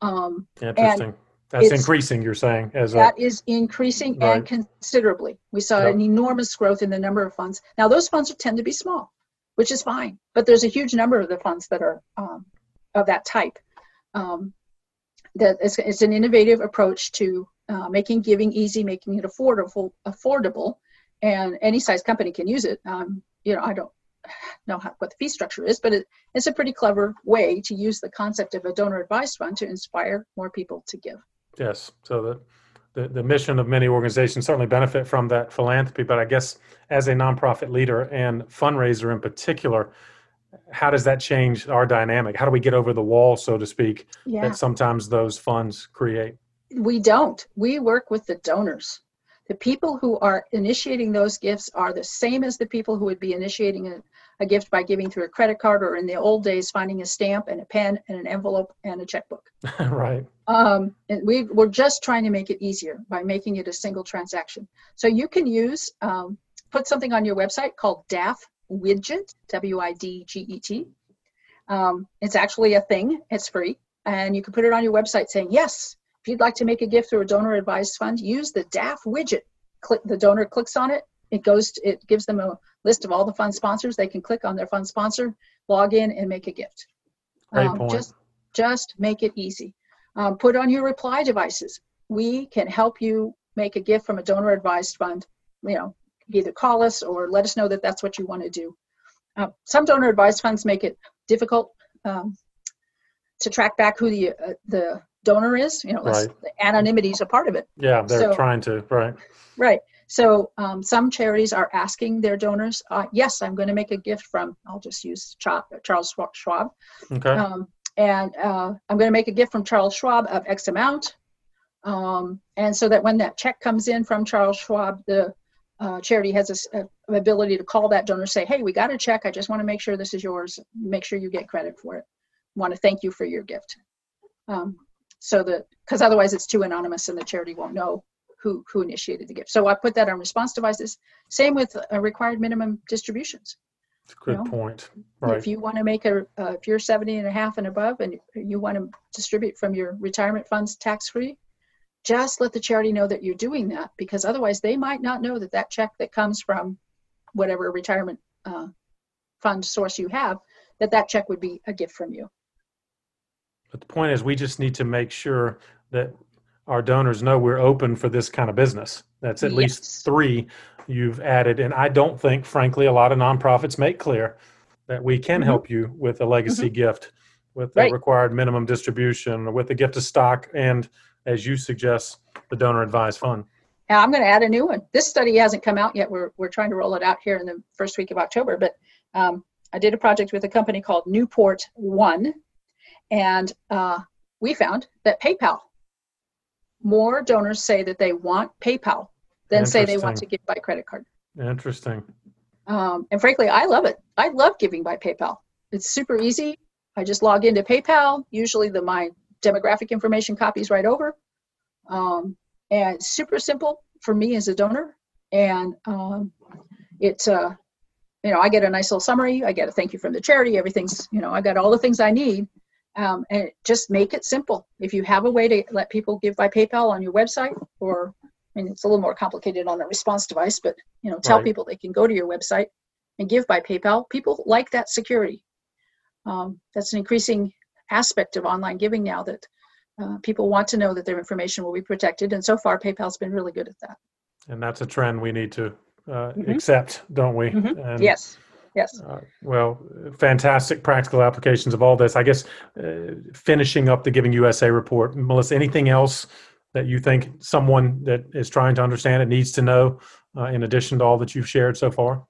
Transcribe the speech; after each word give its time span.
Um, 0.00 0.46
Interesting. 0.60 1.14
That's 1.50 1.70
increasing, 1.70 2.20
you're 2.20 2.34
saying, 2.34 2.72
as 2.74 2.92
that 2.92 3.18
a, 3.18 3.22
is 3.22 3.42
increasing 3.46 4.18
right. 4.18 4.36
and 4.36 4.46
considerably. 4.46 5.38
We 5.50 5.62
saw 5.62 5.78
yep. 5.78 5.94
an 5.94 6.00
enormous 6.00 6.54
growth 6.54 6.82
in 6.82 6.90
the 6.90 6.98
number 6.98 7.24
of 7.24 7.34
funds. 7.34 7.62
Now, 7.78 7.88
those 7.88 8.06
funds 8.08 8.34
tend 8.34 8.58
to 8.58 8.62
be 8.62 8.72
small, 8.72 9.10
which 9.58 9.72
is 9.72 9.82
fine, 9.82 10.20
but 10.36 10.46
there's 10.46 10.62
a 10.62 10.68
huge 10.68 10.94
number 10.94 11.18
of 11.18 11.28
the 11.28 11.36
funds 11.36 11.66
that 11.66 11.82
are 11.82 12.00
um, 12.16 12.46
of 12.94 13.06
that 13.06 13.24
type. 13.24 13.58
Um, 14.14 14.52
that 15.34 15.56
it's, 15.60 15.80
it's, 15.80 16.00
an 16.00 16.12
innovative 16.12 16.60
approach 16.60 17.10
to 17.12 17.48
uh, 17.68 17.88
making 17.88 18.22
giving 18.22 18.52
easy, 18.52 18.84
making 18.84 19.18
it 19.18 19.24
affordable, 19.24 19.90
affordable, 20.06 20.76
and 21.22 21.58
any 21.60 21.80
size 21.80 22.04
company 22.04 22.30
can 22.30 22.46
use 22.46 22.64
it. 22.64 22.80
Um, 22.86 23.20
you 23.42 23.56
know, 23.56 23.62
I 23.62 23.72
don't 23.72 23.90
know 24.68 24.78
how, 24.78 24.94
what 24.98 25.10
the 25.10 25.16
fee 25.18 25.28
structure 25.28 25.64
is, 25.64 25.80
but 25.80 25.92
it, 25.92 26.06
it's 26.34 26.46
a 26.46 26.52
pretty 26.52 26.72
clever 26.72 27.16
way 27.24 27.60
to 27.62 27.74
use 27.74 27.98
the 27.98 28.10
concept 28.10 28.54
of 28.54 28.64
a 28.64 28.72
donor 28.72 29.00
advised 29.00 29.38
fund 29.38 29.56
to 29.56 29.66
inspire 29.66 30.24
more 30.36 30.50
people 30.50 30.84
to 30.86 30.96
give. 30.98 31.18
Yes, 31.58 31.90
so 32.04 32.22
the, 32.22 32.40
the, 32.98 33.06
the 33.06 33.22
mission 33.22 33.60
of 33.60 33.68
many 33.68 33.86
organizations 33.86 34.46
certainly 34.46 34.66
benefit 34.66 35.06
from 35.06 35.28
that 35.28 35.52
philanthropy, 35.52 36.02
but 36.02 36.18
I 36.18 36.24
guess 36.24 36.58
as 36.90 37.06
a 37.06 37.12
nonprofit 37.12 37.70
leader 37.70 38.02
and 38.02 38.42
fundraiser 38.48 39.12
in 39.12 39.20
particular, 39.20 39.92
how 40.72 40.90
does 40.90 41.04
that 41.04 41.20
change 41.20 41.68
our 41.68 41.86
dynamic? 41.86 42.34
How 42.36 42.44
do 42.44 42.50
we 42.50 42.58
get 42.58 42.74
over 42.74 42.92
the 42.92 43.02
wall, 43.02 43.36
so 43.36 43.56
to 43.56 43.66
speak, 43.66 44.08
yeah. 44.26 44.48
that 44.48 44.56
sometimes 44.56 45.08
those 45.08 45.38
funds 45.38 45.86
create? 45.92 46.34
We 46.74 46.98
don't. 46.98 47.46
We 47.54 47.78
work 47.78 48.10
with 48.10 48.26
the 48.26 48.34
donors. 48.36 49.00
The 49.48 49.54
people 49.54 49.96
who 49.96 50.18
are 50.18 50.44
initiating 50.50 51.12
those 51.12 51.38
gifts 51.38 51.70
are 51.74 51.92
the 51.92 52.04
same 52.04 52.42
as 52.42 52.58
the 52.58 52.66
people 52.66 52.98
who 52.98 53.04
would 53.04 53.20
be 53.20 53.32
initiating 53.32 53.86
a, 53.86 54.02
a 54.40 54.46
gift 54.46 54.70
by 54.70 54.82
giving 54.82 55.08
through 55.08 55.24
a 55.24 55.28
credit 55.28 55.60
card 55.60 55.84
or 55.84 55.96
in 55.96 56.06
the 56.06 56.16
old 56.16 56.42
days 56.42 56.70
finding 56.70 57.00
a 57.00 57.06
stamp 57.06 57.46
and 57.46 57.60
a 57.60 57.64
pen 57.64 58.00
and 58.08 58.18
an 58.18 58.26
envelope 58.26 58.74
and 58.82 59.00
a 59.00 59.06
checkbook. 59.06 59.44
right. 59.80 60.26
Um, 60.48 60.96
and 61.10 61.26
we, 61.26 61.42
we're 61.44 61.68
just 61.68 62.02
trying 62.02 62.24
to 62.24 62.30
make 62.30 62.48
it 62.48 62.64
easier 62.64 62.98
by 63.10 63.22
making 63.22 63.56
it 63.56 63.68
a 63.68 63.72
single 63.72 64.02
transaction. 64.02 64.66
So 64.96 65.06
you 65.06 65.28
can 65.28 65.46
use, 65.46 65.92
um, 66.00 66.38
put 66.70 66.88
something 66.88 67.12
on 67.12 67.26
your 67.26 67.36
website 67.36 67.76
called 67.76 68.08
DAF 68.08 68.36
Widget, 68.70 69.34
W 69.48 69.78
I 69.78 69.92
D 69.92 70.24
G 70.26 70.40
E 70.48 70.58
T. 70.58 70.86
Um, 71.68 72.06
it's 72.22 72.34
actually 72.34 72.74
a 72.74 72.80
thing, 72.80 73.20
it's 73.30 73.48
free. 73.48 73.78
And 74.06 74.34
you 74.34 74.42
can 74.42 74.54
put 74.54 74.64
it 74.64 74.72
on 74.72 74.82
your 74.82 74.94
website 74.94 75.26
saying, 75.28 75.48
yes, 75.50 75.96
if 76.22 76.28
you'd 76.28 76.40
like 76.40 76.54
to 76.56 76.64
make 76.64 76.80
a 76.80 76.86
gift 76.86 77.10
through 77.10 77.20
a 77.20 77.26
donor 77.26 77.52
advised 77.52 77.96
fund, 77.96 78.18
use 78.18 78.52
the 78.52 78.64
DAF 78.64 78.96
widget. 79.06 79.42
Click 79.82 80.00
the 80.04 80.16
donor 80.16 80.46
clicks 80.46 80.76
on 80.76 80.90
it. 80.90 81.02
It 81.30 81.42
goes 81.42 81.72
to, 81.72 81.86
it 81.86 82.06
gives 82.06 82.24
them 82.24 82.40
a 82.40 82.58
list 82.84 83.04
of 83.04 83.12
all 83.12 83.26
the 83.26 83.34
fund 83.34 83.54
sponsors. 83.54 83.96
They 83.96 84.08
can 84.08 84.22
click 84.22 84.46
on 84.46 84.56
their 84.56 84.66
fund 84.66 84.88
sponsor, 84.88 85.34
log 85.68 85.92
in, 85.92 86.10
and 86.10 86.26
make 86.26 86.46
a 86.46 86.52
gift. 86.52 86.86
Great 87.52 87.66
um, 87.66 87.78
point. 87.78 87.90
Just 87.90 88.14
just 88.54 88.94
make 88.98 89.22
it 89.22 89.32
easy. 89.36 89.74
Um, 90.18 90.36
put 90.36 90.56
on 90.56 90.68
your 90.68 90.84
reply 90.84 91.22
devices. 91.22 91.80
We 92.08 92.46
can 92.46 92.66
help 92.66 93.00
you 93.00 93.34
make 93.54 93.76
a 93.76 93.80
gift 93.80 94.04
from 94.04 94.18
a 94.18 94.22
donor 94.22 94.50
advised 94.50 94.96
fund. 94.96 95.26
You 95.62 95.76
know, 95.76 95.94
either 96.32 96.52
call 96.52 96.82
us 96.82 97.02
or 97.02 97.30
let 97.30 97.44
us 97.44 97.56
know 97.56 97.68
that 97.68 97.82
that's 97.82 98.02
what 98.02 98.18
you 98.18 98.26
want 98.26 98.42
to 98.42 98.50
do. 98.50 98.76
Uh, 99.36 99.48
some 99.64 99.84
donor 99.84 100.08
advised 100.08 100.40
funds 100.42 100.64
make 100.64 100.82
it 100.84 100.98
difficult 101.28 101.70
um, 102.04 102.36
to 103.42 103.50
track 103.50 103.76
back 103.76 103.98
who 103.98 104.10
the 104.10 104.30
uh, 104.30 104.54
the 104.66 105.00
donor 105.24 105.56
is. 105.56 105.84
You 105.84 105.94
know, 105.94 106.02
right. 106.02 106.28
anonymity 106.60 107.10
is 107.10 107.20
a 107.20 107.26
part 107.26 107.48
of 107.48 107.54
it. 107.54 107.68
Yeah, 107.76 108.02
they're 108.02 108.32
so, 108.32 108.34
trying 108.34 108.60
to, 108.62 108.84
right. 108.90 109.14
Right. 109.56 109.80
So 110.08 110.50
um, 110.56 110.82
some 110.82 111.10
charities 111.10 111.52
are 111.52 111.68
asking 111.72 112.22
their 112.22 112.38
donors, 112.38 112.82
uh, 112.90 113.04
yes, 113.12 113.42
I'm 113.42 113.54
going 113.54 113.68
to 113.68 113.74
make 113.74 113.90
a 113.90 113.96
gift 113.98 114.24
from, 114.26 114.56
I'll 114.66 114.80
just 114.80 115.04
use 115.04 115.36
Charles 115.38 116.14
Schwab. 116.32 116.68
Okay. 117.12 117.28
Um, 117.28 117.68
and 117.98 118.34
uh, 118.36 118.72
I'm 118.88 118.96
going 118.96 119.08
to 119.08 119.12
make 119.12 119.28
a 119.28 119.32
gift 119.32 119.52
from 119.52 119.64
Charles 119.64 119.94
Schwab 119.94 120.26
of 120.28 120.44
X 120.46 120.68
amount. 120.68 121.16
Um, 121.82 122.40
and 122.56 122.74
so 122.74 122.88
that 122.88 123.02
when 123.02 123.18
that 123.18 123.36
check 123.36 123.60
comes 123.60 123.88
in 123.88 124.04
from 124.04 124.24
Charles 124.24 124.56
Schwab, 124.56 125.02
the 125.06 125.34
uh, 125.80 126.00
charity 126.00 126.32
has 126.32 126.68
a, 126.72 126.78
a, 126.78 127.14
ability 127.14 127.56
to 127.56 127.64
call 127.64 127.88
that 127.88 128.06
donor, 128.06 128.26
say, 128.26 128.44
hey, 128.44 128.62
we 128.62 128.72
got 128.72 128.92
a 128.92 128.98
check. 128.98 129.22
I 129.24 129.30
just 129.30 129.48
want 129.48 129.60
to 129.60 129.66
make 129.66 129.80
sure 129.80 129.96
this 129.96 130.14
is 130.14 130.22
yours. 130.22 130.58
Make 130.80 131.04
sure 131.04 131.18
you 131.18 131.30
get 131.30 131.48
credit 131.48 131.78
for 131.78 131.96
it. 131.96 132.04
want 132.54 132.72
to 132.72 132.80
thank 132.80 133.02
you 133.02 133.10
for 133.10 133.24
your 133.24 133.42
gift. 133.42 133.76
Um, 134.46 134.76
so 135.18 135.42
that 135.42 135.66
because 135.84 136.00
otherwise 136.00 136.32
it's 136.32 136.46
too 136.46 136.62
anonymous 136.62 137.08
and 137.08 137.18
the 137.18 137.24
charity 137.24 137.54
won't 137.54 137.74
know 137.74 138.04
who 138.40 138.64
who 138.72 138.82
initiated 138.82 139.26
the 139.26 139.34
gift. 139.34 139.50
So 139.50 139.66
I 139.66 139.74
put 139.74 139.94
that 139.94 140.08
on 140.08 140.18
response 140.18 140.52
devices. 140.52 140.98
Same 141.28 141.54
with 141.54 141.76
uh, 141.92 142.00
required 142.00 142.40
minimum 142.40 142.80
distributions. 142.88 143.56
Good 144.14 144.38
you 144.38 144.44
know? 144.44 144.50
point. 144.50 144.90
Right. 145.20 145.36
If 145.36 145.46
you 145.46 145.60
want 145.60 145.76
to 145.76 145.84
make 145.84 146.04
a, 146.04 146.26
uh, 146.38 146.52
if 146.52 146.66
you're 146.66 146.78
70 146.78 147.16
and 147.16 147.26
a 147.26 147.30
half 147.30 147.58
and 147.58 147.66
above 147.66 148.00
and 148.00 148.18
you 148.34 148.58
want 148.58 148.76
to 148.76 148.90
distribute 149.14 149.58
from 149.58 149.74
your 149.74 149.96
retirement 150.00 150.46
funds 150.48 150.76
tax 150.76 151.08
free, 151.08 151.36
just 152.04 152.40
let 152.40 152.52
the 152.52 152.60
charity 152.60 152.92
know 152.92 153.06
that 153.06 153.22
you're 153.22 153.34
doing 153.34 153.68
that 153.68 153.90
because 153.96 154.24
otherwise 154.24 154.60
they 154.60 154.76
might 154.76 155.02
not 155.02 155.20
know 155.20 155.38
that 155.38 155.52
that 155.52 155.70
check 155.70 155.90
that 155.98 156.12
comes 156.12 156.40
from 156.40 156.78
whatever 157.34 157.70
retirement 157.70 158.18
uh, 158.44 158.68
fund 159.40 159.64
source 159.64 159.98
you 159.98 160.08
have, 160.08 160.38
that 160.80 160.92
that 160.92 161.08
check 161.08 161.28
would 161.28 161.40
be 161.40 161.60
a 161.66 161.72
gift 161.72 161.92
from 161.92 162.14
you. 162.14 162.28
But 163.70 163.80
the 163.80 163.86
point 163.86 164.12
is, 164.12 164.22
we 164.22 164.34
just 164.34 164.58
need 164.58 164.74
to 164.76 164.84
make 164.84 165.10
sure 165.10 165.58
that 165.90 166.14
our 166.68 166.82
donors 166.82 167.22
know 167.22 167.38
we're 167.38 167.58
open 167.58 167.96
for 167.96 168.08
this 168.08 168.28
kind 168.28 168.48
of 168.48 168.56
business. 168.56 169.02
That's 169.20 169.42
at 169.42 169.50
yes. 169.50 169.58
least 169.58 170.04
three 170.04 170.46
you've 170.86 171.20
added. 171.20 171.60
And 171.60 171.74
I 171.74 171.88
don't 171.88 172.20
think, 172.20 172.44
frankly, 172.44 172.86
a 172.86 172.92
lot 172.92 173.10
of 173.10 173.18
nonprofits 173.18 173.78
make 173.78 173.98
clear 173.98 174.38
that 174.86 175.02
we 175.02 175.18
can 175.18 175.40
mm-hmm. 175.40 175.48
help 175.48 175.68
you 175.68 175.92
with 175.96 176.20
a 176.20 176.24
legacy 176.24 176.66
mm-hmm. 176.66 176.74
gift, 176.74 177.12
with 177.54 177.74
the 177.74 177.82
right. 177.82 177.92
required 177.92 178.32
minimum 178.32 178.64
distribution, 178.64 179.52
with 179.52 179.68
the 179.68 179.74
gift 179.74 179.96
of 179.96 180.02
stock, 180.02 180.48
and 180.54 180.88
as 181.26 181.44
you 181.44 181.56
suggest, 181.56 182.20
the 182.48 182.56
donor 182.56 182.82
advised 182.82 183.18
fund. 183.18 183.44
Now, 183.90 184.02
I'm 184.02 184.10
going 184.10 184.22
to 184.22 184.28
add 184.28 184.42
a 184.42 184.48
new 184.48 184.66
one. 184.66 184.82
This 184.92 185.06
study 185.06 185.36
hasn't 185.36 185.62
come 185.62 185.78
out 185.78 185.96
yet. 185.96 186.10
We're, 186.10 186.32
we're 186.36 186.48
trying 186.48 186.70
to 186.70 186.76
roll 186.76 186.94
it 186.94 187.02
out 187.02 187.18
here 187.24 187.36
in 187.36 187.46
the 187.46 187.62
first 187.74 187.98
week 187.98 188.10
of 188.10 188.18
October. 188.18 188.56
But 188.56 188.76
um, 189.14 189.44
I 189.72 189.78
did 189.78 189.94
a 189.94 189.98
project 189.98 190.32
with 190.32 190.44
a 190.44 190.48
company 190.48 190.80
called 190.80 191.04
Newport 191.06 191.62
One, 191.74 192.34
and 193.10 193.52
uh, 193.70 194.00
we 194.40 194.54
found 194.54 194.86
that 195.04 195.20
PayPal, 195.20 195.58
more 196.82 197.22
donors 197.22 197.64
say 197.64 197.82
that 197.82 197.98
they 197.98 198.12
want 198.12 198.50
PayPal 198.60 199.08
than 199.48 199.66
say 199.66 199.84
they 199.84 199.98
want 199.98 200.16
to 200.18 200.26
give 200.26 200.44
by 200.46 200.54
credit 200.54 200.86
card. 200.86 201.04
Interesting. 201.40 202.02
Um, 202.66 203.06
and 203.10 203.20
frankly, 203.20 203.48
I 203.48 203.64
love 203.64 203.84
it. 203.86 203.96
I 204.16 204.28
love 204.28 204.58
giving 204.58 204.82
by 204.82 204.96
PayPal. 204.96 205.36
It's 205.72 205.90
super 205.90 206.18
easy. 206.18 206.58
I 206.96 207.04
just 207.04 207.22
log 207.22 207.44
into 207.44 207.62
PayPal. 207.62 208.24
Usually, 208.30 208.68
the 208.68 208.82
my 208.82 209.10
demographic 209.42 209.90
information 209.90 210.36
copies 210.36 210.68
right 210.68 210.84
over, 210.84 211.16
um, 211.88 212.36
and 212.70 213.02
super 213.02 213.38
simple 213.38 213.82
for 214.00 214.14
me 214.14 214.36
as 214.36 214.48
a 214.48 214.54
donor. 214.54 214.96
And 215.32 215.74
um, 215.86 216.32
it's 217.00 217.28
uh, 217.28 217.54
you 218.24 218.32
know, 218.32 218.40
I 218.40 218.48
get 218.48 218.64
a 218.64 218.70
nice 218.70 218.90
little 218.90 219.00
summary. 219.00 219.44
I 219.44 219.52
get 219.52 219.68
a 219.68 219.72
thank 219.72 219.92
you 219.92 219.98
from 219.98 220.12
the 220.12 220.20
charity. 220.20 220.58
Everything's 220.58 221.08
you 221.10 221.20
know, 221.20 221.30
I 221.30 221.40
got 221.40 221.56
all 221.56 221.70
the 221.70 221.78
things 221.78 222.00
I 222.00 222.10
need. 222.10 222.48
Um, 222.98 223.24
and 223.30 223.50
just 223.64 223.90
make 223.90 224.12
it 224.12 224.24
simple. 224.24 224.66
If 224.80 224.92
you 224.92 225.04
have 225.04 225.24
a 225.24 225.30
way 225.30 225.46
to 225.46 225.62
let 225.70 225.88
people 225.88 226.18
give 226.18 226.34
by 226.34 226.48
PayPal 226.48 226.90
on 226.90 227.00
your 227.00 227.12
website, 227.12 227.54
or 227.78 228.12
I 228.22 228.28
mean, 228.60 228.72
it's 228.72 228.82
a 228.82 228.88
little 228.88 229.00
more 229.00 229.14
complicated 229.14 229.68
on 229.68 229.80
a 229.80 229.86
response 229.86 230.26
device, 230.26 230.58
but 230.58 230.74
you 231.02 231.10
know, 231.12 231.20
tell 231.20 231.36
right. 231.36 231.44
people 231.44 231.64
they 231.64 231.76
can 231.76 231.92
go 231.92 232.08
to 232.08 232.12
your 232.12 232.26
website 232.26 232.66
and 233.20 233.28
give 233.28 233.46
by 233.46 233.60
PayPal. 233.60 234.10
People 234.10 234.42
like 234.46 234.70
that 234.72 234.88
security. 234.88 235.44
Um, 236.26 236.60
that's 236.74 236.92
an 236.92 236.98
increasing 236.98 237.52
aspect 237.88 238.36
of 238.36 238.44
online 238.44 238.78
giving 238.78 239.04
now 239.04 239.22
that 239.22 239.46
uh, 240.02 240.18
people 240.24 240.48
want 240.48 240.66
to 240.68 240.76
know 240.76 240.92
that 240.92 241.06
their 241.06 241.20
information 241.20 241.62
will 241.62 241.72
be 241.72 241.82
protected, 241.82 242.32
and 242.32 242.44
so 242.44 242.56
far, 242.56 242.80
PayPal's 242.80 243.16
been 243.16 243.32
really 243.32 243.52
good 243.52 243.68
at 243.68 243.78
that. 243.80 243.96
And 244.48 244.60
that's 244.60 244.80
a 244.80 244.86
trend 244.86 245.20
we 245.20 245.30
need 245.30 245.52
to 245.52 245.66
uh, 246.08 246.32
mm-hmm. 246.32 246.50
accept, 246.50 247.02
don't 247.12 247.36
we? 247.36 247.50
Mm-hmm. 247.50 247.78
And, 247.78 248.02
yes. 248.02 248.38
Yes. 248.74 249.00
Uh, 249.00 249.20
well, 249.42 249.80
fantastic 250.18 250.82
practical 250.82 251.22
applications 251.22 251.74
of 251.74 251.82
all 251.82 251.96
this. 251.96 252.16
I 252.16 252.22
guess 252.22 252.44
uh, 252.78 253.14
finishing 253.34 253.88
up 253.88 254.04
the 254.04 254.10
Giving 254.10 254.32
USA 254.32 254.70
report, 254.70 255.16
Melissa, 255.16 255.54
anything 255.54 255.88
else 255.88 256.26
that 256.74 256.86
you 256.86 256.98
think 256.98 257.30
someone 257.40 258.02
that 258.04 258.24
is 258.34 258.48
trying 258.48 258.74
to 258.74 258.82
understand 258.82 259.22
it 259.22 259.28
needs 259.28 259.52
to 259.52 259.62
know 259.62 260.00
uh, 260.36 260.44
in 260.44 260.62
addition 260.62 260.98
to 260.98 261.04
all 261.04 261.18
that 261.18 261.34
you've 261.34 261.48
shared 261.48 261.76
so 261.76 261.90
far? 261.90 262.24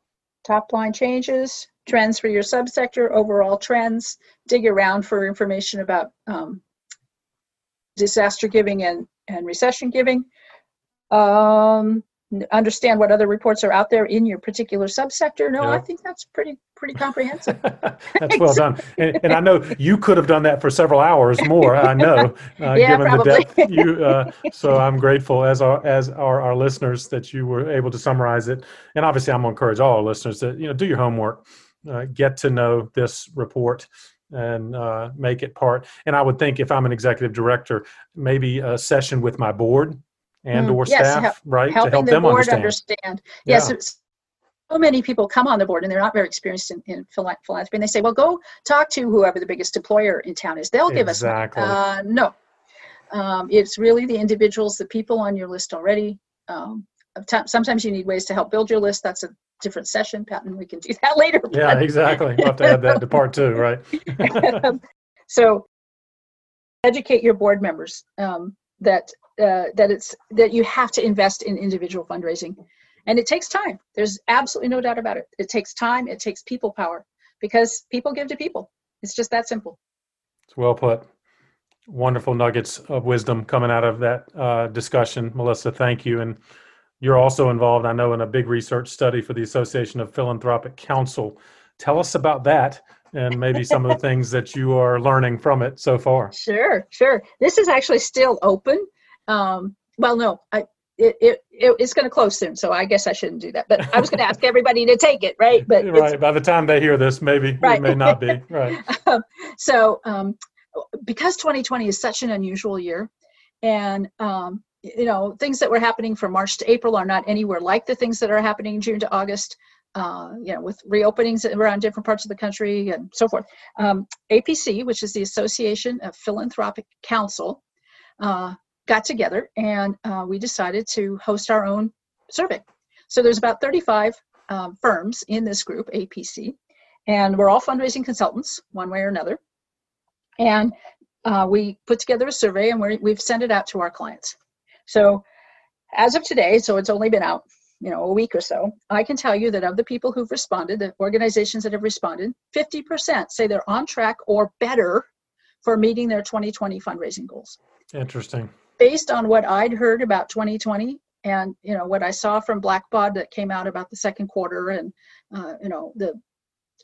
Top 0.46 0.72
line 0.72 0.92
changes, 0.92 1.66
trends 1.88 2.18
for 2.18 2.29
your 2.29 2.42
subsector, 2.42 3.11
overall 3.11 3.59
trends, 3.59 4.16
dig 4.46 4.66
around 4.66 5.03
for 5.03 5.27
information 5.27 5.81
about 5.81 6.09
um, 6.27 6.62
disaster 7.96 8.48
giving 8.48 8.85
and, 8.85 9.07
and 9.27 9.44
recession 9.44 9.90
giving. 9.90 10.24
Um, 11.11 12.05
understand 12.52 12.98
what 13.00 13.10
other 13.10 13.26
reports 13.26 13.64
are 13.64 13.72
out 13.72 13.88
there 13.90 14.04
in 14.04 14.26
your 14.26 14.38
particular 14.38 14.86
subsector. 14.86 15.50
No, 15.50 15.62
yeah. 15.62 15.70
I 15.70 15.78
think 15.78 16.02
that's 16.02 16.24
pretty 16.24 16.58
pretty 16.76 16.94
comprehensive. 16.94 17.58
that's 17.62 18.38
well 18.38 18.54
done, 18.54 18.78
and, 18.98 19.18
and, 19.22 19.32
I 19.32 19.40
know 19.40 19.64
you 19.78 19.96
could 19.96 20.16
have 20.16 20.26
done 20.26 20.42
that 20.42 20.60
for 20.60 20.70
several 20.70 21.00
hours 21.00 21.42
more. 21.46 21.74
I 21.74 21.94
know, 21.94 22.34
uh, 22.60 22.74
yeah, 22.74 22.90
given 22.90 23.06
probably. 23.06 23.32
the 23.32 23.54
depth 23.54 23.70
you. 23.70 24.04
Uh, 24.04 24.30
so 24.52 24.76
I'm 24.76 24.98
grateful 24.98 25.44
as 25.44 25.62
our 25.62 25.84
as 25.86 26.10
our, 26.10 26.40
our 26.42 26.54
listeners 26.54 27.08
that 27.08 27.32
you 27.32 27.46
were 27.46 27.70
able 27.70 27.90
to 27.90 27.98
summarize 27.98 28.48
it. 28.48 28.64
And 28.94 29.04
obviously, 29.04 29.32
I'm 29.32 29.42
going 29.42 29.54
to 29.54 29.56
encourage 29.56 29.80
all 29.80 29.96
our 29.96 30.02
listeners 30.02 30.40
to 30.40 30.52
you 30.52 30.66
know 30.66 30.74
do 30.74 30.86
your 30.86 30.98
homework, 30.98 31.46
uh, 31.90 32.04
get 32.12 32.36
to 32.38 32.50
know 32.50 32.90
this 32.94 33.30
report 33.34 33.88
and 34.30 34.76
uh, 34.76 35.10
make 35.16 35.42
it 35.42 35.54
part. 35.54 35.86
And 36.04 36.14
I 36.14 36.20
would 36.20 36.38
think 36.38 36.60
if 36.60 36.70
I'm 36.70 36.84
an 36.84 36.92
executive 36.92 37.32
director, 37.32 37.86
maybe 38.14 38.58
a 38.58 38.76
session 38.76 39.22
with 39.22 39.38
my 39.38 39.52
board 39.52 39.98
and 40.48 40.68
mm, 40.68 40.74
or 40.74 40.84
yes, 40.87 41.00
staff, 41.00 41.22
help, 41.22 41.37
right, 41.44 41.72
helping 41.72 41.90
to 41.90 41.96
help 41.96 42.06
the 42.06 42.12
them 42.12 42.22
board 42.22 42.48
understand. 42.48 42.58
understand. 43.04 43.22
Yes, 43.44 43.70
yeah. 43.70 44.72
so 44.72 44.78
many 44.78 45.02
people 45.02 45.28
come 45.28 45.46
on 45.46 45.58
the 45.58 45.66
board 45.66 45.84
and 45.84 45.90
they're 45.90 46.00
not 46.00 46.14
very 46.14 46.26
experienced 46.26 46.70
in, 46.70 46.82
in 46.87 47.06
philanthropy, 47.11 47.68
and 47.72 47.82
they 47.82 47.87
say, 47.87 48.00
"Well, 48.00 48.12
go 48.14 48.40
talk 48.66 48.88
to 48.90 49.02
whoever 49.02 49.38
the 49.38 49.46
biggest 49.46 49.76
employer 49.76 50.20
in 50.20 50.34
town 50.34 50.58
is. 50.58 50.70
They'll 50.70 50.90
give 50.90 51.08
exactly. 51.08 51.62
us." 51.62 51.68
Uh, 51.68 52.02
no, 52.04 52.34
um, 53.12 53.48
it's 53.50 53.78
really 53.78 54.06
the 54.06 54.16
individuals, 54.16 54.76
the 54.76 54.87
people 54.87 55.18
on 55.18 55.37
your 55.37 55.48
list 55.48 55.74
already. 55.74 56.18
Um, 56.48 56.87
sometimes 57.46 57.84
you 57.84 57.90
need 57.90 58.06
ways 58.06 58.24
to 58.26 58.34
help 58.34 58.50
build 58.50 58.70
your 58.70 58.80
list. 58.80 59.02
That's 59.02 59.22
a 59.22 59.30
different 59.61 59.88
session, 59.88 60.24
Patton. 60.24 60.56
We 60.56 60.66
can 60.66 60.78
do 60.80 60.92
that 61.02 61.16
later. 61.16 61.40
Yeah, 61.50 61.78
exactly. 61.78 62.34
We'll 62.37 62.46
have 62.46 62.56
to 62.56 62.64
add 62.64 62.82
that 62.82 63.00
to 63.00 63.06
part 63.06 63.32
two, 63.32 63.52
right? 63.52 63.80
so, 65.28 65.66
educate 66.84 67.22
your 67.22 67.34
board 67.34 67.61
members 67.61 68.04
um, 68.18 68.56
that 68.80 69.11
uh, 69.38 69.64
that 69.74 69.90
it's 69.90 70.14
that 70.31 70.53
you 70.53 70.64
have 70.64 70.90
to 70.92 71.05
invest 71.05 71.42
in 71.42 71.57
individual 71.57 72.05
fundraising. 72.05 72.57
And 73.07 73.18
it 73.18 73.27
takes 73.27 73.48
time. 73.48 73.79
There's 73.94 74.18
absolutely 74.29 74.68
no 74.68 74.81
doubt 74.81 74.98
about 74.98 75.16
it. 75.16 75.29
It 75.38 75.48
takes 75.48 75.72
time. 75.72 76.09
It 76.09 76.20
takes 76.20 76.42
people 76.42 76.72
power 76.72 77.07
because 77.40 77.87
people 77.90 78.12
give 78.12 78.29
to 78.29 78.37
people. 78.37 78.70
It's 79.03 79.14
just 79.14 79.31
that 79.31 79.48
simple. 79.48 79.79
It's 80.46 80.57
well 80.57 80.74
put. 80.74 81.05
Wonderful 81.87 82.35
nuggets 82.35 82.79
of 82.81 83.05
wisdom 83.05 83.44
coming 83.44 83.70
out 83.70 83.85
of 83.85 83.98
that 84.01 84.24
uh, 84.37 84.66
discussion. 84.66 85.33
Melissa 85.35 85.72
thank 85.72 86.05
you. 86.05 86.20
And 86.20 86.37
you're 87.01 87.18
also 87.18 87.51
involved 87.51 87.87
i 87.87 87.92
know 87.92 88.12
in 88.12 88.20
a 88.20 88.27
big 88.27 88.48
research 88.48 88.88
study 88.88 89.20
for 89.20 89.33
the 89.33 89.42
association 89.42 90.01
of 90.01 90.12
philanthropic 90.12 90.77
counsel 90.77 91.40
tell 91.79 91.98
us 91.98 92.14
about 92.14 92.44
that 92.44 92.81
and 93.14 93.38
maybe 93.38 93.64
some 93.64 93.87
of 93.87 93.90
the 93.90 93.98
things 94.09 94.31
that 94.31 94.55
you 94.55 94.72
are 94.72 95.01
learning 95.01 95.38
from 95.38 95.62
it 95.62 95.81
so 95.81 95.98
far. 95.98 96.33
Sure 96.33 96.87
sure. 96.90 97.22
This 97.40 97.59
is 97.59 97.68
actually 97.68 98.01
still 98.01 98.38
open 98.42 98.87
um, 99.28 99.76
well, 99.98 100.16
no, 100.16 100.40
I, 100.52 100.64
it, 100.98 101.16
it, 101.20 101.38
it, 101.52 101.76
it's 101.78 101.94
going 101.94 102.04
to 102.04 102.10
close 102.10 102.36
soon, 102.36 102.56
so 102.56 102.72
I 102.72 102.84
guess 102.84 103.06
I 103.06 103.12
shouldn't 103.12 103.40
do 103.40 103.52
that. 103.52 103.66
But 103.68 103.94
I 103.94 104.00
was 104.00 104.10
going 104.10 104.18
to 104.18 104.24
ask 104.24 104.42
everybody 104.42 104.84
to 104.86 104.96
take 104.96 105.22
it, 105.22 105.36
right? 105.38 105.66
But 105.66 105.86
right 105.86 106.18
by 106.18 106.32
the 106.32 106.40
time 106.40 106.66
they 106.66 106.80
hear 106.80 106.96
this, 106.96 107.22
maybe 107.22 107.56
right. 107.60 107.78
it 107.78 107.82
may 107.82 107.94
not 107.94 108.20
be 108.20 108.42
right. 108.50 108.82
um, 109.06 109.22
so, 109.56 110.00
um, 110.04 110.36
because 111.04 111.36
2020 111.36 111.86
is 111.86 112.00
such 112.00 112.22
an 112.22 112.30
unusual 112.30 112.78
year, 112.78 113.08
and 113.62 114.08
um, 114.18 114.64
you 114.82 115.04
know 115.04 115.36
things 115.38 115.60
that 115.60 115.70
were 115.70 115.78
happening 115.78 116.16
from 116.16 116.32
March 116.32 116.58
to 116.58 116.70
April 116.70 116.96
are 116.96 117.06
not 117.06 117.24
anywhere 117.28 117.60
like 117.60 117.86
the 117.86 117.94
things 117.94 118.18
that 118.18 118.30
are 118.30 118.42
happening 118.42 118.80
June 118.80 118.98
to 119.00 119.12
August. 119.12 119.56
Uh, 119.94 120.34
you 120.42 120.52
know, 120.52 120.60
with 120.60 120.78
reopenings 120.88 121.50
around 121.56 121.80
different 121.80 122.04
parts 122.04 122.24
of 122.24 122.28
the 122.28 122.36
country 122.36 122.90
and 122.90 123.10
so 123.14 123.26
forth. 123.26 123.46
Um, 123.78 124.06
APC, 124.30 124.84
which 124.84 125.02
is 125.02 125.14
the 125.14 125.22
Association 125.22 125.98
of 126.02 126.14
Philanthropic 126.14 126.84
Counsel, 127.02 127.64
uh, 128.20 128.54
got 128.88 129.05
together 129.05 129.48
and 129.57 129.94
uh, 130.05 130.24
we 130.27 130.38
decided 130.38 130.88
to 130.88 131.18
host 131.18 131.51
our 131.51 131.64
own 131.64 131.92
survey. 132.31 132.61
So 133.07 133.22
there's 133.22 133.38
about 133.38 133.61
35 133.61 134.14
um, 134.48 134.77
firms 134.81 135.22
in 135.29 135.44
this 135.44 135.62
group, 135.62 135.88
APC, 135.94 136.55
and 137.07 137.37
we're 137.37 137.51
all 137.51 137.61
fundraising 137.61 138.05
consultants, 138.05 138.61
one 138.72 138.90
way 138.90 139.01
or 139.01 139.09
another. 139.09 139.38
And 140.38 140.72
uh, 141.24 141.46
we 141.48 141.79
put 141.87 142.01
together 142.01 142.27
a 142.29 142.33
survey 142.33 142.70
and 142.70 142.81
we 142.81 143.11
have 143.11 143.20
sent 143.20 143.42
it 143.42 143.51
out 143.51 143.66
to 143.68 143.81
our 143.81 143.90
clients. 143.90 144.35
So 144.87 145.22
as 145.94 146.14
of 146.14 146.22
today, 146.22 146.59
so 146.59 146.79
it's 146.79 146.90
only 146.90 147.11
been 147.11 147.22
out, 147.22 147.42
you 147.81 147.90
know, 147.90 148.05
a 148.05 148.12
week 148.12 148.35
or 148.35 148.40
so, 148.40 148.72
I 148.88 149.05
can 149.05 149.16
tell 149.16 149.37
you 149.37 149.51
that 149.51 149.64
of 149.64 149.77
the 149.77 149.85
people 149.85 150.12
who've 150.12 150.31
responded, 150.31 150.79
the 150.79 150.94
organizations 150.98 151.62
that 151.64 151.72
have 151.72 151.83
responded, 151.83 152.33
50% 152.57 153.31
say 153.31 153.46
they're 153.46 153.68
on 153.68 153.85
track 153.85 154.16
or 154.27 154.51
better 154.61 155.05
for 155.62 155.77
meeting 155.77 156.09
their 156.09 156.22
2020 156.22 156.81
fundraising 156.81 157.27
goals. 157.27 157.59
Interesting 157.94 158.48
based 158.78 159.10
on 159.10 159.28
what 159.28 159.44
I'd 159.44 159.72
heard 159.72 160.02
about 160.02 160.28
2020 160.28 160.98
and 161.24 161.54
you 161.62 161.74
know 161.74 161.84
what 161.84 162.02
I 162.02 162.10
saw 162.10 162.40
from 162.40 162.60
Blackbaud 162.60 163.14
that 163.14 163.30
came 163.30 163.50
out 163.50 163.66
about 163.66 163.90
the 163.90 163.96
second 163.96 164.28
quarter 164.28 164.70
and 164.70 164.92
uh, 165.34 165.54
you 165.62 165.68
know 165.68 165.92
the 165.96 166.14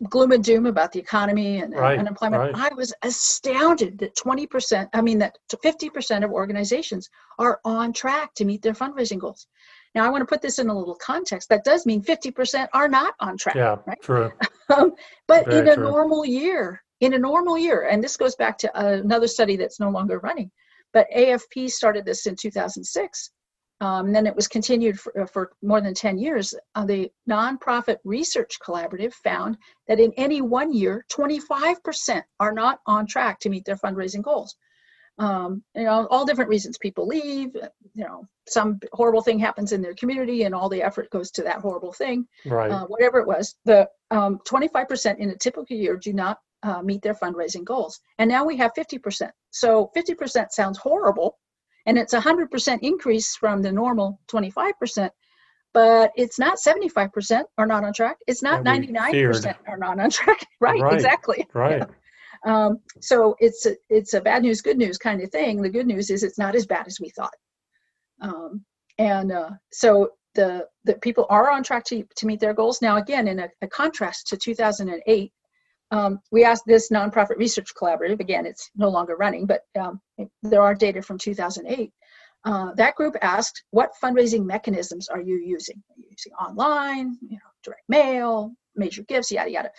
gloom 0.09 0.33
and 0.33 0.43
doom 0.43 0.67
about 0.67 0.93
the 0.93 0.99
economy 0.99 1.59
and, 1.59 1.75
right, 1.75 1.99
unemployment, 1.99 2.55
right. 2.55 2.73
I 2.73 2.75
was 2.75 2.93
astounded 3.03 3.99
that 3.99 4.17
20%, 4.17 4.89
I 4.93 5.01
mean 5.01 5.19
that 5.19 5.39
50% 5.53 6.25
of 6.25 6.33
organizations 6.33 7.09
are 7.39 7.61
on 7.65 7.93
track 7.93 8.35
to 8.35 8.45
meet 8.45 8.63
their 8.63 8.73
fundraising 8.73 9.19
goals. 9.19 9.47
Now 9.95 10.05
I 10.05 10.09
want 10.09 10.23
to 10.23 10.27
put 10.27 10.43
this 10.43 10.59
in 10.59 10.69
a 10.69 10.77
little 10.77 10.97
context. 10.97 11.49
That 11.49 11.65
does 11.65 11.87
mean 11.87 12.03
50% 12.03 12.69
are 12.73 12.89
not 12.89 13.15
on 13.21 13.37
track. 13.37 13.55
Yeah, 13.55 13.77
right? 13.87 14.03
true. 14.03 14.33
um, 14.77 14.93
but 15.29 15.47
Very 15.47 15.59
in 15.59 15.69
a 15.69 15.75
true. 15.77 15.85
normal 15.85 16.25
year, 16.25 16.83
in 17.01 17.15
a 17.15 17.19
normal 17.19 17.57
year, 17.57 17.87
and 17.89 18.03
this 18.03 18.17
goes 18.17 18.35
back 18.35 18.59
to 18.59 18.79
another 18.79 19.29
study 19.29 19.57
that's 19.57 19.79
no 19.79 19.91
longer 19.91 20.19
running, 20.19 20.51
but 20.95 21.11
AFP 21.15 21.69
started 21.69 22.07
this 22.07 22.27
in 22.27 22.37
2006. 22.37 23.31
Um, 23.81 24.07
and 24.07 24.15
then 24.15 24.27
it 24.27 24.35
was 24.35 24.49
continued 24.49 24.99
for, 24.99 25.21
uh, 25.21 25.27
for 25.27 25.51
more 25.63 25.81
than 25.81 25.93
10 25.93 26.17
years. 26.17 26.55
Uh, 26.77 26.87
the 26.87 27.11
Nonprofit 27.29 27.97
Research 28.05 28.57
Collaborative 28.65 29.13
found 29.13 29.59
that 29.89 30.01
in 30.01 30.13
any 30.17 30.41
one 30.41 30.73
year, 30.73 31.05
25% 31.13 32.23
are 32.41 32.53
not 32.53 32.79
on 32.87 33.07
track 33.07 33.41
to 33.41 33.51
meet 33.51 33.65
their 33.65 33.77
fundraising 33.77 34.23
goals. 34.23 34.55
Um, 35.19 35.63
you 35.75 35.85
know, 35.85 36.07
all 36.11 36.25
different 36.25 36.51
reasons. 36.51 36.79
People 36.79 37.07
leave, 37.07 37.55
you 37.95 38.05
know, 38.05 38.27
some 38.49 38.81
horrible 38.93 39.23
thing 39.23 39.39
happens 39.39 39.73
in 39.73 39.83
their 39.83 39.95
community 39.95 40.45
and 40.45 40.55
all 40.55 40.69
the 40.69 40.83
effort 40.83 41.11
goes 41.11 41.31
to 41.33 41.43
that 41.43 41.61
horrible 41.61 41.93
thing. 41.93 42.27
Right. 42.47 42.71
Uh, 42.71 42.87
whatever 42.87 43.19
it 43.19 43.27
was, 43.27 43.57
the 43.65 43.89
um, 44.11 44.39
25% 44.49 45.19
in 45.19 45.31
a 45.31 45.37
typical 45.37 45.77
year 45.77 45.97
do 45.97 46.13
not 46.13 46.39
uh, 46.65 46.83
meet 46.83 47.03
their 47.03 47.15
fundraising 47.15 47.65
goals. 47.65 48.01
And 48.19 48.29
now 48.29 48.45
we 48.45 48.57
have 48.57 48.73
50%. 48.75 49.31
So 49.51 49.91
50% 49.97 50.51
sounds 50.51 50.79
horrible, 50.79 51.39
and 51.87 51.99
it's 51.99 52.15
a 52.15 52.21
100% 52.21 52.79
increase 52.83 53.37
from 53.37 53.63
the 53.63 53.71
normal 53.71 54.19
25%, 54.29 55.11
but 55.75 56.11
it's 56.17 56.39
not 56.39 56.59
75% 56.59 57.45
are 57.59 57.67
not 57.67 57.85
on 57.85 57.93
track. 57.93 58.17
It's 58.27 58.43
not 58.43 58.65
99% 58.65 59.55
are 59.69 59.77
not 59.77 60.01
on 60.01 60.11
track. 60.11 60.47
right, 60.61 60.81
right, 60.81 60.95
exactly. 60.95 61.47
Right. 61.55 61.79
Yeah. 61.79 61.87
Um, 62.47 62.81
so 63.01 63.37
it's 63.39 63.65
a, 63.67 63.75
it's 63.89 64.15
a 64.15 64.21
bad 64.21 64.43
news, 64.43 64.61
good 64.61 64.77
news 64.77 64.99
kind 64.99 65.23
of 65.23 65.31
thing. 65.31 65.63
The 65.63 65.71
good 65.71 65.87
news 65.87 66.11
is 66.11 66.23
it's 66.23 66.39
not 66.39 66.55
as 66.55 66.67
bad 66.67 66.87
as 66.87 67.01
we 67.01 67.09
thought. 67.11 67.35
Um, 68.21 68.65
and 68.99 69.33
uh, 69.33 69.51
so 69.73 70.11
the 70.35 70.67
the 70.85 70.95
people 70.95 71.27
are 71.31 71.51
on 71.51 71.63
track 71.63 71.85
to, 71.85 72.05
to 72.17 72.27
meet 72.27 72.41
their 72.41 72.55
goals. 72.55 72.83
Now, 72.83 72.97
again, 72.97 73.29
in 73.29 73.41
a, 73.41 73.49
a 73.63 73.67
contrast 73.67 74.27
to 74.29 74.37
2008, 74.37 75.33
um, 75.95 76.21
we 76.33 76.45
asked 76.45 76.65
this 76.67 76.91
nonprofit 76.91 77.37
research 77.37 77.73
collaborative. 77.81 78.19
Again, 78.19 78.47
it's 78.47 78.69
no 78.75 78.89
longer 78.89 79.15
running, 79.15 79.47
but 79.47 79.61
um, 79.79 80.01
there 80.43 80.61
are 80.61 80.75
data 80.75 81.01
from 81.01 81.19
2008. 81.19 81.93
Uh, 82.45 82.75
that 82.75 82.97
group 82.97 83.15
asked, 83.23 83.63
"What 83.71 83.93
fundraising 84.03 84.45
mechanisms 84.45 85.09
are 85.09 85.21
you 85.21 85.37
using? 85.37 85.83
Are 85.91 85.95
you 85.97 86.07
using 86.11 86.33
online, 86.33 87.17
you 87.23 87.37
know, 87.37 87.51
direct 87.63 87.89
mail, 87.89 88.53
major 88.75 89.05
gifts, 89.05 89.31
yada 89.31 89.51
yada, 89.51 89.71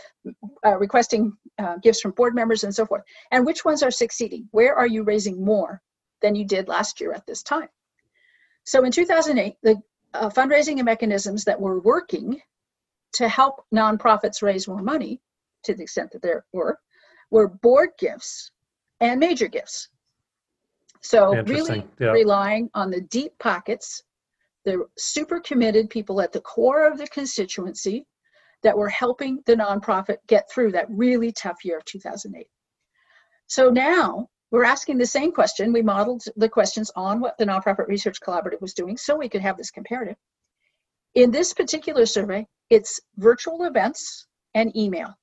uh, 0.65 0.77
requesting 0.77 1.33
uh, 1.59 1.75
gifts 1.83 1.99
from 1.99 2.11
board 2.11 2.33
members 2.33 2.63
and 2.63 2.73
so 2.73 2.85
forth? 2.85 3.03
And 3.31 3.45
which 3.45 3.65
ones 3.65 3.83
are 3.83 3.91
succeeding? 3.91 4.47
Where 4.51 4.73
are 4.73 4.87
you 4.87 5.03
raising 5.03 5.43
more 5.43 5.81
than 6.21 6.33
you 6.33 6.45
did 6.45 6.69
last 6.69 7.01
year 7.01 7.11
at 7.11 7.27
this 7.27 7.43
time?" 7.43 7.69
So 8.63 8.85
in 8.85 8.91
2008, 8.91 9.57
the 9.63 9.81
uh, 10.13 10.29
fundraising 10.29 10.81
mechanisms 10.81 11.43
that 11.43 11.59
were 11.59 11.81
working 11.81 12.41
to 13.15 13.27
help 13.27 13.65
nonprofits 13.73 14.41
raise 14.41 14.67
more 14.67 14.81
money, 14.81 15.21
to 15.65 15.73
the 15.73 15.83
extent 15.83 16.11
that 16.11 16.21
there 16.21 16.45
were, 16.53 16.79
were 17.31 17.47
board 17.47 17.89
gifts 17.99 18.51
and 18.99 19.19
major 19.19 19.47
gifts. 19.47 19.89
So 21.01 21.35
really 21.43 21.85
yeah. 21.99 22.11
relying 22.11 22.69
on 22.73 22.89
the 22.89 23.01
deep 23.01 23.33
pockets, 23.39 24.01
the 24.63 24.85
super 24.97 25.39
committed 25.39 25.89
people 25.89 26.19
at 26.21 26.31
the 26.31 26.41
core 26.41 26.87
of 26.87 26.97
the 26.97 27.07
constituency 27.07 28.07
that 28.63 28.75
were 28.75 28.89
helping 28.89 29.43
the 29.45 29.55
nonprofit 29.55 30.17
get 30.27 30.49
through 30.51 30.71
that 30.71 30.87
really 30.89 31.31
tough 31.31 31.63
year 31.63 31.77
of 31.77 31.85
2008. 31.85 32.47
So 33.47 33.69
now 33.69 34.27
we're 34.51 34.63
asking 34.63 34.97
the 34.97 35.05
same 35.05 35.31
question. 35.31 35.71
We 35.71 35.81
modeled 35.81 36.23
the 36.35 36.49
questions 36.49 36.91
on 36.95 37.19
what 37.19 37.37
the 37.37 37.45
Nonprofit 37.45 37.87
Research 37.87 38.19
Collaborative 38.21 38.61
was 38.61 38.73
doing 38.73 38.97
so 38.97 39.15
we 39.15 39.29
could 39.29 39.41
have 39.41 39.57
this 39.57 39.69
comparative. 39.69 40.15
In 41.13 41.29
this 41.29 41.53
particular 41.53 42.05
survey, 42.05 42.47
it's 42.69 42.99
virtual 43.17 43.65
events 43.65 44.27
and 44.53 44.75
email. 44.75 45.13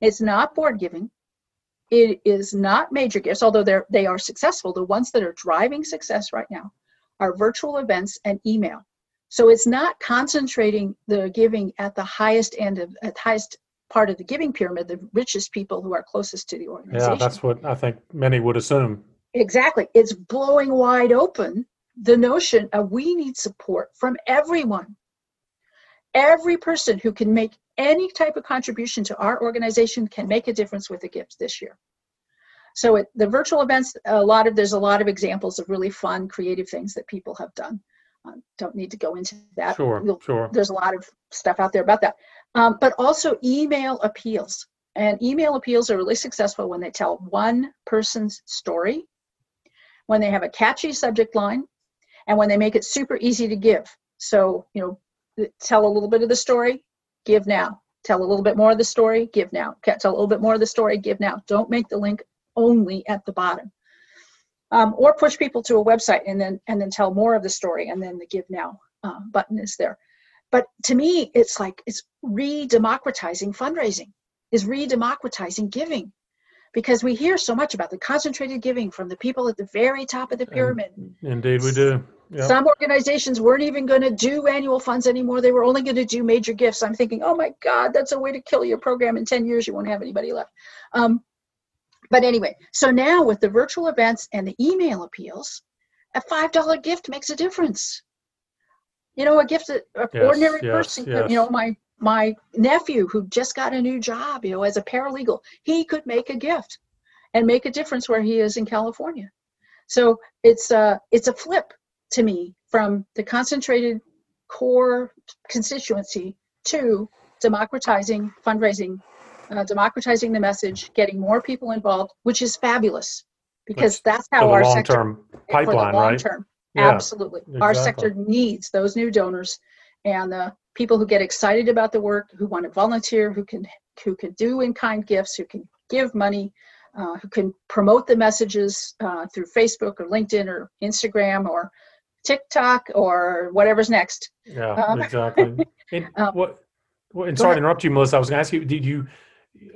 It's 0.00 0.20
not 0.20 0.54
board 0.54 0.78
giving. 0.78 1.10
It 1.90 2.20
is 2.24 2.54
not 2.54 2.92
major 2.92 3.20
gifts, 3.20 3.42
although 3.42 3.62
they're, 3.62 3.86
they 3.90 4.06
are 4.06 4.18
successful. 4.18 4.72
The 4.72 4.84
ones 4.84 5.10
that 5.12 5.22
are 5.22 5.34
driving 5.36 5.84
success 5.84 6.32
right 6.32 6.46
now 6.50 6.72
are 7.20 7.36
virtual 7.36 7.78
events 7.78 8.18
and 8.24 8.40
email. 8.46 8.80
So 9.28 9.48
it's 9.48 9.66
not 9.66 9.98
concentrating 10.00 10.94
the 11.08 11.30
giving 11.30 11.72
at 11.78 11.94
the 11.94 12.04
highest 12.04 12.54
end 12.58 12.78
of, 12.78 12.96
at 13.02 13.18
highest 13.18 13.58
part 13.90 14.10
of 14.10 14.16
the 14.16 14.24
giving 14.24 14.52
pyramid, 14.52 14.88
the 14.88 15.00
richest 15.12 15.52
people 15.52 15.82
who 15.82 15.94
are 15.94 16.02
closest 16.02 16.48
to 16.50 16.58
the 16.58 16.68
organization. 16.68 17.12
Yeah, 17.12 17.18
that's 17.18 17.42
what 17.42 17.64
I 17.64 17.74
think 17.74 17.96
many 18.12 18.40
would 18.40 18.56
assume. 18.56 19.04
Exactly. 19.34 19.88
It's 19.94 20.12
blowing 20.12 20.72
wide 20.72 21.12
open 21.12 21.66
the 22.02 22.16
notion 22.16 22.68
of 22.72 22.90
we 22.90 23.14
need 23.14 23.36
support 23.36 23.90
from 23.94 24.16
everyone. 24.26 24.96
Every 26.14 26.56
person 26.56 26.98
who 26.98 27.12
can 27.12 27.32
make 27.34 27.52
any 27.78 28.10
type 28.10 28.36
of 28.36 28.44
contribution 28.44 29.04
to 29.04 29.16
our 29.16 29.40
organization 29.42 30.06
can 30.06 30.28
make 30.28 30.48
a 30.48 30.52
difference 30.52 30.88
with 30.88 31.00
the 31.00 31.08
gifts 31.08 31.36
this 31.36 31.60
year. 31.60 31.76
So 32.74 33.04
the 33.14 33.26
virtual 33.26 33.62
events, 33.62 33.94
a 34.04 34.22
lot 34.22 34.46
of 34.46 34.56
there's 34.56 34.72
a 34.72 34.78
lot 34.78 35.00
of 35.00 35.08
examples 35.08 35.58
of 35.58 35.68
really 35.68 35.90
fun, 35.90 36.28
creative 36.28 36.68
things 36.68 36.94
that 36.94 37.06
people 37.06 37.34
have 37.36 37.54
done. 37.54 37.80
Um, 38.24 38.42
don't 38.58 38.74
need 38.74 38.90
to 38.90 38.96
go 38.96 39.14
into 39.14 39.36
that. 39.56 39.76
Sure, 39.76 40.00
we'll, 40.02 40.18
sure. 40.20 40.48
There's 40.52 40.70
a 40.70 40.74
lot 40.74 40.94
of 40.94 41.08
stuff 41.30 41.60
out 41.60 41.72
there 41.72 41.82
about 41.82 42.00
that 42.00 42.16
um, 42.54 42.78
but 42.80 42.94
also 42.98 43.38
email 43.42 43.98
appeals. 44.00 44.66
And 44.96 45.20
email 45.22 45.56
appeals 45.56 45.90
are 45.90 45.96
really 45.96 46.14
successful 46.14 46.68
when 46.68 46.80
they 46.80 46.90
tell 46.90 47.18
one 47.28 47.72
person's 47.84 48.42
story, 48.46 49.04
when 50.06 50.20
they 50.20 50.30
have 50.30 50.44
a 50.44 50.48
catchy 50.48 50.92
subject 50.92 51.34
line, 51.34 51.64
and 52.28 52.38
when 52.38 52.48
they 52.48 52.56
make 52.56 52.76
it 52.76 52.84
super 52.84 53.18
easy 53.20 53.48
to 53.48 53.56
give. 53.56 53.84
So, 54.18 54.66
you 54.72 54.98
know, 55.38 55.46
tell 55.60 55.84
a 55.84 55.88
little 55.88 56.08
bit 56.08 56.22
of 56.22 56.28
the 56.28 56.36
story, 56.36 56.84
give 57.24 57.46
now. 57.46 57.80
Tell 58.04 58.20
a 58.20 58.26
little 58.26 58.42
bit 58.42 58.56
more 58.56 58.72
of 58.72 58.78
the 58.78 58.84
story, 58.84 59.28
give 59.32 59.52
now. 59.52 59.76
Tell 59.82 60.10
a 60.10 60.12
little 60.12 60.26
bit 60.26 60.40
more 60.40 60.54
of 60.54 60.60
the 60.60 60.66
story, 60.66 60.98
give 60.98 61.20
now. 61.20 61.42
Don't 61.46 61.70
make 61.70 61.88
the 61.88 61.96
link 61.96 62.22
only 62.56 63.06
at 63.08 63.24
the 63.24 63.32
bottom. 63.32 63.72
Um, 64.70 64.94
or 64.98 65.14
push 65.14 65.38
people 65.38 65.62
to 65.64 65.76
a 65.76 65.84
website 65.84 66.22
and 66.26 66.40
then 66.40 66.60
and 66.66 66.80
then 66.80 66.90
tell 66.90 67.14
more 67.14 67.34
of 67.34 67.42
the 67.42 67.48
story 67.48 67.90
and 67.90 68.02
then 68.02 68.18
the 68.18 68.26
give 68.26 68.44
now 68.48 68.78
uh, 69.04 69.20
button 69.30 69.58
is 69.58 69.76
there 69.78 69.98
but 70.54 70.66
to 70.84 70.94
me, 70.94 71.32
it's 71.34 71.58
like 71.58 71.82
it's 71.84 72.04
re-democratizing 72.22 73.52
fundraising, 73.54 74.12
is 74.52 74.64
re-democratizing 74.64 75.68
giving. 75.68 76.12
Because 76.72 77.02
we 77.02 77.16
hear 77.16 77.36
so 77.36 77.56
much 77.56 77.74
about 77.74 77.90
the 77.90 77.98
concentrated 77.98 78.62
giving 78.62 78.92
from 78.92 79.08
the 79.08 79.16
people 79.16 79.48
at 79.48 79.56
the 79.56 79.68
very 79.72 80.06
top 80.06 80.30
of 80.30 80.38
the 80.38 80.46
pyramid. 80.46 80.92
Indeed, 81.22 81.62
we 81.62 81.72
do. 81.72 82.04
Yep. 82.30 82.48
Some 82.48 82.66
organizations 82.66 83.40
weren't 83.40 83.62
even 83.62 83.86
going 83.86 84.00
to 84.00 84.10
do 84.10 84.46
annual 84.46 84.80
funds 84.80 85.06
anymore. 85.06 85.40
They 85.40 85.52
were 85.52 85.64
only 85.64 85.82
going 85.82 85.96
to 85.96 86.04
do 86.04 86.22
major 86.22 86.52
gifts. 86.52 86.82
I'm 86.82 86.94
thinking, 86.94 87.22
oh 87.22 87.34
my 87.34 87.52
God, 87.60 87.92
that's 87.92 88.12
a 88.12 88.18
way 88.18 88.32
to 88.32 88.40
kill 88.40 88.64
your 88.64 88.78
program. 88.78 89.16
In 89.16 89.24
10 89.24 89.46
years, 89.46 89.66
you 89.66 89.74
won't 89.74 89.88
have 89.88 90.02
anybody 90.02 90.32
left. 90.32 90.50
Um, 90.92 91.22
but 92.10 92.24
anyway, 92.24 92.56
so 92.72 92.90
now 92.90 93.22
with 93.22 93.40
the 93.40 93.48
virtual 93.48 93.88
events 93.88 94.28
and 94.32 94.46
the 94.46 94.56
email 94.60 95.04
appeals, 95.04 95.62
a 96.14 96.20
$5 96.20 96.82
gift 96.82 97.08
makes 97.08 97.30
a 97.30 97.36
difference 97.36 98.02
you 99.16 99.24
know, 99.24 99.38
a 99.38 99.44
gift 99.44 99.68
an 99.68 99.80
yes, 99.96 100.08
ordinary 100.14 100.60
yes, 100.62 100.72
person. 100.72 101.04
Yes. 101.06 101.30
You 101.30 101.36
know, 101.36 101.48
my 101.48 101.76
my 101.98 102.34
nephew 102.54 103.06
who 103.06 103.26
just 103.28 103.54
got 103.54 103.72
a 103.72 103.80
new 103.80 104.00
job, 104.00 104.44
you 104.44 104.50
know, 104.50 104.62
as 104.62 104.76
a 104.76 104.82
paralegal, 104.82 105.40
he 105.62 105.84
could 105.84 106.04
make 106.06 106.30
a 106.30 106.36
gift 106.36 106.78
and 107.32 107.46
make 107.46 107.64
a 107.66 107.70
difference 107.70 108.08
where 108.08 108.22
he 108.22 108.40
is 108.40 108.56
in 108.56 108.66
California. 108.66 109.30
So 109.86 110.18
it's 110.42 110.70
a 110.70 111.00
it's 111.12 111.28
a 111.28 111.32
flip 111.32 111.72
to 112.14 112.22
me 112.22 112.54
from 112.68 113.04
the 113.14 113.22
concentrated 113.22 114.00
core 114.48 115.12
constituency 115.48 116.36
to 116.64 117.08
democratizing 117.40 118.32
fundraising, 118.44 118.98
uh, 119.50 119.64
democratizing 119.64 120.32
the 120.32 120.40
message, 120.40 120.92
getting 120.94 121.20
more 121.20 121.42
people 121.42 121.72
involved, 121.72 122.12
which 122.22 122.40
is 122.40 122.56
fabulous 122.56 123.24
because 123.66 123.96
which, 123.96 124.02
that's 124.04 124.28
how 124.32 124.50
our 124.50 124.64
sector. 124.64 124.94
long 124.94 125.16
term 125.16 125.24
pipeline, 125.50 125.94
right? 125.94 126.18
Term, 126.18 126.46
yeah, 126.74 126.90
Absolutely. 126.90 127.40
Exactly. 127.40 127.60
Our 127.60 127.74
sector 127.74 128.14
needs 128.14 128.70
those 128.70 128.96
new 128.96 129.10
donors 129.10 129.58
and 130.04 130.30
the 130.30 130.52
people 130.74 130.98
who 130.98 131.06
get 131.06 131.22
excited 131.22 131.68
about 131.68 131.92
the 131.92 132.00
work, 132.00 132.30
who 132.36 132.46
want 132.46 132.64
to 132.64 132.70
volunteer, 132.70 133.32
who 133.32 133.44
can 133.44 133.66
who 134.04 134.16
can 134.16 134.32
do 134.32 134.60
in-kind 134.60 135.06
gifts, 135.06 135.36
who 135.36 135.44
can 135.44 135.68
give 135.88 136.14
money, 136.14 136.52
uh, 136.98 137.16
who 137.18 137.28
can 137.28 137.54
promote 137.68 138.06
the 138.06 138.16
messages 138.16 138.94
uh, 139.00 139.26
through 139.32 139.46
Facebook 139.56 139.94
or 140.00 140.08
LinkedIn 140.08 140.46
or 140.48 140.70
Instagram 140.82 141.48
or 141.48 141.70
TikTok 142.24 142.88
or 142.94 143.50
whatever's 143.52 143.90
next. 143.90 144.30
Yeah, 144.44 144.72
um, 144.72 145.00
exactly. 145.00 145.66
And 145.92 146.08
um, 146.16 146.34
what, 146.34 146.64
what, 147.12 147.28
and 147.28 147.38
sorry 147.38 147.50
ahead. 147.50 147.56
to 147.56 147.58
interrupt 147.58 147.84
you, 147.84 147.90
Melissa. 147.90 148.16
I 148.16 148.18
was 148.18 148.30
going 148.30 148.38
to 148.38 148.40
ask 148.40 148.52
you, 148.54 148.64
did 148.64 148.84
you, 148.84 149.06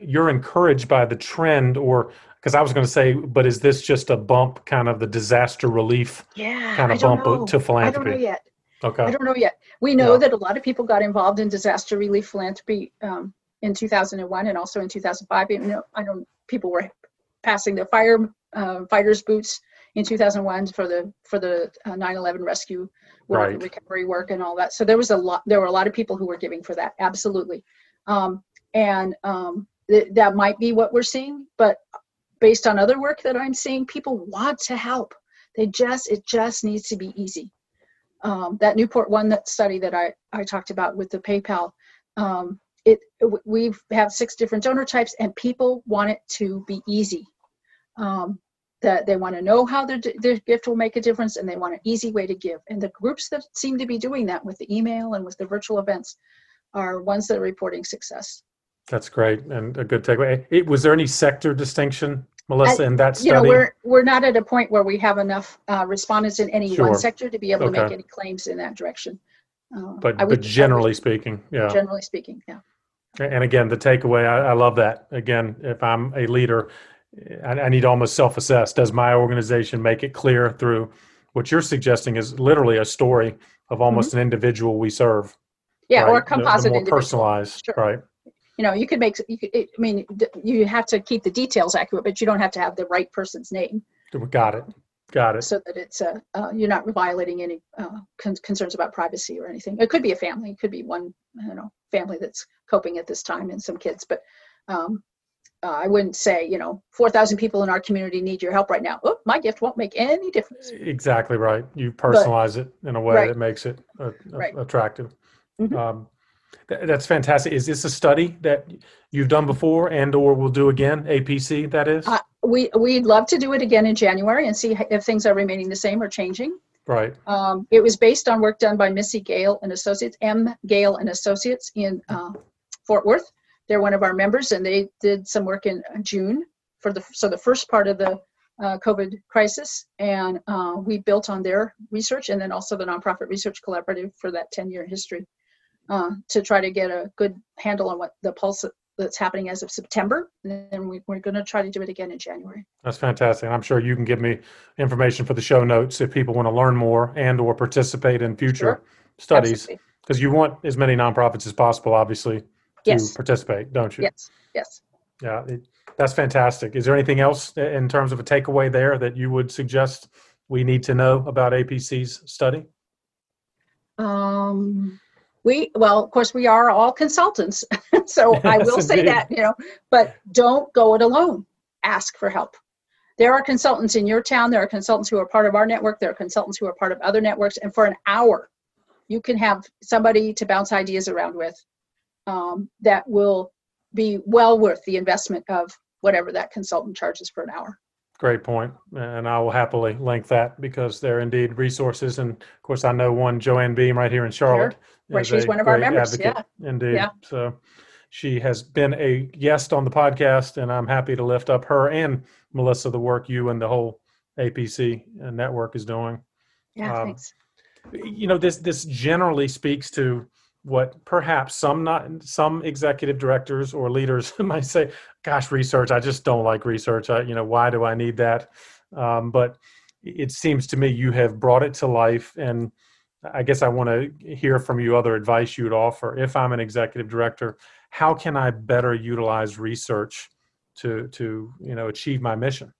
you're 0.00 0.30
encouraged 0.30 0.88
by 0.88 1.04
the 1.04 1.14
trend 1.14 1.76
or 1.76 2.12
because 2.40 2.54
I 2.54 2.62
was 2.62 2.72
going 2.72 2.84
to 2.84 2.90
say, 2.90 3.12
but 3.12 3.46
is 3.46 3.60
this 3.60 3.82
just 3.82 4.10
a 4.10 4.16
bump, 4.16 4.64
kind 4.64 4.88
of 4.88 5.00
the 5.00 5.06
disaster 5.06 5.68
relief 5.68 6.24
yeah, 6.34 6.74
kind 6.76 6.92
of 6.92 7.00
bump 7.00 7.24
know. 7.24 7.44
to 7.44 7.60
philanthropy? 7.60 8.00
I 8.00 8.12
don't 8.12 8.20
know 8.20 8.26
yet. 8.26 8.40
Okay. 8.84 9.02
I 9.02 9.10
don't 9.10 9.24
know 9.24 9.34
yet. 9.36 9.58
We 9.80 9.94
know 9.94 10.12
yeah. 10.12 10.18
that 10.18 10.32
a 10.32 10.36
lot 10.36 10.56
of 10.56 10.62
people 10.62 10.84
got 10.84 11.02
involved 11.02 11.40
in 11.40 11.48
disaster 11.48 11.98
relief 11.98 12.28
philanthropy 12.28 12.92
um, 13.02 13.34
in 13.62 13.74
2001 13.74 14.46
and 14.46 14.56
also 14.56 14.80
in 14.80 14.88
2005. 14.88 15.50
You 15.50 15.58
know, 15.58 15.82
I 15.94 16.02
know 16.04 16.24
people 16.46 16.70
were 16.70 16.88
passing 17.42 17.74
the 17.74 17.86
fire 17.86 18.30
uh, 18.54 18.86
fighters 18.86 19.22
boots 19.22 19.60
in 19.98 20.04
2001 20.04 20.68
for 20.68 20.86
the 20.86 21.12
for 21.24 21.40
the 21.40 21.70
uh, 21.84 21.94
9/11 21.94 22.38
rescue 22.40 22.88
work, 23.26 23.48
right. 23.50 23.62
recovery 23.62 24.04
work, 24.04 24.30
and 24.30 24.40
all 24.40 24.54
that. 24.54 24.72
So 24.72 24.84
there 24.84 24.96
was 24.96 25.10
a 25.10 25.16
lot. 25.16 25.42
There 25.44 25.60
were 25.60 25.66
a 25.66 25.72
lot 25.72 25.88
of 25.88 25.92
people 25.92 26.16
who 26.16 26.26
were 26.26 26.36
giving 26.36 26.62
for 26.62 26.76
that. 26.76 26.92
Absolutely. 27.00 27.64
Um, 28.06 28.44
and 28.74 29.16
um, 29.24 29.66
th- 29.90 30.08
that 30.12 30.36
might 30.36 30.56
be 30.58 30.70
what 30.72 30.92
we're 30.92 31.02
seeing, 31.02 31.46
but 31.58 31.78
based 32.40 32.68
on 32.68 32.78
other 32.78 33.00
work 33.00 33.22
that 33.22 33.36
I'm 33.36 33.52
seeing, 33.52 33.86
people 33.86 34.24
want 34.26 34.60
to 34.60 34.76
help. 34.76 35.14
They 35.56 35.66
just, 35.66 36.08
it 36.12 36.24
just 36.24 36.62
needs 36.62 36.84
to 36.88 36.96
be 36.96 37.12
easy. 37.20 37.50
Um, 38.22 38.56
that 38.60 38.76
Newport 38.76 39.10
One 39.10 39.28
that 39.30 39.48
study 39.48 39.80
that 39.80 39.94
I, 39.94 40.12
I 40.32 40.44
talked 40.44 40.70
about 40.70 40.96
with 40.96 41.10
the 41.10 41.18
PayPal, 41.18 41.72
um, 42.16 42.60
it 42.84 43.00
we 43.44 43.72
have 43.90 44.12
six 44.12 44.36
different 44.36 44.62
donor 44.62 44.84
types, 44.84 45.16
and 45.18 45.34
people 45.34 45.82
want 45.86 46.10
it 46.10 46.20
to 46.38 46.64
be 46.68 46.80
easy. 46.86 47.26
Um, 47.96 48.38
that 48.82 49.06
they 49.06 49.16
want 49.16 49.34
to 49.34 49.42
know 49.42 49.66
how 49.66 49.84
their, 49.84 50.00
their 50.20 50.38
gift 50.40 50.68
will 50.68 50.76
make 50.76 50.96
a 50.96 51.00
difference, 51.00 51.36
and 51.36 51.48
they 51.48 51.56
want 51.56 51.74
an 51.74 51.80
easy 51.84 52.12
way 52.12 52.26
to 52.26 52.34
give. 52.34 52.60
And 52.68 52.80
the 52.80 52.90
groups 52.90 53.28
that 53.30 53.44
seem 53.54 53.78
to 53.78 53.86
be 53.86 53.98
doing 53.98 54.26
that 54.26 54.44
with 54.44 54.56
the 54.58 54.74
email 54.74 55.14
and 55.14 55.24
with 55.24 55.36
the 55.38 55.46
virtual 55.46 55.78
events 55.78 56.16
are 56.74 57.02
ones 57.02 57.26
that 57.26 57.38
are 57.38 57.42
reporting 57.42 57.84
success. 57.84 58.42
That's 58.88 59.08
great 59.08 59.40
and 59.40 59.76
a 59.76 59.84
good 59.84 60.04
takeaway. 60.04 60.46
It, 60.50 60.66
was 60.66 60.82
there 60.82 60.92
any 60.92 61.06
sector 61.06 61.52
distinction, 61.52 62.26
Melissa, 62.48 62.84
I, 62.84 62.86
in 62.86 62.96
that 62.96 63.16
study? 63.16 63.28
You 63.28 63.34
know, 63.34 63.42
we're 63.42 63.74
we're 63.84 64.02
not 64.02 64.24
at 64.24 64.36
a 64.36 64.42
point 64.42 64.70
where 64.70 64.82
we 64.82 64.96
have 64.98 65.18
enough 65.18 65.58
uh, 65.68 65.84
respondents 65.86 66.40
in 66.40 66.48
any 66.50 66.74
sure. 66.74 66.86
one 66.86 66.94
sector 66.94 67.28
to 67.28 67.38
be 67.38 67.52
able 67.52 67.64
okay. 67.64 67.76
to 67.76 67.82
make 67.82 67.92
any 67.92 68.02
claims 68.04 68.46
in 68.46 68.56
that 68.58 68.76
direction. 68.76 69.18
Uh, 69.76 69.92
but 70.00 70.16
but 70.16 70.40
generally 70.40 70.94
speaking, 70.94 71.42
yeah. 71.50 71.68
Generally 71.68 72.02
speaking, 72.02 72.42
yeah. 72.48 72.60
And 73.20 73.42
again, 73.42 73.68
the 73.68 73.76
takeaway, 73.76 74.26
I, 74.26 74.50
I 74.50 74.52
love 74.52 74.76
that. 74.76 75.08
Again, 75.10 75.56
if 75.62 75.82
I'm 75.82 76.14
a 76.14 76.26
leader, 76.26 76.70
I, 77.44 77.52
I 77.52 77.68
need 77.68 77.82
to 77.82 77.88
almost 77.88 78.14
self-assess. 78.14 78.72
Does 78.72 78.92
my 78.92 79.14
organization 79.14 79.82
make 79.82 80.02
it 80.02 80.12
clear 80.12 80.50
through 80.50 80.92
what 81.32 81.50
you're 81.50 81.62
suggesting 81.62 82.16
is 82.16 82.38
literally 82.38 82.78
a 82.78 82.84
story 82.84 83.36
of 83.70 83.80
almost 83.80 84.10
mm-hmm. 84.10 84.18
an 84.18 84.22
individual 84.22 84.78
we 84.78 84.90
serve. 84.90 85.36
Yeah, 85.88 86.02
right? 86.02 86.10
or 86.10 86.18
a 86.18 86.22
composite, 86.22 86.72
the, 86.72 86.80
the 86.80 86.90
more 86.90 86.98
personalized, 86.98 87.64
sure. 87.64 87.74
right? 87.76 87.98
You 88.58 88.64
know, 88.64 88.72
you 88.72 88.86
could 88.86 88.98
make. 88.98 89.16
You 89.28 89.38
could, 89.38 89.50
I 89.54 89.66
mean, 89.78 90.04
you 90.42 90.66
have 90.66 90.84
to 90.86 91.00
keep 91.00 91.22
the 91.22 91.30
details 91.30 91.74
accurate, 91.74 92.04
but 92.04 92.20
you 92.20 92.26
don't 92.26 92.40
have 92.40 92.50
to 92.52 92.60
have 92.60 92.76
the 92.76 92.86
right 92.86 93.10
person's 93.12 93.52
name. 93.52 93.82
Got 94.30 94.56
it. 94.56 94.64
Got 95.12 95.36
it. 95.36 95.44
So 95.44 95.60
that 95.64 95.76
it's 95.76 96.02
uh, 96.02 96.18
uh 96.34 96.50
you're 96.54 96.68
not 96.68 96.86
violating 96.90 97.42
any 97.42 97.62
uh, 97.78 98.00
con- 98.20 98.36
concerns 98.42 98.74
about 98.74 98.92
privacy 98.92 99.38
or 99.38 99.48
anything. 99.48 99.78
It 99.78 99.88
could 99.88 100.02
be 100.02 100.12
a 100.12 100.16
family. 100.16 100.50
It 100.50 100.58
could 100.58 100.70
be 100.70 100.82
one, 100.82 101.14
you 101.34 101.54
know, 101.54 101.70
family 101.90 102.18
that's 102.20 102.46
coping 102.68 102.98
at 102.98 103.06
this 103.06 103.22
time 103.22 103.48
and 103.50 103.62
some 103.62 103.78
kids. 103.78 104.04
But 104.06 104.20
um, 104.66 105.02
uh, 105.62 105.70
I 105.70 105.88
wouldn't 105.88 106.14
say, 106.14 106.46
you 106.46 106.58
know, 106.58 106.82
4,000 106.90 107.36
people 107.36 107.62
in 107.62 107.68
our 107.68 107.80
community 107.80 108.20
need 108.20 108.42
your 108.42 108.52
help 108.52 108.70
right 108.70 108.82
now. 108.82 109.00
Oh, 109.02 109.18
my 109.24 109.38
gift 109.38 109.60
won't 109.60 109.76
make 109.76 109.92
any 109.96 110.30
difference. 110.30 110.70
Exactly 110.70 111.36
right. 111.36 111.64
You 111.74 111.90
personalize 111.90 112.56
but, 112.56 112.66
it 112.66 112.88
in 112.88 112.96
a 112.96 113.00
way 113.00 113.14
right. 113.16 113.28
that 113.28 113.36
makes 113.36 113.66
it 113.66 113.80
uh, 113.98 114.12
right. 114.30 114.54
attractive. 114.56 115.14
Mm-hmm. 115.60 115.76
Um, 115.76 116.06
th- 116.68 116.82
that's 116.84 117.06
fantastic. 117.06 117.52
Is 117.52 117.66
this 117.66 117.84
a 117.84 117.90
study 117.90 118.36
that 118.42 118.68
you've 119.10 119.28
done 119.28 119.46
before 119.46 119.88
and 119.88 120.14
or 120.14 120.34
will 120.34 120.48
do 120.48 120.68
again? 120.68 121.04
APC, 121.04 121.68
that 121.72 121.88
is? 121.88 122.06
Uh, 122.06 122.18
we, 122.44 122.70
we'd 122.78 123.04
love 123.04 123.26
to 123.26 123.38
do 123.38 123.52
it 123.52 123.62
again 123.62 123.84
in 123.84 123.96
January 123.96 124.46
and 124.46 124.56
see 124.56 124.76
if 124.90 125.02
things 125.02 125.26
are 125.26 125.34
remaining 125.34 125.68
the 125.68 125.76
same 125.76 126.00
or 126.00 126.08
changing. 126.08 126.56
Right. 126.86 127.14
Um, 127.26 127.66
it 127.70 127.82
was 127.82 127.96
based 127.96 128.28
on 128.28 128.40
work 128.40 128.60
done 128.60 128.76
by 128.76 128.90
Missy 128.90 129.20
Gale 129.20 129.58
and 129.62 129.72
Associates, 129.72 130.16
M. 130.20 130.54
Gale 130.66 130.96
and 130.96 131.08
Associates 131.08 131.70
in 131.74 132.00
uh, 132.08 132.30
Fort 132.86 133.04
Worth 133.04 133.30
they're 133.68 133.82
one 133.82 133.94
of 133.94 134.02
our 134.02 134.14
members, 134.14 134.52
and 134.52 134.64
they 134.64 134.88
did 135.00 135.28
some 135.28 135.44
work 135.44 135.66
in 135.66 135.82
June 136.02 136.44
for 136.80 136.92
the 136.92 137.04
so 137.12 137.28
the 137.28 137.38
first 137.38 137.68
part 137.68 137.86
of 137.86 137.98
the 137.98 138.20
uh, 138.62 138.78
COVID 138.78 139.14
crisis, 139.28 139.86
and 139.98 140.40
uh, 140.46 140.74
we 140.76 140.98
built 140.98 141.30
on 141.30 141.42
their 141.42 141.74
research, 141.90 142.28
and 142.28 142.40
then 142.40 142.52
also 142.52 142.76
the 142.76 142.84
nonprofit 142.84 143.28
research 143.28 143.60
collaborative 143.66 144.12
for 144.16 144.32
that 144.32 144.46
10-year 144.56 144.84
history 144.86 145.26
uh, 145.88 146.10
to 146.28 146.42
try 146.42 146.60
to 146.60 146.70
get 146.70 146.90
a 146.90 147.10
good 147.16 147.34
handle 147.58 147.88
on 147.88 147.98
what 147.98 148.12
the 148.22 148.32
pulse 148.32 148.64
that's 148.96 149.16
happening 149.16 149.48
as 149.48 149.62
of 149.62 149.70
September, 149.70 150.28
and 150.42 150.66
then 150.72 150.88
we, 150.88 151.00
are 151.08 151.20
going 151.20 151.34
to 151.34 151.44
try 151.44 151.62
to 151.62 151.70
do 151.70 151.80
it 151.82 151.88
again 151.88 152.10
in 152.10 152.18
January. 152.18 152.66
That's 152.82 152.98
fantastic. 152.98 153.48
I'm 153.48 153.62
sure 153.62 153.78
you 153.78 153.94
can 153.94 154.04
give 154.04 154.20
me 154.20 154.40
information 154.76 155.24
for 155.24 155.34
the 155.34 155.40
show 155.40 155.62
notes 155.62 156.00
if 156.00 156.12
people 156.12 156.34
want 156.34 156.46
to 156.46 156.52
learn 156.52 156.74
more 156.74 157.12
and 157.16 157.40
or 157.40 157.54
participate 157.54 158.22
in 158.22 158.36
future 158.36 158.58
sure. 158.58 158.82
studies, 159.18 159.68
because 160.02 160.20
you 160.20 160.32
want 160.32 160.58
as 160.64 160.76
many 160.76 160.96
nonprofits 160.96 161.46
as 161.46 161.52
possible, 161.52 161.94
obviously 161.94 162.42
yes. 162.84 163.10
to 163.10 163.14
participate, 163.14 163.72
don't 163.72 163.96
you? 163.96 164.04
Yes. 164.04 164.30
Yes. 164.54 164.82
Yeah, 165.22 165.44
it, 165.46 165.66
that's 165.96 166.12
fantastic. 166.12 166.76
Is 166.76 166.84
there 166.84 166.94
anything 166.94 167.20
else 167.20 167.52
in 167.56 167.88
terms 167.88 168.12
of 168.12 168.20
a 168.20 168.22
takeaway 168.22 168.70
there 168.70 168.98
that 168.98 169.16
you 169.16 169.30
would 169.30 169.50
suggest 169.50 170.08
we 170.48 170.64
need 170.64 170.82
to 170.84 170.94
know 170.94 171.24
about 171.26 171.52
APC's 171.52 172.22
study? 172.30 172.66
Um, 173.98 175.00
we 175.44 175.70
well, 175.74 176.04
of 176.04 176.10
course, 176.10 176.32
we 176.32 176.46
are 176.46 176.70
all 176.70 176.92
consultants, 176.92 177.64
so 178.06 178.32
yes, 178.34 178.44
I 178.44 178.58
will 178.58 178.80
say 178.80 179.04
that 179.04 179.30
you 179.30 179.38
know, 179.38 179.54
but 179.90 180.14
don't 180.32 180.72
go 180.72 180.94
it 180.94 181.02
alone. 181.02 181.46
Ask 181.82 182.16
for 182.16 182.30
help. 182.30 182.56
There 183.18 183.32
are 183.32 183.42
consultants 183.42 183.96
in 183.96 184.06
your 184.06 184.22
town. 184.22 184.50
There 184.50 184.62
are 184.62 184.68
consultants 184.68 185.08
who 185.08 185.18
are 185.18 185.26
part 185.26 185.46
of 185.46 185.56
our 185.56 185.66
network. 185.66 185.98
There 185.98 186.10
are 186.10 186.14
consultants 186.14 186.58
who 186.58 186.66
are 186.66 186.74
part 186.74 186.92
of 186.92 187.00
other 187.00 187.20
networks, 187.20 187.56
and 187.56 187.74
for 187.74 187.86
an 187.86 187.96
hour, 188.06 188.50
you 189.08 189.20
can 189.20 189.36
have 189.36 189.64
somebody 189.82 190.32
to 190.34 190.46
bounce 190.46 190.72
ideas 190.72 191.08
around 191.08 191.34
with 191.34 191.56
um, 192.28 192.68
that 192.82 193.08
will 193.08 193.52
be 193.94 194.18
well 194.26 194.58
worth 194.58 194.84
the 194.84 194.96
investment 194.96 195.44
of 195.48 195.70
whatever 196.02 196.30
that 196.30 196.52
consultant 196.52 196.96
charges 196.96 197.30
for 197.30 197.42
an 197.42 197.50
hour. 197.50 197.78
Great 198.18 198.44
point, 198.44 198.72
and 198.96 199.28
I 199.28 199.38
will 199.38 199.50
happily 199.50 199.94
link 199.94 200.26
that 200.26 200.60
because 200.60 201.00
they're 201.00 201.20
indeed 201.20 201.56
resources. 201.56 202.18
And 202.18 202.32
of 202.32 202.62
course, 202.62 202.84
I 202.84 202.92
know 202.92 203.12
one 203.12 203.40
Joanne 203.40 203.74
Beam 203.74 203.96
right 203.96 204.10
here 204.10 204.26
in 204.26 204.32
Charlotte. 204.32 204.72
Sure. 204.72 205.16
Right, 205.16 205.26
she's 205.26 205.46
one 205.46 205.60
of 205.60 205.68
our 205.68 205.78
members. 205.78 206.18
Yeah, 206.18 206.42
indeed. 206.62 206.94
Yeah. 206.94 207.10
So 207.22 207.58
she 208.10 208.40
has 208.40 208.62
been 208.62 208.94
a 208.94 209.20
guest 209.20 209.72
on 209.72 209.84
the 209.84 209.90
podcast, 209.90 210.60
and 210.60 210.70
I'm 210.70 210.86
happy 210.86 211.14
to 211.16 211.24
lift 211.24 211.48
up 211.48 211.64
her 211.66 211.90
and 211.90 212.24
Melissa 212.52 212.90
the 212.90 213.00
work 213.00 213.28
you 213.28 213.50
and 213.50 213.62
the 213.62 213.68
whole 213.68 214.00
APC 214.38 215.04
network 215.14 215.76
is 215.76 215.84
doing. 215.84 216.20
Yeah, 216.74 216.92
um, 216.92 217.06
thanks. 217.06 217.32
You 217.92 218.26
know, 218.26 218.36
this 218.36 218.56
this 218.58 218.84
generally 218.84 219.46
speaks 219.46 219.90
to 219.92 220.26
what 220.68 221.04
perhaps 221.04 221.54
some 221.54 221.82
not 221.82 222.22
some 222.22 222.62
executive 222.64 223.18
directors 223.18 223.74
or 223.74 223.90
leaders 223.90 224.32
might 224.38 224.64
say 224.64 224.90
gosh 225.24 225.50
research 225.50 225.90
i 225.90 226.00
just 226.00 226.24
don't 226.24 226.44
like 226.44 226.64
research. 226.64 227.10
I, 227.10 227.22
you 227.22 227.34
know 227.34 227.44
why 227.44 227.70
do 227.70 227.84
i 227.84 227.94
need 227.94 228.16
that? 228.18 228.50
Um, 228.96 229.30
but 229.30 229.58
it 230.02 230.30
seems 230.30 230.66
to 230.68 230.76
me 230.76 230.88
you 230.88 231.12
have 231.12 231.40
brought 231.40 231.62
it 231.62 231.74
to 231.74 231.86
life 231.86 232.34
and 232.36 232.70
i 233.34 233.42
guess 233.42 233.62
i 233.62 233.68
want 233.68 233.88
to 233.88 234.34
hear 234.36 234.58
from 234.58 234.78
you 234.80 234.96
other 234.96 235.14
advice 235.14 235.58
you'd 235.58 235.72
offer. 235.72 236.16
If 236.18 236.36
i'm 236.36 236.52
an 236.52 236.60
executive 236.60 237.10
director 237.10 237.58
how 237.90 238.14
can 238.14 238.36
i 238.36 238.50
better 238.50 238.94
utilize 238.94 239.58
research 239.58 240.28
to 240.76 241.08
to 241.08 241.52
you 241.60 241.74
know 241.74 241.88
achieve 241.88 242.20
my 242.20 242.34
mission? 242.34 242.72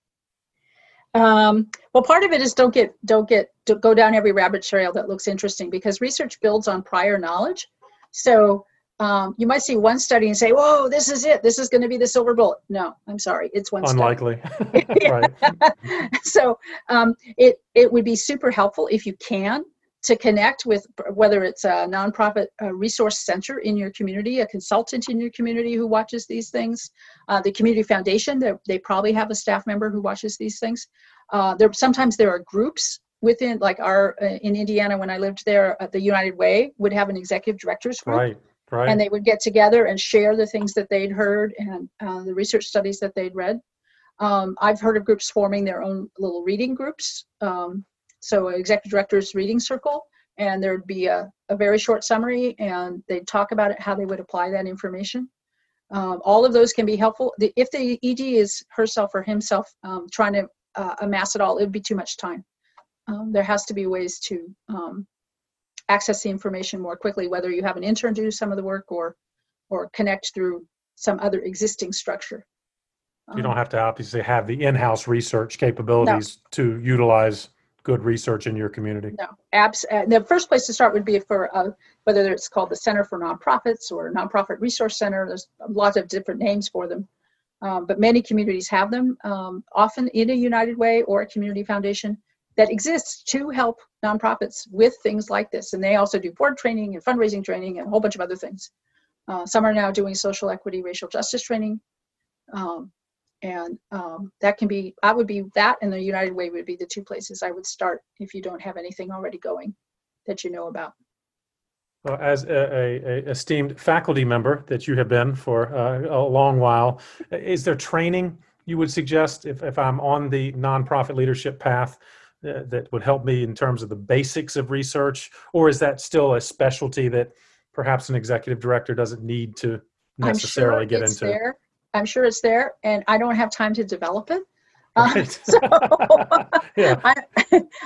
Um, 1.14 1.68
well, 1.92 2.02
part 2.02 2.22
of 2.22 2.32
it 2.32 2.40
is 2.40 2.54
don't 2.54 2.72
get 2.72 2.94
don't 3.04 3.28
get 3.28 3.48
don't 3.66 3.80
go 3.80 3.94
down 3.94 4.14
every 4.14 4.32
rabbit 4.32 4.62
trail 4.62 4.92
that 4.92 5.08
looks 5.08 5.26
interesting 5.26 5.70
because 5.70 6.00
research 6.00 6.40
builds 6.40 6.68
on 6.68 6.82
prior 6.82 7.18
knowledge. 7.18 7.66
So 8.10 8.64
um, 9.00 9.34
you 9.38 9.46
might 9.46 9.62
see 9.62 9.76
one 9.76 9.98
study 9.98 10.26
and 10.26 10.36
say, 10.36 10.52
"Whoa, 10.52 10.88
this 10.88 11.08
is 11.08 11.24
it. 11.24 11.42
This 11.42 11.58
is 11.58 11.68
going 11.68 11.82
to 11.82 11.88
be 11.88 11.96
the 11.96 12.06
silver 12.06 12.34
bullet." 12.34 12.58
No, 12.68 12.94
I'm 13.06 13.18
sorry, 13.18 13.50
it's 13.52 13.70
one. 13.70 13.84
Unlikely. 13.86 14.40
so 16.22 16.58
um, 16.88 17.14
it 17.36 17.60
it 17.74 17.92
would 17.92 18.04
be 18.04 18.16
super 18.16 18.50
helpful 18.50 18.88
if 18.90 19.06
you 19.06 19.14
can 19.16 19.64
to 20.02 20.16
connect 20.16 20.64
with 20.64 20.86
whether 21.12 21.44
it's 21.44 21.64
a 21.64 21.86
nonprofit 21.88 22.46
a 22.60 22.72
resource 22.74 23.24
center 23.24 23.58
in 23.58 23.76
your 23.76 23.90
community, 23.92 24.40
a 24.40 24.46
consultant 24.46 25.08
in 25.08 25.20
your 25.20 25.30
community 25.30 25.74
who 25.74 25.86
watches 25.86 26.26
these 26.26 26.50
things, 26.50 26.90
uh, 27.28 27.40
the 27.40 27.52
community 27.52 27.82
foundation. 27.82 28.42
They 28.66 28.78
probably 28.78 29.12
have 29.12 29.30
a 29.30 29.34
staff 29.34 29.66
member 29.66 29.90
who 29.90 30.00
watches 30.00 30.36
these 30.36 30.58
things. 30.58 30.88
Uh, 31.32 31.54
there 31.54 31.72
sometimes 31.72 32.16
there 32.16 32.30
are 32.30 32.40
groups 32.40 33.00
within 33.20 33.58
like 33.58 33.80
our 33.80 34.16
uh, 34.22 34.38
in 34.42 34.56
Indiana 34.56 34.96
when 34.96 35.10
I 35.10 35.18
lived 35.18 35.44
there, 35.44 35.80
uh, 35.82 35.88
the 35.90 36.00
United 36.00 36.36
Way 36.36 36.72
would 36.78 36.92
have 36.92 37.08
an 37.08 37.16
executive 37.16 37.60
directors 37.60 38.00
group. 38.00 38.16
Right. 38.16 38.36
Right. 38.70 38.90
And 38.90 39.00
they 39.00 39.08
would 39.08 39.24
get 39.24 39.40
together 39.40 39.86
and 39.86 39.98
share 39.98 40.36
the 40.36 40.46
things 40.46 40.74
that 40.74 40.90
they'd 40.90 41.10
heard 41.10 41.54
and 41.56 41.88
uh, 42.00 42.22
the 42.22 42.34
research 42.34 42.66
studies 42.66 43.00
that 43.00 43.14
they'd 43.14 43.34
read. 43.34 43.60
Um, 44.18 44.56
I've 44.60 44.78
heard 44.78 44.98
of 44.98 45.06
groups 45.06 45.30
forming 45.30 45.64
their 45.64 45.82
own 45.82 46.10
little 46.18 46.42
reading 46.42 46.74
groups. 46.74 47.24
Um, 47.40 47.86
so, 48.20 48.48
executive 48.48 48.90
director's 48.90 49.34
reading 49.34 49.58
circle, 49.58 50.02
and 50.36 50.62
there'd 50.62 50.86
be 50.86 51.06
a, 51.06 51.30
a 51.48 51.56
very 51.56 51.78
short 51.78 52.04
summary, 52.04 52.56
and 52.58 53.02
they'd 53.08 53.26
talk 53.26 53.52
about 53.52 53.70
it, 53.70 53.80
how 53.80 53.94
they 53.94 54.04
would 54.04 54.20
apply 54.20 54.50
that 54.50 54.66
information. 54.66 55.30
Um, 55.90 56.20
all 56.24 56.44
of 56.44 56.52
those 56.52 56.74
can 56.74 56.84
be 56.84 56.96
helpful. 56.96 57.32
The, 57.38 57.52
if 57.56 57.70
the 57.70 57.98
ED 58.02 58.20
is 58.20 58.62
herself 58.70 59.12
or 59.14 59.22
himself 59.22 59.72
um, 59.82 60.08
trying 60.12 60.34
to 60.34 60.46
uh, 60.74 60.96
amass 61.00 61.34
it 61.36 61.40
all, 61.40 61.56
it 61.56 61.62
would 61.62 61.72
be 61.72 61.80
too 61.80 61.94
much 61.94 62.18
time 62.18 62.44
um, 63.08 63.32
there 63.32 63.42
has 63.42 63.64
to 63.64 63.74
be 63.74 63.86
ways 63.86 64.18
to 64.20 64.54
um, 64.68 65.06
access 65.88 66.22
the 66.22 66.30
information 66.30 66.80
more 66.80 66.96
quickly, 66.96 67.26
whether 67.26 67.50
you 67.50 67.62
have 67.62 67.76
an 67.76 67.84
intern 67.84 68.12
do 68.12 68.30
some 68.30 68.52
of 68.52 68.56
the 68.56 68.62
work 68.62 68.92
or 68.92 69.16
or 69.70 69.90
connect 69.90 70.32
through 70.34 70.64
some 70.94 71.18
other 71.20 71.40
existing 71.40 71.92
structure. 71.92 72.44
You 73.36 73.42
don't 73.42 73.52
um, 73.52 73.58
have 73.58 73.68
to 73.70 73.80
obviously 73.80 74.22
have 74.22 74.46
the 74.46 74.62
in-house 74.62 75.06
research 75.06 75.58
capabilities 75.58 76.38
no. 76.38 76.48
to 76.52 76.80
utilize 76.80 77.50
good 77.82 78.02
research 78.02 78.46
in 78.46 78.56
your 78.56 78.70
community. 78.70 79.14
No, 79.18 79.28
abs- 79.52 79.84
uh, 79.90 80.06
the 80.06 80.24
first 80.24 80.48
place 80.48 80.66
to 80.66 80.72
start 80.72 80.94
would 80.94 81.04
be 81.04 81.18
for 81.20 81.54
uh, 81.56 81.70
whether 82.04 82.32
it's 82.32 82.48
called 82.48 82.70
the 82.70 82.76
Center 82.76 83.04
for 83.04 83.18
Nonprofits 83.18 83.92
or 83.92 84.10
Nonprofit 84.12 84.60
Resource 84.60 84.98
Center. 84.98 85.26
There's 85.26 85.48
a 85.60 85.70
lot 85.70 85.98
of 85.98 86.08
different 86.08 86.40
names 86.40 86.68
for 86.68 86.86
them, 86.86 87.06
um, 87.60 87.84
but 87.84 88.00
many 88.00 88.22
communities 88.22 88.68
have 88.68 88.90
them. 88.90 89.18
Um, 89.24 89.62
often 89.72 90.08
in 90.08 90.30
a 90.30 90.34
United 90.34 90.78
Way 90.78 91.02
or 91.02 91.20
a 91.20 91.26
community 91.26 91.64
foundation, 91.64 92.16
that 92.58 92.70
exists 92.70 93.22
to 93.22 93.48
help 93.48 93.80
nonprofits 94.04 94.66
with 94.72 94.94
things 95.02 95.30
like 95.30 95.50
this. 95.50 95.72
And 95.72 95.82
they 95.82 95.94
also 95.94 96.18
do 96.18 96.32
board 96.32 96.58
training 96.58 96.96
and 96.96 97.04
fundraising 97.04 97.42
training 97.42 97.78
and 97.78 97.86
a 97.86 97.90
whole 97.90 98.00
bunch 98.00 98.16
of 98.16 98.20
other 98.20 98.36
things. 98.36 98.72
Uh, 99.28 99.46
some 99.46 99.64
are 99.64 99.72
now 99.72 99.92
doing 99.92 100.14
social 100.14 100.50
equity, 100.50 100.82
racial 100.82 101.08
justice 101.08 101.42
training. 101.42 101.80
Um, 102.52 102.90
and 103.42 103.78
um, 103.92 104.32
that 104.40 104.58
can 104.58 104.66
be, 104.66 104.92
I 105.04 105.12
would 105.12 105.28
be, 105.28 105.44
that 105.54 105.76
and 105.82 105.92
the 105.92 106.02
United 106.02 106.34
Way 106.34 106.50
would 106.50 106.66
be 106.66 106.74
the 106.74 106.86
two 106.86 107.04
places 107.04 107.44
I 107.44 107.52
would 107.52 107.64
start 107.64 108.00
if 108.18 108.34
you 108.34 108.42
don't 108.42 108.60
have 108.60 108.76
anything 108.76 109.12
already 109.12 109.38
going 109.38 109.74
that 110.26 110.42
you 110.42 110.50
know 110.50 110.66
about. 110.66 110.94
Well, 112.02 112.18
as 112.20 112.44
a, 112.44 112.48
a, 112.48 113.30
esteemed 113.30 113.78
faculty 113.78 114.24
member 114.24 114.64
that 114.66 114.88
you 114.88 114.96
have 114.96 115.08
been 115.08 115.36
for 115.36 115.72
uh, 115.76 116.00
a 116.08 116.18
long 116.18 116.58
while, 116.58 117.00
is 117.30 117.64
there 117.64 117.76
training 117.76 118.36
you 118.66 118.78
would 118.78 118.90
suggest 118.90 119.46
if, 119.46 119.62
if 119.62 119.78
I'm 119.78 120.00
on 120.00 120.28
the 120.28 120.52
nonprofit 120.52 121.14
leadership 121.14 121.58
path 121.60 121.98
uh, 122.46 122.62
that 122.68 122.88
would 122.92 123.02
help 123.02 123.24
me 123.24 123.42
in 123.42 123.54
terms 123.54 123.82
of 123.82 123.88
the 123.88 123.96
basics 123.96 124.56
of 124.56 124.70
research, 124.70 125.30
or 125.52 125.68
is 125.68 125.78
that 125.80 126.00
still 126.00 126.34
a 126.34 126.40
specialty 126.40 127.08
that 127.08 127.32
perhaps 127.72 128.08
an 128.08 128.14
executive 128.14 128.60
director 128.60 128.94
doesn't 128.94 129.22
need 129.22 129.56
to 129.56 129.80
necessarily 130.18 130.82
sure 130.82 131.00
get 131.00 131.02
into? 131.02 131.24
There. 131.24 131.58
I'm 131.94 132.04
sure 132.04 132.24
it's 132.24 132.40
there, 132.40 132.74
and 132.84 133.02
I 133.08 133.18
don't 133.18 133.34
have 133.34 133.50
time 133.50 133.74
to 133.74 133.84
develop 133.84 134.30
it. 134.30 134.42
Right. 134.96 135.30
so, 135.42 135.58
yeah. 136.76 137.00
I, 137.04 137.14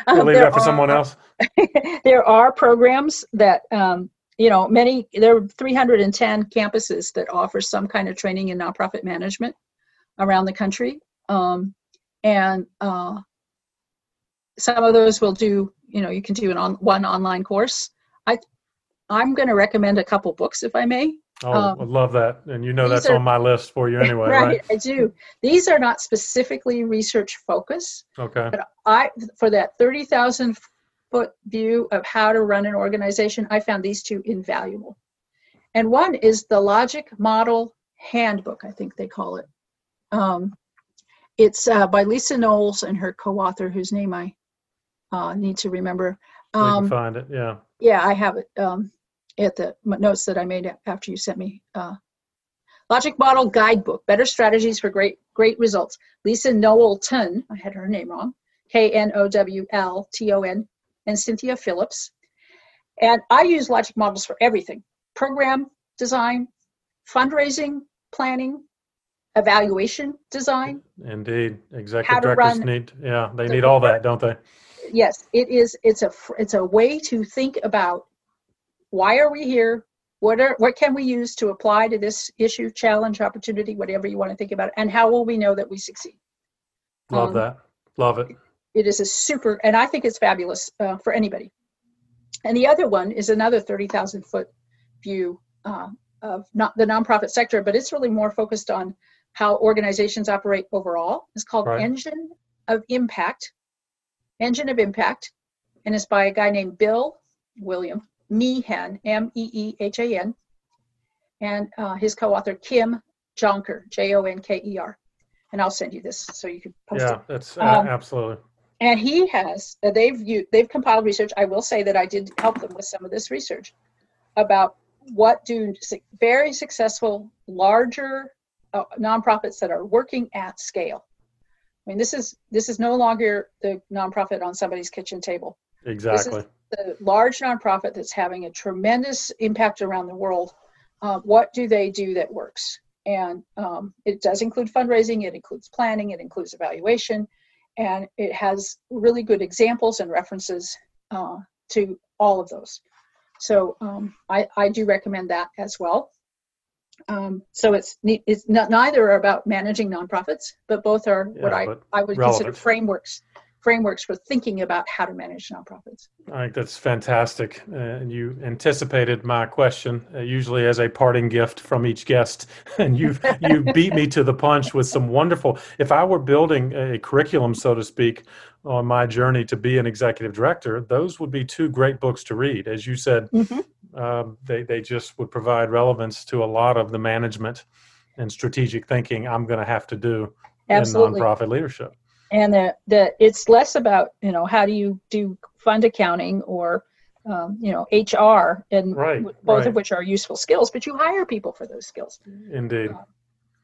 um, 0.07 0.27
leave 0.27 0.37
that 0.37 0.53
for 0.53 0.61
are, 0.61 0.65
someone 0.65 0.91
else. 0.91 1.17
there 2.05 2.25
are 2.25 2.53
programs 2.53 3.25
that 3.33 3.63
um, 3.71 4.11
you 4.39 4.51
know 4.51 4.69
many 4.69 5.09
there 5.15 5.37
are 5.37 5.47
310 5.47 6.45
campuses 6.45 7.13
that 7.15 7.29
offer 7.31 7.61
some 7.61 7.87
kind 7.87 8.09
of 8.09 8.17
training 8.17 8.49
in 8.49 8.59
nonprofit 8.59 9.05
management 9.05 9.55
around 10.19 10.47
the 10.47 10.53
country 10.53 11.01
um, 11.29 11.75
and 12.23 12.67
uh, 12.81 13.21
some 14.63 14.85
of 14.85 14.95
those 14.95 15.21
will 15.21 15.33
do 15.33 15.73
you 15.89 16.01
know 16.01 16.11
you 16.11 16.23
can 16.23 16.35
do 16.35 16.51
an 16.51 16.57
on 16.57 16.75
one 16.75 17.05
online 17.05 17.43
course. 17.45 17.91
I 18.27 18.39
i'm 19.11 19.35
going 19.35 19.49
to 19.49 19.55
recommend 19.55 19.99
a 19.99 20.05
couple 20.05 20.33
books 20.33 20.63
if 20.63 20.75
i 20.75 20.85
may. 20.85 21.15
Oh 21.45 21.53
um, 21.53 21.81
i 21.81 21.85
love 21.85 22.13
that. 22.13 22.43
And 22.47 22.65
you 22.65 22.73
know 22.73 22.89
that's 22.89 23.07
are, 23.07 23.17
on 23.17 23.23
my 23.23 23.37
list 23.37 23.73
for 23.73 23.91
you 23.91 24.01
anyway 24.07 24.29
right, 24.29 24.47
right, 24.47 24.61
i 24.71 24.77
do. 24.77 25.13
These 25.43 25.69
are 25.69 25.79
not 25.79 26.01
specifically 26.01 26.85
research 26.85 27.39
focus 27.47 28.05
okay. 28.19 28.49
but 28.51 28.69
i 28.87 29.11
for 29.39 29.51
that 29.51 29.77
30000 29.79 30.57
foot 31.11 31.33
view 31.47 31.89
of 31.91 32.07
how 32.07 32.33
to 32.33 32.43
run 32.43 32.65
an 32.65 32.75
organization 32.75 33.47
i 33.51 33.59
found 33.59 33.83
these 33.83 34.03
two 34.03 34.23
invaluable. 34.25 34.97
And 35.75 35.91
one 35.91 36.15
is 36.15 36.45
the 36.45 36.61
logic 36.61 37.11
model 37.19 37.75
handbook 37.97 38.63
i 38.65 38.71
think 38.71 38.95
they 38.95 39.09
call 39.09 39.37
it. 39.37 39.47
Um, 40.13 40.53
it's 41.37 41.67
uh, 41.67 41.89
by 41.89 42.05
lisa 42.05 42.39
knowles 42.39 42.85
and 42.85 42.97
her 42.97 43.13
co-author 43.13 43.69
whose 43.69 43.91
name 43.91 44.15
i 44.15 44.33
uh, 45.13 45.35
need 45.35 45.57
to 45.59 45.71
remember. 45.71 46.19
Um, 46.55 46.89
find 46.89 47.17
it, 47.17 47.27
yeah. 47.31 47.57
Yeah, 47.79 48.05
I 48.07 48.15
have 48.15 48.37
it 48.37 48.51
um, 48.59 48.91
at 49.39 49.57
the 49.57 49.75
notes 49.85 50.25
that 50.25 50.39
I 50.39 50.45
made 50.45 50.73
after 50.87 51.11
you 51.11 51.17
sent 51.17 51.39
me. 51.39 51.63
Uh, 51.75 51.95
Logic 52.91 53.19
Model 53.19 53.49
Guidebook: 53.49 54.05
Better 54.07 54.27
Strategies 54.27 54.79
for 54.81 54.91
Great 54.91 55.19
Great 55.35 55.59
Results. 55.59 55.97
Lisa 56.25 56.53
Knowlton, 56.53 57.45
I 57.51 57.57
had 57.57 57.75
her 57.75 57.89
name 57.89 58.11
wrong. 58.11 58.35
K 58.71 58.91
N 58.91 59.13
O 59.15 59.29
W 59.29 59.67
L 59.73 60.09
T 60.13 60.33
O 60.33 60.43
N, 60.43 60.67
and 61.07 61.19
Cynthia 61.19 61.57
Phillips. 61.57 62.11
And 63.01 63.21
I 63.31 63.43
use 63.43 63.71
logic 63.71 63.97
models 63.97 64.25
for 64.25 64.37
everything: 64.41 64.83
program 65.15 65.71
design, 65.99 66.49
fundraising, 67.09 67.81
planning, 68.15 68.63
evaluation 69.37 70.15
design. 70.31 70.83
Indeed, 71.05 71.59
executive 71.73 72.23
directors 72.23 72.61
need 72.61 72.93
yeah 73.03 73.31
they 73.35 73.49
need 73.49 73.65
all 73.65 73.81
that, 73.81 74.03
don't 74.03 74.21
they? 74.21 74.37
Yes, 74.93 75.27
it 75.33 75.49
is. 75.49 75.77
It's 75.83 76.03
a 76.03 76.11
it's 76.39 76.55
a 76.55 76.65
way 76.65 76.99
to 77.01 77.25
think 77.25 77.59
about 77.63 78.07
why 78.91 79.19
are 79.19 79.33
we 79.33 79.45
here? 79.45 79.85
What 80.21 80.41
are 80.41 80.55
what 80.59 80.77
can 80.77 80.95
we 80.95 81.03
use 81.03 81.35
to 81.37 81.49
apply 81.49 81.89
to 81.89 81.99
this 81.99 82.31
issue, 82.39 82.71
challenge, 82.71 83.21
opportunity, 83.21 83.75
whatever 83.75 84.07
you 84.07 84.19
want 84.19 84.31
to 84.31 84.37
think 84.37 84.53
about, 84.53 84.69
it, 84.69 84.75
and 84.77 84.91
how 84.91 85.11
will 85.11 85.25
we 85.25 85.37
know 85.37 85.55
that 85.55 85.69
we 85.69 85.79
succeed? 85.79 86.17
Love 87.11 87.29
um, 87.29 87.35
that. 87.35 87.57
Love 87.97 88.19
it. 88.19 88.29
It 88.75 88.87
is 88.87 89.01
a 89.01 89.05
super, 89.05 89.61
and 89.65 89.77
I 89.77 89.87
think 89.87 90.05
it's 90.05 90.19
fabulous 90.19 90.71
uh, 90.81 90.97
for 90.99 91.13
anybody. 91.13 91.51
And 92.45 92.57
the 92.57 92.67
other 92.67 92.89
one 92.89 93.13
is 93.13 93.29
another 93.29 93.61
thirty 93.61 93.89
thousand 93.89 94.25
foot 94.27 94.49
view 95.03 95.41
uh, 95.65 95.89
of 96.23 96.47
not 96.55 96.77
the 96.77 96.87
nonprofit 96.87 97.31
sector, 97.31 97.63
but 97.63 97.75
it's 97.75 97.93
really 97.93 98.09
more 98.09 98.31
focused 98.31 98.71
on 98.71 98.95
how 99.33 99.57
organizations 99.57 100.29
operate 100.29 100.67
overall. 100.73 101.29
It's 101.35 101.45
called 101.45 101.67
right. 101.67 101.81
Engine 101.81 102.31
of 102.69 102.85
Impact 102.89 103.53
Engine 104.41 104.69
of 104.69 104.79
Impact, 104.79 105.33
and 105.85 105.95
it's 105.95 106.07
by 106.07 106.27
a 106.27 106.33
guy 106.33 106.51
named 106.51 106.79
Bill 106.79 107.17
William 107.61 108.09
Meehan, 108.31 108.99
M 109.05 109.31
E 109.35 109.51
E 109.53 109.77
H 109.81 109.99
A 109.99 110.19
N, 110.19 110.35
and 111.41 111.69
uh, 111.79 111.95
his 111.95 112.15
co-author 112.15 112.55
Kim 112.55 113.03
Jonker, 113.37 113.89
J 113.91 114.15
O 114.15 114.23
N 114.23 114.41
K 114.41 114.63
E 114.65 114.79
R. 114.79 114.99
And 115.53 115.61
I'll 115.61 115.71
send 115.71 115.93
you 115.93 116.01
this 116.01 116.19
so 116.33 116.49
you 116.49 116.61
can 116.61 116.73
post 116.89 117.03
yeah, 117.03 117.13
it. 117.13 117.13
Yeah, 117.13 117.21
that's 117.29 117.59
um, 117.59 117.87
absolutely. 117.87 118.37
And 118.81 118.99
he 118.99 119.27
has 119.29 119.77
uh, 119.85 119.91
they've 119.91 120.21
used, 120.21 120.47
they've 120.51 120.69
compiled 120.69 121.05
research. 121.05 121.31
I 121.37 121.45
will 121.45 121.63
say 121.63 121.83
that 121.83 121.97
I 121.97 122.07
did 122.07 122.31
help 122.39 122.61
them 122.61 122.75
with 122.75 122.87
some 122.87 123.05
of 123.05 123.11
this 123.11 123.31
research 123.31 123.75
about 124.37 124.77
what 125.15 125.45
do 125.45 125.75
very 126.19 126.53
successful 126.53 127.31
larger 127.47 128.31
uh, 128.73 128.85
nonprofits 128.99 129.59
that 129.59 129.71
are 129.71 129.85
working 129.85 130.31
at 130.33 130.59
scale 130.59 131.05
I 131.87 131.91
mean, 131.91 131.99
this 131.99 132.15
is 132.15 132.37
this 132.51 132.69
is 132.69 132.79
no 132.79 132.95
longer 132.95 133.49
the 133.61 133.81
nonprofit 133.93 134.43
on 134.43 134.55
somebody's 134.55 134.91
kitchen 134.91 135.21
table. 135.21 135.59
Exactly. 135.85 136.45
the 136.71 136.97
large 137.01 137.41
nonprofit 137.41 137.95
that's 137.95 138.13
having 138.13 138.45
a 138.45 138.51
tremendous 138.51 139.31
impact 139.41 139.83
around 139.83 140.07
the 140.07 140.15
world. 140.15 140.55
Uh, 141.01 141.19
what 141.21 141.53
do 141.53 141.67
they 141.67 141.91
do 141.91 142.15
that 142.15 142.33
works? 142.33 142.79
And 143.05 143.43
um, 143.57 143.93
it 144.05 144.23
does 144.23 144.43
include 144.43 144.73
fundraising. 144.73 145.25
It 145.25 145.35
includes 145.35 145.69
planning. 145.69 146.11
It 146.11 146.21
includes 146.21 146.55
evaluation, 146.55 147.27
and 147.77 148.07
it 148.17 148.33
has 148.33 148.79
really 148.91 149.25
good 149.25 149.43
examples 149.43 149.99
and 149.99 150.09
references 150.09 150.77
uh, 151.11 151.39
to 151.73 151.99
all 152.21 152.41
of 152.41 152.49
those. 152.49 152.81
So 153.41 153.77
um, 153.81 154.15
I, 154.29 154.47
I 154.57 154.69
do 154.69 154.85
recommend 154.85 155.31
that 155.31 155.49
as 155.59 155.81
well. 155.81 156.13
Um, 157.09 157.43
so 157.53 157.75
it's 157.75 157.99
it's 158.05 158.49
not, 158.49 158.71
neither 158.71 159.11
are 159.11 159.17
about 159.17 159.47
managing 159.47 159.91
nonprofits, 159.91 160.53
but 160.69 160.83
both 160.83 161.07
are 161.09 161.31
yeah, 161.35 161.43
what 161.43 161.53
I, 161.53 161.67
I 161.93 162.03
would 162.05 162.17
relevant. 162.17 162.45
consider 162.45 162.53
frameworks 162.53 163.23
frameworks 163.63 164.05
for 164.05 164.15
thinking 164.15 164.63
about 164.63 164.85
how 164.89 165.05
to 165.05 165.15
manage 165.15 165.49
nonprofits. 165.49 166.09
I 166.33 166.43
think 166.43 166.55
that's 166.55 166.77
fantastic, 166.77 167.63
uh, 167.73 167.77
and 167.77 168.13
you 168.13 168.39
anticipated 168.45 169.25
my 169.25 169.47
question. 169.47 170.05
Uh, 170.15 170.21
usually, 170.21 170.67
as 170.67 170.79
a 170.79 170.89
parting 170.89 171.29
gift 171.29 171.61
from 171.61 171.87
each 171.87 172.05
guest, 172.05 172.47
and 172.79 172.99
you 172.99 173.17
you 173.41 173.63
beat 173.73 173.95
me 173.95 174.07
to 174.09 174.25
the 174.25 174.35
punch 174.35 174.75
with 174.75 174.87
some 174.87 175.09
wonderful. 175.09 175.59
If 175.79 175.93
I 175.93 176.05
were 176.05 176.19
building 176.19 176.73
a 176.75 176.99
curriculum, 176.99 177.55
so 177.55 177.75
to 177.75 177.85
speak, 177.85 178.25
on 178.65 178.87
my 178.87 179.07
journey 179.07 179.45
to 179.47 179.57
be 179.57 179.79
an 179.79 179.87
executive 179.87 180.35
director, 180.35 180.81
those 180.81 181.19
would 181.19 181.31
be 181.31 181.45
two 181.45 181.69
great 181.69 182.01
books 182.01 182.23
to 182.25 182.35
read. 182.35 182.69
As 182.69 182.87
you 182.87 182.97
said, 182.97 183.31
mm-hmm 183.31 183.61
um, 183.95 184.39
they 184.45 184.63
they 184.63 184.81
just 184.81 185.19
would 185.19 185.31
provide 185.31 185.71
relevance 185.71 186.25
to 186.27 186.43
a 186.45 186.47
lot 186.47 186.77
of 186.77 186.93
the 186.93 186.99
management 186.99 187.65
and 188.17 188.31
strategic 188.31 188.87
thinking 188.87 189.27
I'm 189.27 189.47
going 189.47 189.59
to 189.59 189.67
have 189.67 189.87
to 189.89 189.97
do 189.97 190.33
Absolutely. 190.69 191.21
in 191.21 191.27
nonprofit 191.27 191.49
leadership. 191.49 191.95
And 192.33 192.53
the, 192.53 192.75
the 192.87 193.15
it's 193.21 193.49
less 193.49 193.75
about 193.75 194.09
you 194.23 194.33
know 194.33 194.47
how 194.47 194.67
do 194.67 194.73
you 194.73 195.01
do 195.11 195.37
fund 195.59 195.85
accounting 195.85 196.43
or 196.43 196.85
um, 197.27 197.59
you 197.61 197.73
know 197.73 197.87
HR 197.93 198.65
and 198.71 198.97
right, 198.97 199.23
both 199.23 199.59
right. 199.59 199.67
of 199.67 199.75
which 199.75 199.93
are 199.93 200.03
useful 200.03 200.37
skills, 200.37 200.71
but 200.71 200.87
you 200.87 200.97
hire 200.97 201.27
people 201.27 201.53
for 201.53 201.67
those 201.67 201.87
skills. 201.87 202.21
Indeed. 202.53 202.91
Uh, 202.91 203.05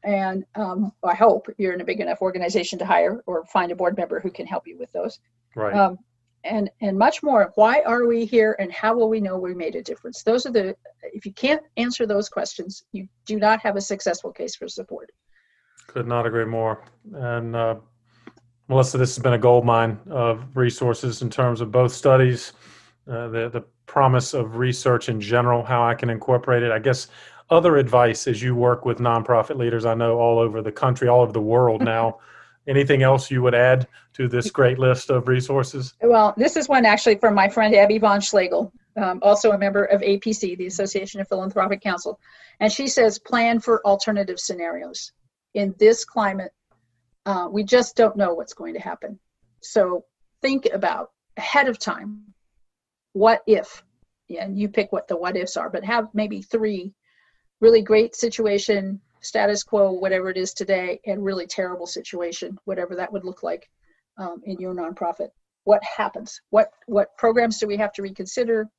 and 0.03 0.45
um, 0.55 0.93
I 1.03 1.13
hope 1.13 1.47
you're 1.57 1.73
in 1.73 1.81
a 1.81 1.85
big 1.85 1.99
enough 1.99 2.21
organization 2.21 2.79
to 2.79 2.85
hire 2.85 3.21
or 3.25 3.43
find 3.47 3.71
a 3.71 3.75
board 3.75 3.97
member 3.97 4.21
who 4.21 4.31
can 4.31 4.47
help 4.47 4.65
you 4.65 4.77
with 4.77 4.91
those. 4.93 5.19
Right. 5.55 5.75
Um, 5.75 5.97
and 6.43 6.69
and 6.81 6.97
much 6.97 7.21
more 7.21 7.51
why 7.55 7.81
are 7.81 8.05
we 8.07 8.25
here 8.25 8.55
and 8.59 8.71
how 8.71 8.95
will 8.95 9.09
we 9.09 9.19
know 9.19 9.37
we 9.37 9.53
made 9.53 9.75
a 9.75 9.81
difference 9.81 10.23
those 10.23 10.45
are 10.45 10.51
the 10.51 10.75
if 11.03 11.25
you 11.25 11.33
can't 11.33 11.61
answer 11.77 12.05
those 12.05 12.29
questions 12.29 12.85
you 12.91 13.07
do 13.25 13.37
not 13.39 13.59
have 13.59 13.75
a 13.75 13.81
successful 13.81 14.31
case 14.31 14.55
for 14.55 14.67
support 14.67 15.11
could 15.87 16.07
not 16.07 16.25
agree 16.25 16.45
more 16.45 16.85
and 17.13 17.55
uh, 17.55 17.75
melissa 18.69 18.97
this 18.97 19.15
has 19.15 19.21
been 19.21 19.33
a 19.33 19.37
gold 19.37 19.65
mine 19.65 19.99
of 20.09 20.55
resources 20.55 21.21
in 21.21 21.29
terms 21.29 21.59
of 21.61 21.71
both 21.71 21.91
studies 21.91 22.53
uh, 23.09 23.27
the 23.27 23.49
the 23.49 23.63
promise 23.85 24.33
of 24.33 24.57
research 24.57 25.09
in 25.09 25.19
general 25.19 25.63
how 25.63 25.83
i 25.83 25.93
can 25.93 26.09
incorporate 26.09 26.63
it 26.63 26.71
i 26.71 26.79
guess 26.79 27.07
other 27.49 27.77
advice 27.77 28.27
as 28.27 28.41
you 28.41 28.55
work 28.55 28.85
with 28.85 28.99
nonprofit 28.99 29.57
leaders 29.57 29.85
i 29.85 29.93
know 29.93 30.17
all 30.17 30.39
over 30.39 30.61
the 30.61 30.71
country 30.71 31.07
all 31.07 31.21
over 31.21 31.33
the 31.33 31.41
world 31.41 31.81
now 31.81 32.17
Anything 32.69 33.01
else 33.01 33.31
you 33.31 33.41
would 33.41 33.55
add 33.55 33.87
to 34.13 34.27
this 34.27 34.51
great 34.51 34.77
list 34.77 35.09
of 35.09 35.27
resources? 35.27 35.95
Well, 36.01 36.35
this 36.37 36.55
is 36.55 36.69
one 36.69 36.85
actually 36.85 37.15
from 37.15 37.33
my 37.33 37.49
friend 37.49 37.73
Abby 37.73 37.97
von 37.97 38.21
Schlegel, 38.21 38.71
um, 38.95 39.19
also 39.23 39.51
a 39.51 39.57
member 39.57 39.85
of 39.85 40.01
APC, 40.01 40.55
the 40.55 40.67
Association 40.67 41.19
of 41.19 41.27
Philanthropic 41.27 41.81
Counsel. 41.81 42.19
And 42.59 42.71
she 42.71 42.87
says, 42.87 43.17
plan 43.17 43.59
for 43.59 43.83
alternative 43.87 44.39
scenarios. 44.39 45.13
In 45.55 45.73
this 45.79 46.05
climate, 46.05 46.51
uh, 47.25 47.47
we 47.51 47.63
just 47.63 47.95
don't 47.95 48.17
know 48.17 48.33
what's 48.33 48.53
going 48.53 48.73
to 48.73 48.79
happen. 48.79 49.19
So 49.61 50.05
think 50.41 50.67
about 50.73 51.11
ahead 51.37 51.67
of 51.67 51.79
time 51.79 52.33
what 53.13 53.41
if, 53.47 53.83
and 54.29 54.57
you 54.57 54.69
pick 54.69 54.91
what 54.91 55.07
the 55.07 55.17
what 55.17 55.35
ifs 55.35 55.57
are, 55.57 55.69
but 55.69 55.83
have 55.83 56.09
maybe 56.13 56.41
three 56.41 56.93
really 57.59 57.81
great 57.81 58.15
situation 58.15 59.01
status 59.21 59.63
quo, 59.63 59.91
whatever 59.91 60.29
it 60.29 60.37
is 60.37 60.53
today, 60.53 60.99
and 61.05 61.23
really 61.23 61.45
terrible 61.45 61.87
situation, 61.87 62.57
whatever 62.65 62.95
that 62.95 63.11
would 63.11 63.25
look 63.25 63.43
like 63.43 63.69
um, 64.17 64.41
in 64.45 64.59
your 64.59 64.73
nonprofit. 64.73 65.29
What 65.65 65.83
happens? 65.83 66.41
What 66.49 66.71
what 66.87 67.17
programs 67.17 67.57
do 67.57 67.67
we 67.67 67.77
have 67.77 67.93
to 67.93 68.01
reconsider? 68.01 68.69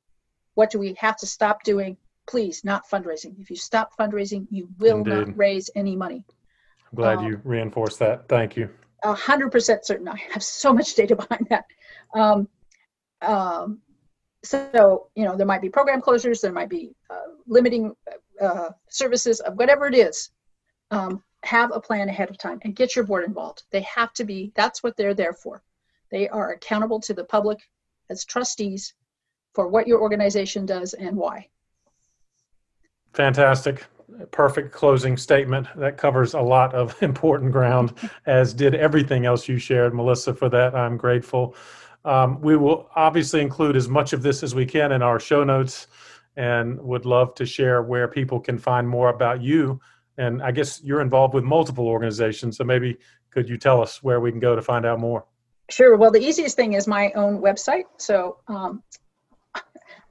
What 0.55 0.71
do 0.71 0.79
we 0.79 0.95
have 0.95 1.17
to 1.17 1.27
stop 1.27 1.63
doing? 1.63 1.97
Please, 2.27 2.63
not 2.63 2.89
fundraising. 2.89 3.39
If 3.39 3.49
you 3.49 3.55
stop 3.55 3.91
fundraising, 3.97 4.47
you 4.49 4.69
will 4.79 4.97
Indeed. 4.97 5.13
not 5.13 5.37
raise 5.37 5.69
any 5.75 5.95
money. 5.95 6.23
I'm 6.91 6.95
glad 6.95 7.17
um, 7.19 7.25
you 7.25 7.41
reinforced 7.43 7.99
that. 7.99 8.27
Thank 8.27 8.55
you. 8.55 8.69
A 9.03 9.13
hundred 9.13 9.51
percent 9.51 9.85
certain. 9.85 10.07
I 10.07 10.19
have 10.31 10.43
so 10.43 10.73
much 10.73 10.93
data 10.95 11.15
behind 11.29 11.47
that. 11.49 11.65
Um, 12.13 12.47
um, 13.21 13.79
so 14.43 15.07
you 15.15 15.25
know 15.25 15.35
there 15.35 15.45
might 15.45 15.61
be 15.61 15.69
program 15.69 16.01
closures, 16.01 16.41
there 16.41 16.51
might 16.51 16.69
be 16.69 16.95
uh, 17.09 17.33
limiting 17.47 17.95
uh, 18.41 18.69
services, 18.89 19.39
of 19.39 19.55
whatever 19.55 19.87
it 19.87 19.95
is. 19.95 20.31
Um, 20.91 21.23
have 21.43 21.71
a 21.73 21.79
plan 21.79 22.09
ahead 22.09 22.29
of 22.29 22.37
time 22.37 22.59
and 22.63 22.75
get 22.75 22.95
your 22.95 23.05
board 23.05 23.23
involved. 23.25 23.63
They 23.71 23.81
have 23.81 24.13
to 24.13 24.23
be, 24.23 24.51
that's 24.55 24.83
what 24.83 24.95
they're 24.95 25.13
there 25.13 25.33
for. 25.33 25.63
They 26.11 26.29
are 26.29 26.51
accountable 26.51 26.99
to 27.01 27.13
the 27.13 27.23
public 27.23 27.59
as 28.09 28.25
trustees 28.25 28.93
for 29.53 29.67
what 29.67 29.87
your 29.87 30.01
organization 30.01 30.65
does 30.65 30.93
and 30.93 31.15
why. 31.17 31.47
Fantastic. 33.13 33.85
Perfect 34.31 34.71
closing 34.71 35.17
statement. 35.17 35.67
That 35.75 35.97
covers 35.97 36.33
a 36.33 36.41
lot 36.41 36.73
of 36.73 36.95
important 37.03 37.51
ground, 37.51 37.93
as 38.25 38.53
did 38.53 38.75
everything 38.75 39.25
else 39.25 39.47
you 39.47 39.57
shared, 39.57 39.93
Melissa. 39.93 40.33
For 40.33 40.49
that, 40.49 40.75
I'm 40.75 40.97
grateful. 40.97 41.55
Um, 42.03 42.41
we 42.41 42.57
will 42.57 42.89
obviously 42.95 43.41
include 43.41 43.75
as 43.75 43.87
much 43.87 44.13
of 44.13 44.23
this 44.23 44.43
as 44.43 44.55
we 44.55 44.65
can 44.65 44.91
in 44.91 45.01
our 45.01 45.19
show 45.19 45.43
notes 45.43 45.87
and 46.35 46.79
would 46.81 47.05
love 47.05 47.35
to 47.35 47.45
share 47.45 47.83
where 47.83 48.07
people 48.07 48.39
can 48.39 48.57
find 48.57 48.87
more 48.87 49.09
about 49.09 49.41
you. 49.41 49.79
And 50.17 50.41
I 50.41 50.51
guess 50.51 50.81
you're 50.83 51.01
involved 51.01 51.33
with 51.33 51.43
multiple 51.43 51.87
organizations. 51.87 52.57
So 52.57 52.63
maybe 52.63 52.97
could 53.31 53.49
you 53.49 53.57
tell 53.57 53.81
us 53.81 54.01
where 54.03 54.19
we 54.19 54.31
can 54.31 54.39
go 54.39 54.55
to 54.55 54.61
find 54.61 54.85
out 54.85 54.99
more? 54.99 55.25
Sure. 55.69 55.95
Well, 55.95 56.11
the 56.11 56.19
easiest 56.19 56.55
thing 56.55 56.73
is 56.73 56.87
my 56.87 57.11
own 57.15 57.41
website. 57.41 57.83
So 57.97 58.37
um, 58.47 58.83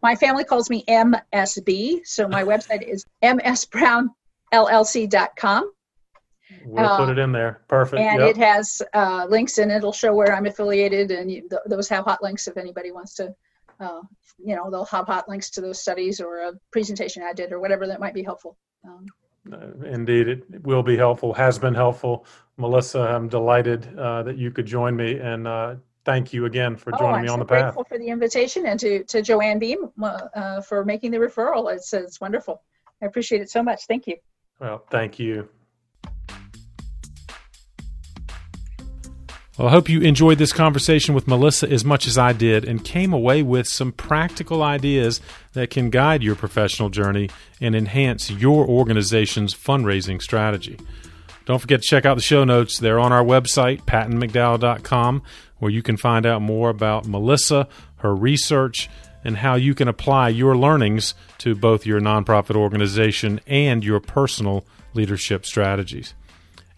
my 0.03 0.15
family 0.15 0.45
calls 0.45 0.71
me 0.71 0.85
MSB. 0.89 2.07
So 2.07 2.29
my 2.29 2.45
website 2.45 2.83
is 2.83 3.05
msbrownllc.com. 3.23 5.73
We'll 6.65 6.85
uh, 6.85 6.97
put 6.97 7.11
it 7.11 7.19
in 7.19 7.33
there. 7.33 7.63
Perfect. 7.69 8.03
And 8.03 8.21
yep. 8.21 8.31
it 8.31 8.37
has 8.39 8.83
uh, 8.93 9.27
links 9.29 9.59
and 9.59 9.71
it'll 9.71 9.93
show 9.93 10.15
where 10.15 10.35
I'm 10.35 10.47
affiliated. 10.47 11.11
And 11.11 11.31
you, 11.31 11.49
th- 11.49 11.63
those 11.67 11.89
have 11.89 12.05
hot 12.05 12.23
links 12.23 12.49
if 12.49 12.57
anybody 12.57 12.91
wants 12.91 13.15
to, 13.17 13.35
uh, 13.79 14.01
you 14.39 14.57
know, 14.57 14.71
they'll 14.71 14.85
have 14.87 15.07
hot 15.07 15.29
links 15.29 15.51
to 15.51 15.61
those 15.61 15.81
studies 15.81 16.21
or 16.21 16.41
a 16.41 16.53
presentation 16.73 17.23
I 17.23 17.33
did 17.33 17.53
or 17.53 17.61
whatever 17.61 17.87
that 17.87 18.01
might 18.01 18.15
be 18.15 18.23
helpful. 18.23 18.57
Um, 18.85 19.07
uh, 19.53 19.87
indeed, 19.87 20.29
it 20.29 20.65
will 20.65 20.83
be 20.83 20.97
helpful, 20.97 21.33
has 21.33 21.59
been 21.59 21.75
helpful. 21.75 22.27
Melissa, 22.57 23.01
I'm 23.01 23.29
delighted 23.29 23.97
uh, 23.99 24.23
that 24.25 24.37
you 24.37 24.51
could 24.51 24.67
join 24.67 24.97
me 24.97 25.19
and 25.19 25.49
uh, 25.49 25.77
thank 26.11 26.33
you 26.33 26.45
again 26.45 26.75
for 26.77 26.93
oh, 26.95 26.99
joining 26.99 27.21
oh, 27.21 27.23
me 27.23 27.29
on 27.29 27.39
so 27.39 27.45
the 27.45 27.45
path. 27.45 27.63
grateful 27.63 27.85
for 27.85 27.99
the 27.99 28.09
invitation 28.09 28.67
and 28.67 28.81
to, 28.81 29.05
to 29.05 29.23
Joanne 29.23 29.59
Beam 29.59 29.91
uh, 30.03 30.61
for 30.61 30.85
making 30.85 31.13
the 31.13 31.19
referral. 31.19 31.73
It's, 31.73 31.93
it's 31.93 32.21
wonderful. 32.21 32.63
I 33.01 33.07
appreciate 33.07 33.43
it 33.43 33.51
so 33.51 33.63
much. 33.63 33.87
Thank 33.87 34.07
you. 34.07 34.17
Well, 34.59 34.85
thank 34.91 35.19
you. 35.19 35.49
Well, 39.57 39.69
I 39.69 39.71
hope 39.71 39.89
you 39.89 40.01
enjoyed 40.01 40.39
this 40.39 40.53
conversation 40.53 41.15
with 41.15 41.29
Melissa 41.29 41.71
as 41.71 41.85
much 41.85 42.07
as 42.07 42.19
I 42.19 42.33
did 42.33 42.65
and 42.65 42.85
came 42.85 43.13
away 43.13 43.43
with 43.43 43.69
some 43.69 43.93
practical 43.93 44.63
ideas 44.63 45.21
that 45.53 45.71
can 45.71 45.91
guide 45.91 46.23
your 46.23 46.35
professional 46.35 46.89
journey 46.89 47.31
and 47.61 47.77
enhance 47.77 48.31
your 48.31 48.67
organization's 48.67 49.55
fundraising 49.55 50.21
strategy. 50.21 50.79
Don't 51.45 51.59
forget 51.59 51.83
to 51.83 51.87
check 51.87 52.07
out 52.07 52.15
the 52.15 52.23
show 52.23 52.45
notes. 52.45 52.79
They're 52.79 53.01
on 53.01 53.13
our 53.13 53.25
website, 53.25 53.83
pattonmcdowell.com, 53.83 55.23
where 55.61 55.71
you 55.71 55.83
can 55.83 55.97
find 55.97 56.27
out 56.27 56.43
more 56.43 56.69
about 56.69 57.07
Melissa, 57.07 57.69
her 57.99 58.15
research, 58.15 58.91
and 59.23 59.37
how 59.37 59.55
you 59.55 59.75
can 59.75 59.89
apply 59.89 60.31
your 60.31 60.57
learnings 60.57 61.15
to 61.39 61.55
both 61.55 61.87
your 61.87 62.01
nonprofit 62.01 62.57
organization 62.57 63.41
and 63.47 63.85
your 63.85 64.01
personal 64.01 64.65
leadership 64.95 65.47
strategies. 65.47 66.15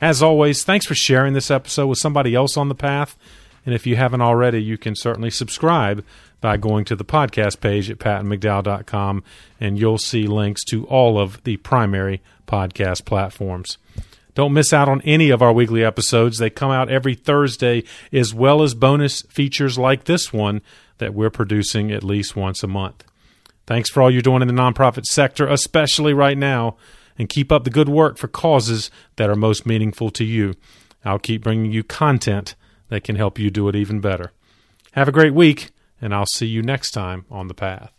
As 0.01 0.23
always, 0.23 0.65
thanks 0.65 0.85
for 0.85 0.95
sharing 0.95 1.33
this 1.33 1.51
episode 1.51 1.87
with 1.87 1.99
somebody 1.99 2.35
else 2.35 2.57
on 2.57 2.69
the 2.69 2.75
path. 2.75 3.17
And 3.65 3.75
if 3.75 3.87
you 3.87 3.95
haven't 3.95 4.21
already, 4.21 4.61
you 4.61 4.77
can 4.77 4.97
certainly 4.97 5.31
subscribe 5.31 6.05
by 6.41 6.57
going 6.57 6.85
to 6.87 6.97
the 6.97 7.05
podcast 7.05 7.61
page 7.61 7.89
at 7.89 7.99
pattonmcdowell.com, 7.99 9.23
and 9.61 9.79
you'll 9.79 9.99
see 9.99 10.27
links 10.27 10.65
to 10.65 10.85
all 10.87 11.19
of 11.19 11.43
the 11.45 11.57
primary 11.59 12.21
podcast 12.49 13.05
platforms. 13.05 13.79
Don't 14.35 14.53
miss 14.53 14.73
out 14.73 14.89
on 14.89 15.03
any 15.03 15.31
of 15.31 15.43
our 15.43 15.53
weekly 15.53 15.85
episodes. 15.85 16.39
They 16.39 16.51
come 16.51 16.71
out 16.71 16.91
every 16.91 17.15
Thursday, 17.15 17.85
as 18.13 18.33
well 18.33 18.63
as 18.63 18.75
bonus 18.75 19.23
features 19.23 19.79
like 19.79 20.05
this 20.05 20.33
one 20.33 20.63
that 20.99 21.15
we're 21.15 21.31
producing 21.31 21.91
at 21.91 22.05
least 22.05 22.35
once 22.35 22.63
a 22.63 22.69
month. 22.69 23.05
Thanks 23.67 23.91
for 23.91 24.03
all 24.03 24.11
you're 24.11 24.23
doing 24.23 24.43
in 24.43 24.49
the 24.49 24.55
nonprofit 24.55 25.05
sector, 25.05 25.47
especially 25.47 26.15
right 26.15 26.39
now 26.39 26.77
and 27.19 27.29
keep 27.29 27.53
up 27.53 27.65
the 27.65 27.71
good 27.71 27.89
work 27.89 28.17
for 28.17 28.29
causes 28.29 28.91
that 29.17 29.31
are 29.31 29.37
most 29.37 29.67
meaningful 29.67 30.11
to 30.11 30.25
you. 30.25 30.55
I'll 31.05 31.19
keep 31.19 31.43
bringing 31.43 31.73
you 31.73 31.83
content 31.83 32.55
that 32.89 33.05
can 33.05 33.17
help 33.17 33.39
you 33.39 33.51
do 33.51 33.69
it 33.69 33.77
even 33.77 34.01
better. 34.01 34.33
Have 34.93 35.09
a 35.09 35.13
great 35.13 35.35
week, 35.35 35.71
and 36.01 36.15
I'll 36.15 36.27
see 36.27 36.47
you 36.47 36.63
next 36.63 36.91
time 36.91 37.25
on 37.31 37.49
the 37.49 37.55
path. 37.55 37.93